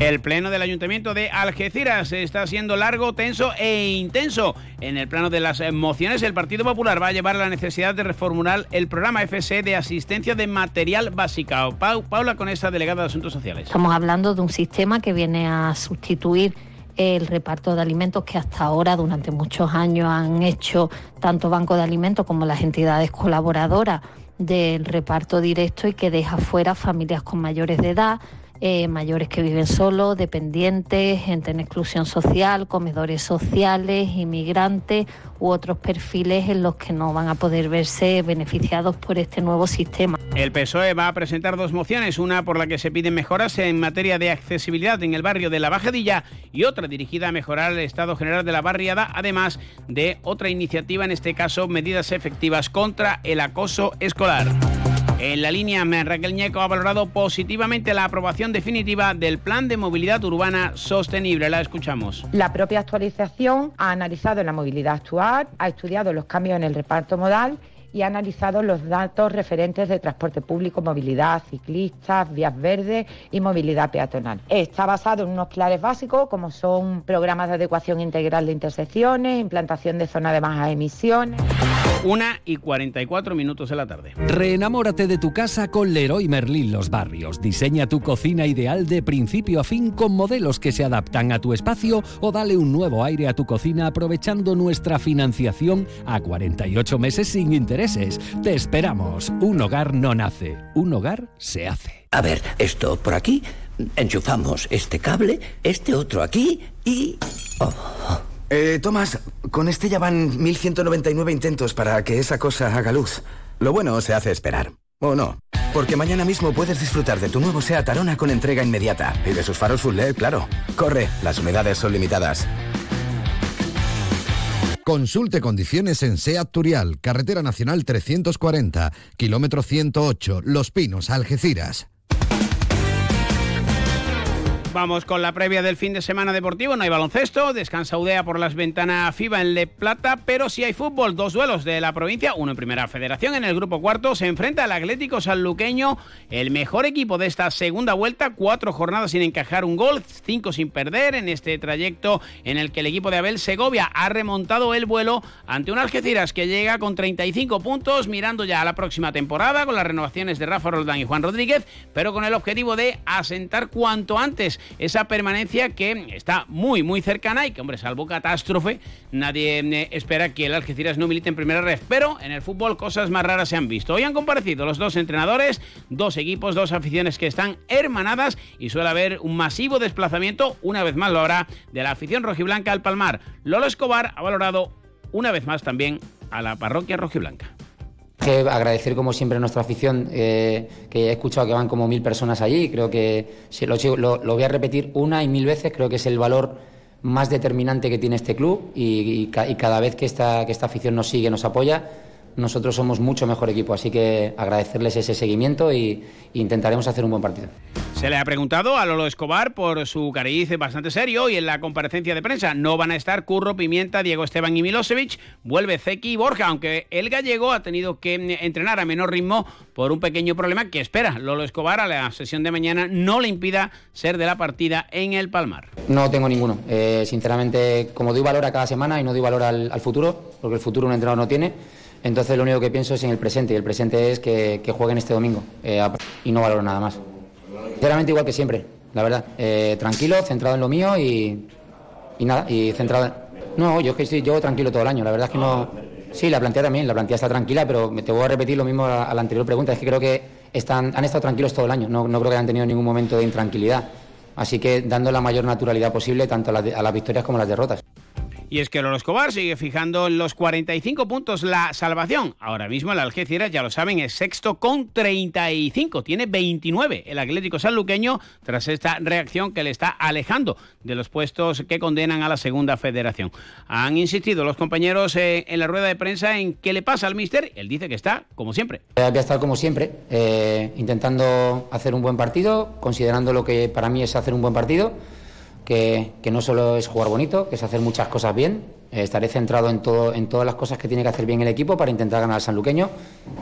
El 0.00 0.20
pleno 0.20 0.50
del 0.50 0.62
Ayuntamiento 0.62 1.14
de 1.14 1.30
Algeciras 1.30 2.10
está 2.10 2.44
siendo 2.48 2.74
largo, 2.76 3.12
tenso 3.12 3.52
e 3.56 3.92
intenso. 3.92 4.56
En 4.80 4.96
el 4.96 5.06
plano 5.06 5.30
de 5.30 5.38
las 5.38 5.62
mociones, 5.72 6.22
el 6.22 6.34
Partido 6.34 6.64
Popular 6.64 7.00
va 7.00 7.08
a 7.08 7.12
llevar 7.12 7.36
la 7.36 7.48
necesidad 7.48 7.94
de 7.94 8.02
reformular 8.02 8.66
el 8.72 8.88
programa 8.88 9.20
FSE 9.26 9.62
de 9.62 9.76
asistencia 9.76 10.34
de 10.34 10.48
material 10.48 11.10
básico. 11.10 11.54
Paula, 11.78 12.34
con 12.34 12.48
esta 12.48 12.72
delegada 12.72 13.02
de 13.02 13.06
Asuntos 13.06 13.32
Sociales. 13.32 13.66
Estamos 13.68 13.94
hablando 13.94 14.34
de 14.34 14.40
un 14.40 14.48
sistema 14.48 15.00
que 15.00 15.12
viene 15.12 15.46
a 15.46 15.72
sustituir 15.76 16.54
el 16.96 17.26
reparto 17.28 17.76
de 17.76 17.82
alimentos 17.82 18.24
que 18.24 18.38
hasta 18.38 18.64
ahora, 18.64 18.96
durante 18.96 19.30
muchos 19.30 19.72
años, 19.72 20.08
han 20.08 20.42
hecho 20.42 20.90
tanto 21.20 21.48
Banco 21.48 21.76
de 21.76 21.82
Alimentos 21.82 22.26
como 22.26 22.44
las 22.44 22.60
entidades 22.62 23.12
colaboradoras 23.12 24.00
del 24.38 24.84
reparto 24.84 25.40
directo 25.40 25.86
y 25.86 25.94
que 25.94 26.10
deja 26.10 26.38
fuera 26.38 26.74
familias 26.74 27.22
con 27.22 27.40
mayores 27.40 27.78
de 27.78 27.90
edad 27.90 28.20
eh, 28.64 28.86
mayores 28.86 29.28
que 29.28 29.42
viven 29.42 29.66
solos, 29.66 30.16
dependientes, 30.16 31.20
gente 31.20 31.50
en 31.50 31.58
exclusión 31.58 32.06
social, 32.06 32.68
comedores 32.68 33.20
sociales, 33.20 34.08
inmigrantes 34.14 35.06
u 35.40 35.48
otros 35.48 35.78
perfiles 35.78 36.48
en 36.48 36.62
los 36.62 36.76
que 36.76 36.92
no 36.92 37.12
van 37.12 37.26
a 37.26 37.34
poder 37.34 37.68
verse 37.68 38.22
beneficiados 38.22 38.94
por 38.94 39.18
este 39.18 39.40
nuevo 39.40 39.66
sistema. 39.66 40.16
El 40.36 40.52
PSOE 40.52 40.94
va 40.94 41.08
a 41.08 41.12
presentar 41.12 41.56
dos 41.56 41.72
mociones, 41.72 42.20
una 42.20 42.44
por 42.44 42.56
la 42.56 42.68
que 42.68 42.78
se 42.78 42.92
piden 42.92 43.14
mejoras 43.14 43.58
en 43.58 43.80
materia 43.80 44.20
de 44.20 44.30
accesibilidad 44.30 45.02
en 45.02 45.14
el 45.14 45.22
barrio 45.22 45.50
de 45.50 45.58
La 45.58 45.68
Bajadilla 45.68 46.22
y 46.52 46.62
otra 46.62 46.86
dirigida 46.86 47.28
a 47.28 47.32
mejorar 47.32 47.72
el 47.72 47.80
estado 47.80 48.14
general 48.14 48.44
de 48.44 48.52
la 48.52 48.62
barriada, 48.62 49.10
además 49.12 49.58
de 49.88 50.18
otra 50.22 50.50
iniciativa, 50.50 51.04
en 51.04 51.10
este 51.10 51.34
caso 51.34 51.66
medidas 51.66 52.12
efectivas 52.12 52.70
contra 52.70 53.18
el 53.24 53.40
acoso 53.40 53.90
escolar. 53.98 54.46
En 55.24 55.40
la 55.40 55.52
línea, 55.52 55.84
Raquel 55.84 56.34
Ñeco 56.34 56.60
ha 56.60 56.66
valorado 56.66 57.06
positivamente 57.06 57.94
la 57.94 58.02
aprobación 58.02 58.52
definitiva 58.52 59.14
del 59.14 59.38
Plan 59.38 59.68
de 59.68 59.76
Movilidad 59.76 60.24
Urbana 60.24 60.72
Sostenible. 60.74 61.48
La 61.48 61.60
escuchamos. 61.60 62.26
La 62.32 62.52
propia 62.52 62.80
actualización 62.80 63.72
ha 63.78 63.92
analizado 63.92 64.42
la 64.42 64.52
movilidad 64.52 64.94
actual, 64.94 65.46
ha 65.58 65.68
estudiado 65.68 66.12
los 66.12 66.24
cambios 66.24 66.56
en 66.56 66.64
el 66.64 66.74
reparto 66.74 67.16
modal 67.16 67.56
y 67.92 68.02
ha 68.02 68.08
analizado 68.08 68.64
los 68.64 68.84
datos 68.88 69.30
referentes 69.30 69.88
de 69.88 70.00
transporte 70.00 70.40
público, 70.40 70.82
movilidad, 70.82 71.40
ciclistas, 71.48 72.34
vías 72.34 72.60
verdes 72.60 73.06
y 73.30 73.40
movilidad 73.40 73.92
peatonal. 73.92 74.40
Está 74.48 74.86
basado 74.86 75.22
en 75.22 75.28
unos 75.28 75.46
pilares 75.46 75.80
básicos 75.80 76.28
como 76.28 76.50
son 76.50 77.02
programas 77.02 77.46
de 77.46 77.54
adecuación 77.54 78.00
integral 78.00 78.46
de 78.46 78.52
intersecciones, 78.52 79.38
implantación 79.38 79.98
de 79.98 80.08
zonas 80.08 80.32
de 80.32 80.40
bajas 80.40 80.72
emisiones. 80.72 81.40
Una 82.04 82.40
y 82.44 82.56
44 82.56 83.36
minutos 83.36 83.70
de 83.70 83.76
la 83.76 83.86
tarde. 83.86 84.12
Reenamórate 84.16 85.06
de 85.06 85.18
tu 85.18 85.32
casa 85.32 85.68
con 85.68 85.94
Leroy 85.94 86.26
Merlin 86.26 86.72
Los 86.72 86.90
Barrios. 86.90 87.40
Diseña 87.40 87.88
tu 87.88 88.00
cocina 88.00 88.44
ideal 88.44 88.86
de 88.86 89.04
principio 89.04 89.60
a 89.60 89.64
fin 89.64 89.92
con 89.92 90.12
modelos 90.12 90.58
que 90.58 90.72
se 90.72 90.84
adaptan 90.84 91.30
a 91.30 91.38
tu 91.38 91.52
espacio 91.52 92.02
o 92.20 92.32
dale 92.32 92.56
un 92.56 92.72
nuevo 92.72 93.04
aire 93.04 93.28
a 93.28 93.34
tu 93.34 93.46
cocina 93.46 93.86
aprovechando 93.86 94.56
nuestra 94.56 94.98
financiación 94.98 95.86
a 96.04 96.18
48 96.18 96.98
meses 96.98 97.28
sin 97.28 97.52
intereses. 97.52 98.18
Te 98.42 98.54
esperamos. 98.54 99.32
Un 99.40 99.60
hogar 99.60 99.94
no 99.94 100.12
nace, 100.12 100.58
un 100.74 100.92
hogar 100.92 101.28
se 101.38 101.68
hace. 101.68 102.08
A 102.10 102.20
ver, 102.20 102.42
esto 102.58 102.96
por 102.96 103.14
aquí, 103.14 103.44
enchufamos 103.94 104.66
este 104.70 104.98
cable, 104.98 105.38
este 105.62 105.94
otro 105.94 106.22
aquí 106.22 106.62
y... 106.84 107.16
Oh. 107.60 108.31
Eh, 108.54 108.80
Tomás, 108.80 109.18
con 109.50 109.66
este 109.66 109.88
ya 109.88 109.98
van 109.98 110.42
1199 110.42 111.32
intentos 111.32 111.72
para 111.72 112.04
que 112.04 112.18
esa 112.18 112.38
cosa 112.38 112.76
haga 112.76 112.92
luz. 112.92 113.22
Lo 113.58 113.72
bueno 113.72 113.98
se 114.02 114.12
hace 114.12 114.30
esperar. 114.30 114.72
¿O 115.00 115.14
no? 115.14 115.38
Porque 115.72 115.96
mañana 115.96 116.26
mismo 116.26 116.52
puedes 116.52 116.78
disfrutar 116.78 117.18
de 117.18 117.30
tu 117.30 117.40
nuevo 117.40 117.62
SEAT 117.62 117.88
Arona 117.88 118.18
con 118.18 118.28
entrega 118.28 118.62
inmediata. 118.62 119.14
Y 119.24 119.30
de 119.30 119.42
sus 119.42 119.56
faros 119.56 119.80
full 119.80 119.94
LED, 119.96 120.16
claro. 120.16 120.48
Corre, 120.76 121.08
las 121.22 121.38
unidades 121.38 121.78
son 121.78 121.92
limitadas. 121.92 122.46
Consulte 124.84 125.40
condiciones 125.40 126.02
en 126.02 126.18
SEAT 126.18 126.50
Turial, 126.50 127.00
Carretera 127.00 127.42
Nacional 127.42 127.86
340, 127.86 128.92
kilómetro 129.16 129.62
108, 129.62 130.42
Los 130.44 130.70
Pinos, 130.70 131.08
Algeciras. 131.08 131.88
Vamos 134.72 135.04
con 135.04 135.20
la 135.20 135.32
previa 135.32 135.60
del 135.60 135.76
fin 135.76 135.92
de 135.92 136.00
semana 136.00 136.32
deportivo. 136.32 136.76
No 136.76 136.82
hay 136.82 136.88
baloncesto, 136.88 137.52
descansa 137.52 137.98
Udea 137.98 138.24
por 138.24 138.38
las 138.38 138.54
ventanas 138.54 139.14
FIBA 139.14 139.42
en 139.42 139.52
Le 139.52 139.66
Plata, 139.66 140.20
pero 140.24 140.48
sí 140.48 140.64
hay 140.64 140.72
fútbol. 140.72 141.14
Dos 141.14 141.34
duelos 141.34 141.64
de 141.64 141.78
la 141.82 141.92
provincia, 141.92 142.32
uno 142.34 142.52
en 142.52 142.56
primera 142.56 142.88
federación. 142.88 143.34
En 143.34 143.44
el 143.44 143.54
grupo 143.54 143.82
cuarto 143.82 144.14
se 144.14 144.26
enfrenta 144.28 144.64
al 144.64 144.72
Atlético 144.72 145.20
Sanluqueño, 145.20 145.98
el 146.30 146.50
mejor 146.50 146.86
equipo 146.86 147.18
de 147.18 147.26
esta 147.26 147.50
segunda 147.50 147.92
vuelta. 147.92 148.30
Cuatro 148.30 148.72
jornadas 148.72 149.10
sin 149.10 149.20
encajar 149.20 149.66
un 149.66 149.76
gol, 149.76 150.02
cinco 150.24 150.54
sin 150.54 150.70
perder 150.70 151.16
en 151.16 151.28
este 151.28 151.58
trayecto 151.58 152.22
en 152.44 152.56
el 152.56 152.72
que 152.72 152.80
el 152.80 152.86
equipo 152.86 153.10
de 153.10 153.18
Abel 153.18 153.38
Segovia 153.38 153.90
ha 153.92 154.08
remontado 154.08 154.72
el 154.72 154.86
vuelo 154.86 155.22
ante 155.46 155.70
un 155.70 155.78
Algeciras 155.78 156.32
que 156.32 156.46
llega 156.46 156.78
con 156.78 156.94
35 156.94 157.60
puntos, 157.60 158.08
mirando 158.08 158.44
ya 158.46 158.62
a 158.62 158.64
la 158.64 158.74
próxima 158.74 159.12
temporada 159.12 159.66
con 159.66 159.74
las 159.74 159.86
renovaciones 159.86 160.38
de 160.38 160.46
Rafa 160.46 160.70
Roldán 160.70 160.98
y 160.98 161.04
Juan 161.04 161.22
Rodríguez, 161.22 161.66
pero 161.92 162.14
con 162.14 162.24
el 162.24 162.32
objetivo 162.32 162.74
de 162.74 162.98
asentar 163.04 163.68
cuanto 163.68 164.18
antes 164.18 164.60
esa 164.78 165.04
permanencia 165.04 165.70
que 165.70 166.06
está 166.14 166.44
muy, 166.48 166.82
muy 166.82 167.02
cercana 167.02 167.46
y 167.46 167.52
que, 167.52 167.60
hombre, 167.60 167.78
salvo 167.78 168.06
catástrofe, 168.06 168.80
nadie 169.10 169.60
eh, 169.60 169.88
espera 169.90 170.34
que 170.34 170.46
el 170.46 170.54
Algeciras 170.54 170.98
no 170.98 171.08
milite 171.08 171.28
en 171.28 171.36
primera 171.36 171.60
red. 171.60 171.78
Pero 171.88 172.20
en 172.20 172.32
el 172.32 172.42
fútbol 172.42 172.76
cosas 172.76 173.10
más 173.10 173.24
raras 173.24 173.48
se 173.48 173.56
han 173.56 173.68
visto. 173.68 173.94
Hoy 173.94 174.02
han 174.02 174.12
comparecido 174.12 174.66
los 174.66 174.78
dos 174.78 174.96
entrenadores, 174.96 175.60
dos 175.90 176.16
equipos, 176.16 176.54
dos 176.54 176.72
aficiones 176.72 177.18
que 177.18 177.26
están 177.26 177.56
hermanadas 177.68 178.38
y 178.58 178.70
suele 178.70 178.88
haber 178.88 179.18
un 179.20 179.36
masivo 179.36 179.78
desplazamiento, 179.78 180.56
una 180.62 180.82
vez 180.82 180.96
más 180.96 181.12
lo 181.12 181.20
habrá, 181.20 181.46
de 181.72 181.82
la 181.82 181.92
afición 181.92 182.22
rojiblanca 182.22 182.72
al 182.72 182.82
Palmar. 182.82 183.20
Lolo 183.44 183.66
Escobar 183.66 184.12
ha 184.16 184.22
valorado 184.22 184.72
una 185.12 185.30
vez 185.30 185.46
más 185.46 185.62
también 185.62 186.00
a 186.30 186.42
la 186.42 186.56
parroquia 186.56 186.96
rojiblanca. 186.96 187.54
Agradecer 188.30 188.94
como 188.94 189.12
siempre 189.12 189.38
nuestra 189.38 189.62
afición, 189.62 190.08
eh, 190.12 190.68
que 190.88 191.08
he 191.08 191.12
escuchado 191.12 191.46
que 191.46 191.52
van 191.52 191.68
como 191.68 191.88
mil 191.88 192.02
personas 192.02 192.40
allí, 192.40 192.68
creo 192.68 192.88
que 192.88 193.26
si 193.50 193.66
lo, 193.66 193.76
lo, 193.96 194.22
lo, 194.22 194.34
voy 194.34 194.42
a 194.44 194.48
repetir 194.48 194.90
una 194.94 195.22
y 195.24 195.28
mil 195.28 195.44
veces, 195.44 195.72
creo 195.72 195.88
que 195.88 195.96
es 195.96 196.06
el 196.06 196.18
valor 196.18 196.56
más 197.02 197.30
determinante 197.30 197.90
que 197.90 197.98
tiene 197.98 198.16
este 198.16 198.36
club 198.36 198.70
y, 198.74 198.82
y, 198.82 199.30
y 199.48 199.54
cada 199.56 199.80
vez 199.80 199.96
que 199.96 200.06
esta, 200.06 200.46
que 200.46 200.52
esta 200.52 200.66
afición 200.66 200.94
nos 200.94 201.08
sigue, 201.08 201.30
nos 201.30 201.44
apoya, 201.44 201.84
nosotros 202.36 202.74
somos 202.74 203.00
mucho 203.00 203.26
mejor 203.26 203.50
equipo, 203.50 203.74
así 203.74 203.90
que 203.90 204.34
agradecerles 204.36 204.96
ese 204.96 205.14
seguimiento 205.14 205.70
e 205.70 206.02
intentaremos 206.34 206.86
hacer 206.88 207.04
un 207.04 207.10
buen 207.10 207.22
partido. 207.22 207.48
Se 207.94 208.10
le 208.10 208.16
ha 208.16 208.24
preguntado 208.24 208.76
a 208.76 208.84
Lolo 208.84 209.06
Escobar 209.06 209.54
por 209.54 209.86
su 209.86 210.10
cariz 210.12 210.50
bastante 210.58 210.90
serio 210.90 211.28
y 211.28 211.36
en 211.36 211.46
la 211.46 211.60
comparecencia 211.60 212.16
de 212.16 212.22
prensa 212.22 212.52
no 212.52 212.76
van 212.76 212.90
a 212.90 212.96
estar 212.96 213.24
Curro, 213.24 213.54
Pimienta, 213.54 214.02
Diego 214.02 214.24
Esteban 214.24 214.56
y 214.56 214.62
Milosevic, 214.62 215.20
vuelve 215.44 215.78
Zeki 215.78 216.12
y 216.12 216.16
Borja, 216.16 216.46
aunque 216.46 216.88
el 216.90 217.10
gallego 217.10 217.52
ha 217.52 217.62
tenido 217.62 218.00
que 218.00 218.38
entrenar 218.40 218.80
a 218.80 218.84
menor 218.84 219.12
ritmo 219.12 219.46
por 219.72 219.92
un 219.92 220.00
pequeño 220.00 220.34
problema 220.34 220.68
que 220.68 220.80
espera 220.80 221.18
Lolo 221.18 221.44
Escobar 221.44 221.78
a 221.78 221.86
la 221.86 222.10
sesión 222.10 222.42
de 222.42 222.50
mañana 222.50 222.88
no 222.90 223.20
le 223.20 223.28
impida 223.28 223.70
ser 223.92 224.18
de 224.18 224.26
la 224.26 224.36
partida 224.36 224.86
en 224.90 225.12
el 225.12 225.30
Palmar. 225.30 225.68
No 225.86 226.10
tengo 226.10 226.28
ninguno, 226.28 226.58
eh, 226.68 227.04
sinceramente 227.06 227.90
como 227.94 228.12
doy 228.12 228.22
valor 228.22 228.44
a 228.44 228.52
cada 228.52 228.66
semana 228.66 229.00
y 229.00 229.04
no 229.04 229.12
doy 229.12 229.20
valor 229.20 229.42
al, 229.44 229.70
al 229.70 229.80
futuro, 229.80 230.32
porque 230.40 230.56
el 230.56 230.60
futuro 230.60 230.88
un 230.88 230.92
entrenador 230.92 231.18
no 231.18 231.28
tiene, 231.28 231.52
entonces 232.02 232.36
lo 232.36 232.42
único 232.42 232.60
que 232.60 232.70
pienso 232.70 232.94
es 232.94 233.04
en 233.04 233.10
el 233.10 233.18
presente 233.18 233.54
y 233.54 233.56
el 233.56 233.62
presente 233.62 234.10
es 234.10 234.20
que, 234.20 234.60
que 234.62 234.72
jueguen 234.72 234.98
este 234.98 235.14
domingo 235.14 235.42
eh, 235.62 235.82
y 236.24 236.32
no 236.32 236.40
valoro 236.40 236.62
nada 236.62 236.80
más. 236.80 236.98
Sinceramente 237.74 238.12
igual 238.12 238.24
que 238.24 238.32
siempre, 238.32 238.64
la 238.94 239.02
verdad. 239.02 239.24
Eh, 239.38 239.76
tranquilo, 239.78 240.16
centrado 240.22 240.54
en 240.54 240.60
lo 240.60 240.68
mío 240.68 240.96
y, 240.98 241.46
nada, 242.20 242.50
y 242.50 242.72
centrado... 242.72 243.12
No, 243.56 243.80
yo 243.80 243.92
es 243.92 243.96
que 243.96 244.06
sí, 244.06 244.22
yo 244.22 244.40
tranquilo 244.40 244.70
todo 244.70 244.82
el 244.82 244.88
año, 244.88 245.04
la 245.04 245.10
verdad 245.10 245.26
es 245.26 245.32
que 245.32 245.38
no... 245.38 245.68
Sí, 246.12 246.28
la 246.28 246.40
plantilla 246.40 246.64
también, 246.64 246.86
la 246.86 246.92
plantilla 246.92 247.14
está 247.14 247.28
tranquila, 247.28 247.66
pero 247.66 247.90
te 248.02 248.12
voy 248.12 248.22
a 248.22 248.28
repetir 248.28 248.56
lo 248.56 248.64
mismo 248.64 248.84
a, 248.84 249.04
a 249.04 249.14
la 249.14 249.20
anterior 249.22 249.46
pregunta, 249.46 249.72
es 249.72 249.78
que 249.78 249.86
creo 249.86 249.98
que 249.98 250.22
están, 250.52 250.92
han 250.94 251.04
estado 251.04 251.22
tranquilos 251.22 251.54
todo 251.54 251.64
el 251.64 251.70
año, 251.70 251.88
no, 251.88 252.06
no 252.06 252.18
creo 252.20 252.30
que 252.30 252.36
hayan 252.36 252.46
tenido 252.46 252.66
ningún 252.66 252.84
momento 252.84 253.16
de 253.16 253.24
intranquilidad. 253.24 253.88
Así 254.36 254.58
que 254.58 254.82
dando 254.82 255.10
la 255.12 255.20
mayor 255.20 255.44
naturalidad 255.44 255.92
posible 255.92 256.26
tanto 256.26 256.50
a 256.50 256.54
las, 256.54 256.74
a 256.74 256.82
las 256.82 256.92
victorias 256.92 257.24
como 257.24 257.38
a 257.38 257.40
las 257.40 257.48
derrotas. 257.48 257.82
Y 258.52 258.60
es 258.60 258.68
que 258.68 258.82
Lolo 258.82 258.98
Escobar 258.98 259.32
sigue 259.32 259.56
fijando 259.56 260.10
los 260.10 260.34
45 260.34 261.08
puntos 261.08 261.42
la 261.42 261.72
salvación. 261.72 262.34
Ahora 262.38 262.68
mismo 262.68 262.92
el 262.92 262.98
Algeciras, 262.98 263.50
ya 263.50 263.62
lo 263.62 263.70
saben, 263.70 263.98
es 263.98 264.12
sexto 264.12 264.56
con 264.56 264.90
35. 264.90 266.02
Tiene 266.02 266.26
29 266.26 267.04
el 267.06 267.18
Atlético 267.18 267.58
Sanluqueño 267.58 268.20
tras 268.44 268.68
esta 268.68 268.98
reacción 269.00 269.54
que 269.54 269.64
le 269.64 269.70
está 269.70 269.88
alejando 269.88 270.58
de 270.84 270.94
los 270.94 271.08
puestos 271.08 271.64
que 271.66 271.78
condenan 271.78 272.22
a 272.22 272.28
la 272.28 272.36
segunda 272.36 272.76
federación. 272.76 273.32
Han 273.68 273.96
insistido 273.96 274.44
los 274.44 274.58
compañeros 274.58 275.16
eh, 275.16 275.46
en 275.48 275.58
la 275.58 275.66
rueda 275.66 275.86
de 275.86 275.96
prensa 275.96 276.38
en 276.38 276.52
qué 276.52 276.74
le 276.74 276.82
pasa 276.82 277.06
al 277.06 277.14
míster. 277.14 277.52
Él 277.54 277.68
dice 277.68 277.88
que 277.88 277.94
está 277.94 278.24
como 278.34 278.52
siempre. 278.52 278.82
Voy 278.96 279.04
a 279.04 279.08
estar 279.18 279.40
como 279.40 279.56
siempre, 279.56 279.92
eh, 280.10 280.74
intentando 280.76 281.70
hacer 281.72 281.94
un 281.94 282.02
buen 282.02 282.18
partido, 282.18 282.76
considerando 282.80 283.32
lo 283.32 283.44
que 283.44 283.70
para 283.70 283.88
mí 283.88 284.02
es 284.02 284.14
hacer 284.14 284.34
un 284.34 284.42
buen 284.42 284.52
partido 284.52 284.92
que, 285.72 286.30
no 286.30 286.40
solo 286.40 286.76
es 286.76 286.86
jugar 286.86 287.08
bonito, 287.08 287.48
que 287.48 287.54
es 287.54 287.62
hacer 287.62 287.80
muchas 287.80 288.08
cosas 288.08 288.34
bien. 288.34 288.62
Estaré 288.90 289.28
centrado 289.28 289.70
en, 289.70 289.80
todo, 289.80 290.12
en 290.12 290.26
todas 290.28 290.44
las 290.44 290.54
cosas 290.54 290.76
que 290.76 290.86
tiene 290.86 291.02
que 291.02 291.08
hacer 291.08 291.24
bien 291.24 291.40
el 291.40 291.48
equipo 291.48 291.76
para 291.78 291.90
intentar 291.90 292.20
ganar 292.20 292.34
al 292.36 292.40
sanluqueño. 292.42 292.90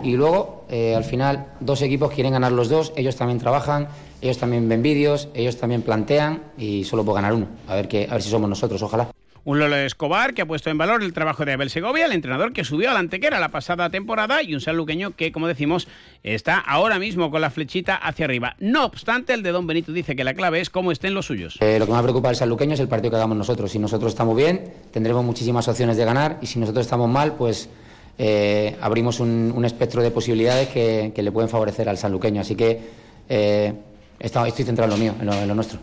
Y 0.04 0.12
luego, 0.12 0.64
eh, 0.68 0.94
al 0.94 1.02
final, 1.02 1.54
dos 1.58 1.82
equipos 1.82 2.12
quieren 2.12 2.32
ganar 2.32 2.52
los 2.52 2.68
dos, 2.68 2.92
ellos 2.94 3.16
también 3.16 3.40
trabajan, 3.40 3.88
ellos 4.22 4.38
también 4.38 4.68
ven 4.68 4.80
vídeos, 4.80 5.28
ellos 5.34 5.56
también 5.56 5.82
plantean 5.82 6.42
y 6.56 6.84
solo 6.84 7.04
puedo 7.04 7.16
ganar 7.16 7.32
uno. 7.32 7.48
A 7.66 7.74
ver, 7.74 7.88
que, 7.88 8.06
a 8.08 8.12
ver 8.12 8.22
si 8.22 8.30
somos 8.30 8.48
nosotros, 8.48 8.80
ojalá. 8.82 9.08
Un 9.44 9.58
Lolo 9.58 9.76
Escobar 9.76 10.34
que 10.34 10.42
ha 10.42 10.46
puesto 10.46 10.70
en 10.70 10.78
valor 10.78 11.02
el 11.02 11.12
trabajo 11.12 11.44
de 11.44 11.52
Abel 11.52 11.70
Segovia, 11.70 12.06
el 12.06 12.12
entrenador 12.12 12.52
que 12.52 12.64
subió 12.64 12.90
a 12.90 12.92
la 12.92 13.00
antequera 13.00 13.40
la 13.40 13.50
pasada 13.50 13.90
temporada, 13.90 14.42
y 14.42 14.54
un 14.54 14.60
sanluqueño 14.60 15.12
que, 15.16 15.32
como 15.32 15.48
decimos, 15.48 15.88
está 16.22 16.58
ahora 16.58 16.98
mismo 16.98 17.30
con 17.30 17.40
la 17.40 17.50
flechita 17.50 17.96
hacia 17.96 18.26
arriba. 18.26 18.56
No 18.58 18.84
obstante, 18.84 19.32
el 19.32 19.42
de 19.42 19.52
Don 19.52 19.66
Benito 19.66 19.92
dice 19.92 20.14
que 20.14 20.24
la 20.24 20.34
clave 20.34 20.60
es 20.60 20.68
cómo 20.68 20.92
estén 20.92 21.14
los 21.14 21.26
suyos. 21.26 21.56
Eh, 21.60 21.78
lo 21.78 21.86
que 21.86 21.92
más 21.92 22.02
preocupa 22.02 22.28
al 22.28 22.36
sanluqueño 22.36 22.74
es 22.74 22.80
el 22.80 22.88
partido 22.88 23.10
que 23.10 23.16
hagamos 23.16 23.36
nosotros. 23.36 23.70
Si 23.70 23.78
nosotros 23.78 24.12
estamos 24.12 24.36
bien, 24.36 24.72
tendremos 24.92 25.24
muchísimas 25.24 25.66
opciones 25.68 25.96
de 25.96 26.04
ganar, 26.04 26.38
y 26.42 26.46
si 26.46 26.58
nosotros 26.58 26.84
estamos 26.84 27.08
mal, 27.08 27.34
pues 27.36 27.68
eh, 28.18 28.76
abrimos 28.82 29.20
un, 29.20 29.64
espectro 29.64 30.02
de 30.02 30.10
posibilidades 30.10 30.68
que, 30.68 31.12
le 31.16 31.32
pueden 31.32 31.48
favorecer 31.48 31.88
al 31.88 31.96
sanluqueño. 31.96 32.42
Así 32.42 32.54
que 32.54 32.78
eh, 33.28 33.72
estoy 34.18 34.50
centrado 34.52 34.92
en 34.92 34.98
lo 34.98 35.02
mío, 35.02 35.14
en 35.18 35.48
lo 35.48 35.54
nuestro. 35.54 35.80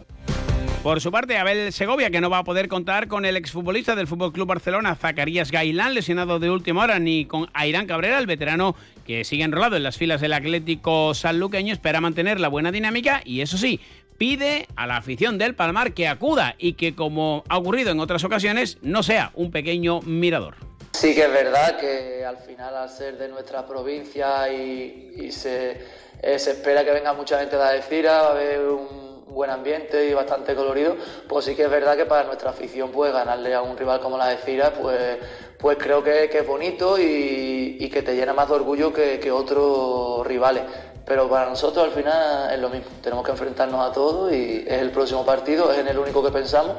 Por 0.83 1.01
su 1.01 1.11
parte, 1.11 1.37
Abel 1.37 1.73
Segovia, 1.73 2.09
que 2.09 2.21
no 2.21 2.29
va 2.29 2.39
a 2.39 2.43
poder 2.43 2.67
contar 2.67 3.07
con 3.07 3.25
el 3.25 3.35
exfutbolista 3.35 3.95
del 3.95 4.07
Fútbol 4.07 4.31
Barcelona, 4.45 4.95
Zacarías 4.95 5.51
Gailán, 5.51 5.93
lesionado 5.93 6.39
de 6.39 6.49
última 6.49 6.83
hora, 6.83 6.99
ni 6.99 7.25
con 7.25 7.49
Airán 7.53 7.87
Cabrera, 7.87 8.19
el 8.19 8.27
veterano 8.27 8.75
que 9.05 9.25
sigue 9.25 9.43
enrolado 9.43 9.75
en 9.75 9.83
las 9.83 9.97
filas 9.97 10.21
del 10.21 10.33
Atlético 10.33 11.13
sanluqueño, 11.13 11.73
espera 11.73 11.99
mantener 11.99 12.39
la 12.39 12.47
buena 12.47 12.71
dinámica 12.71 13.21
y, 13.25 13.41
eso 13.41 13.57
sí, 13.57 13.81
pide 14.17 14.67
a 14.75 14.87
la 14.87 14.97
afición 14.97 15.37
del 15.37 15.55
Palmar 15.55 15.93
que 15.93 16.07
acuda 16.07 16.55
y 16.57 16.73
que, 16.73 16.95
como 16.95 17.43
ha 17.49 17.57
ocurrido 17.57 17.91
en 17.91 17.99
otras 17.99 18.23
ocasiones, 18.23 18.77
no 18.81 19.03
sea 19.03 19.31
un 19.33 19.51
pequeño 19.51 20.01
mirador. 20.01 20.55
Sí 20.93 21.13
que 21.13 21.25
es 21.25 21.31
verdad 21.31 21.77
que 21.79 22.25
al 22.25 22.37
final, 22.37 22.75
al 22.75 22.89
ser 22.89 23.17
de 23.17 23.27
nuestra 23.27 23.65
provincia 23.65 24.51
y, 24.51 25.13
eh, 25.17 25.31
se, 25.31 26.51
espera 26.51 26.83
que 26.83 26.91
venga 26.91 27.13
mucha 27.13 27.39
gente 27.39 27.55
de 27.55 27.63
Algeciras, 27.63 28.23
va 28.23 28.27
a 28.27 28.31
haber 28.31 28.59
un 28.61 29.06
buen 29.29 29.49
ambiente 29.49 30.07
y 30.09 30.13
bastante 30.13 30.55
colorido, 30.55 30.95
pues 31.27 31.45
sí 31.45 31.55
que 31.55 31.63
es 31.63 31.69
verdad 31.69 31.95
que 31.95 32.05
para 32.05 32.23
nuestra 32.23 32.51
afición 32.51 32.91
pues 32.91 33.11
ganarle 33.11 33.53
a 33.53 33.61
un 33.61 33.77
rival 33.77 33.99
como 33.99 34.17
la 34.17 34.29
de 34.29 34.37
Cira 34.37 34.73
pues, 34.73 35.17
pues 35.57 35.77
creo 35.77 36.03
que, 36.03 36.25
es 36.25 36.47
bonito 36.47 36.97
y, 36.99 37.89
que 37.91 38.01
te 38.01 38.15
llena 38.15 38.33
más 38.33 38.49
de 38.49 38.55
orgullo 38.55 38.93
que, 38.93 39.19
que 39.19 39.31
otros 39.31 40.25
rivales. 40.27 40.63
Pero 41.05 41.29
para 41.29 41.49
nosotros 41.49 41.85
al 41.85 41.91
final 41.91 42.53
es 42.53 42.59
lo 42.59 42.69
mismo, 42.69 42.89
tenemos 43.01 43.23
que 43.25 43.31
enfrentarnos 43.31 43.89
a 43.89 43.93
todo 43.93 44.33
y 44.33 44.65
es 44.67 44.81
el 44.81 44.91
próximo 44.91 45.25
partido, 45.25 45.71
es 45.71 45.79
en 45.79 45.87
el 45.87 45.97
único 45.97 46.21
que 46.21 46.31
pensamos 46.31 46.75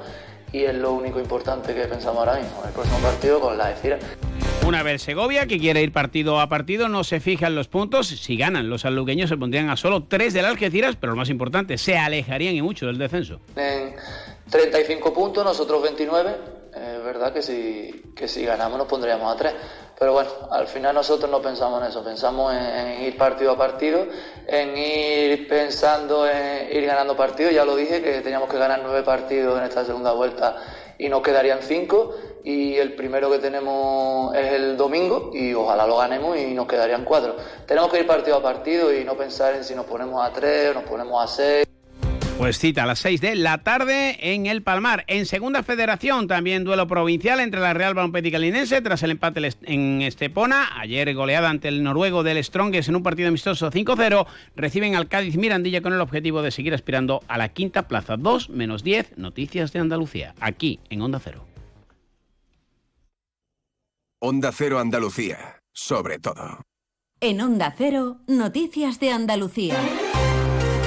y 0.52 0.64
es 0.64 0.74
lo 0.74 0.92
único 0.92 1.20
importante 1.20 1.74
que 1.74 1.84
pensamos 1.84 2.18
ahora 2.18 2.40
mismo, 2.40 2.62
el 2.64 2.72
próximo 2.72 2.98
partido 2.98 3.40
con 3.40 3.58
la 3.58 3.68
de 3.68 3.76
Cira. 3.76 3.98
Una 4.66 4.82
vez 4.82 5.02
Segovia, 5.02 5.46
que 5.46 5.58
quiere 5.58 5.82
ir 5.82 5.92
partido 5.92 6.40
a 6.40 6.48
partido, 6.48 6.88
no 6.88 7.02
se 7.02 7.20
fijan 7.20 7.54
los 7.54 7.68
puntos. 7.68 8.08
Si 8.08 8.36
ganan, 8.36 8.68
los 8.68 8.84
alugueños 8.84 9.30
se 9.30 9.36
pondrían 9.36 9.70
a 9.70 9.76
solo 9.76 10.04
tres 10.04 10.34
del 10.34 10.44
Algeciras, 10.44 10.96
pero 10.96 11.12
lo 11.12 11.16
más 11.16 11.30
importante, 11.30 11.78
se 11.78 11.96
alejarían 11.96 12.54
y 12.54 12.60
mucho 12.60 12.86
del 12.86 12.98
descenso. 12.98 13.40
En 13.56 13.94
35 14.50 15.14
puntos, 15.14 15.44
nosotros 15.44 15.82
29. 15.82 16.34
Es 16.74 17.02
verdad 17.02 17.32
que 17.32 17.40
si, 17.40 18.12
que 18.14 18.28
si 18.28 18.44
ganamos 18.44 18.78
nos 18.78 18.86
pondríamos 18.86 19.32
a 19.32 19.36
tres. 19.36 19.54
Pero 19.98 20.12
bueno, 20.12 20.30
al 20.52 20.68
final 20.68 20.94
nosotros 20.94 21.28
no 21.28 21.42
pensamos 21.42 21.82
en 21.82 21.88
eso, 21.88 22.04
pensamos 22.04 22.54
en, 22.54 23.02
ir 23.02 23.16
partido 23.16 23.50
a 23.50 23.58
partido, 23.58 24.06
en 24.46 24.78
ir 24.78 25.48
pensando 25.48 26.28
en 26.28 26.76
ir 26.76 26.86
ganando 26.86 27.16
partidos. 27.16 27.52
Ya 27.52 27.64
lo 27.64 27.74
dije 27.74 28.00
que 28.00 28.20
teníamos 28.20 28.48
que 28.48 28.58
ganar 28.58 28.80
nueve 28.82 29.02
partidos 29.02 29.58
en 29.58 29.64
esta 29.64 29.84
segunda 29.84 30.12
vuelta 30.12 30.56
y 30.98 31.08
nos 31.08 31.20
quedarían 31.22 31.62
cinco 31.62 32.14
y 32.44 32.76
el 32.76 32.94
primero 32.94 33.28
que 33.28 33.38
tenemos 33.38 34.34
es 34.36 34.52
el 34.52 34.76
domingo 34.76 35.32
y 35.34 35.52
ojalá 35.52 35.84
lo 35.86 35.96
ganemos 35.96 36.38
y 36.38 36.54
nos 36.54 36.68
quedarían 36.68 37.04
cuatro. 37.04 37.34
Tenemos 37.66 37.90
que 37.90 37.98
ir 37.98 38.06
partido 38.06 38.36
a 38.36 38.42
partido 38.42 38.94
y 38.94 39.04
no 39.04 39.16
pensar 39.16 39.54
en 39.54 39.64
si 39.64 39.74
nos 39.74 39.86
ponemos 39.86 40.24
a 40.24 40.32
tres 40.32 40.70
o 40.70 40.74
nos 40.74 40.84
ponemos 40.84 41.24
a 41.24 41.26
seis. 41.26 41.67
Pues 42.38 42.60
cita 42.60 42.84
a 42.84 42.86
las 42.86 43.00
6 43.00 43.20
de 43.20 43.34
la 43.34 43.58
tarde 43.58 44.16
en 44.32 44.46
el 44.46 44.62
Palmar. 44.62 45.04
En 45.08 45.26
Segunda 45.26 45.64
Federación 45.64 46.28
también 46.28 46.62
duelo 46.62 46.86
provincial 46.86 47.40
entre 47.40 47.58
la 47.58 47.74
Real 47.74 47.94
Balonpédica 47.94 48.38
Linense 48.38 48.80
tras 48.80 49.02
el 49.02 49.10
empate 49.10 49.40
en 49.64 50.02
Estepona. 50.02 50.68
Ayer 50.78 51.12
goleada 51.14 51.50
ante 51.50 51.66
el 51.66 51.82
noruego 51.82 52.22
del 52.22 52.42
Strongest 52.42 52.90
en 52.90 52.96
un 52.96 53.02
partido 53.02 53.28
amistoso 53.28 53.72
5-0. 53.72 54.24
Reciben 54.54 54.94
al 54.94 55.08
Cádiz 55.08 55.36
Mirandilla 55.36 55.82
con 55.82 55.92
el 55.92 56.00
objetivo 56.00 56.40
de 56.40 56.52
seguir 56.52 56.74
aspirando 56.74 57.22
a 57.26 57.38
la 57.38 57.48
quinta 57.48 57.88
plaza. 57.88 58.16
2 58.16 58.50
menos 58.50 58.84
10. 58.84 59.18
Noticias 59.18 59.72
de 59.72 59.80
Andalucía. 59.80 60.36
Aquí 60.38 60.78
en 60.90 61.02
Onda 61.02 61.18
Cero. 61.18 61.44
Onda 64.20 64.52
Cero 64.52 64.78
Andalucía. 64.78 65.58
Sobre 65.72 66.20
todo. 66.20 66.62
En 67.20 67.40
Onda 67.40 67.74
Cero, 67.76 68.18
Noticias 68.28 69.00
de 69.00 69.10
Andalucía. 69.10 69.74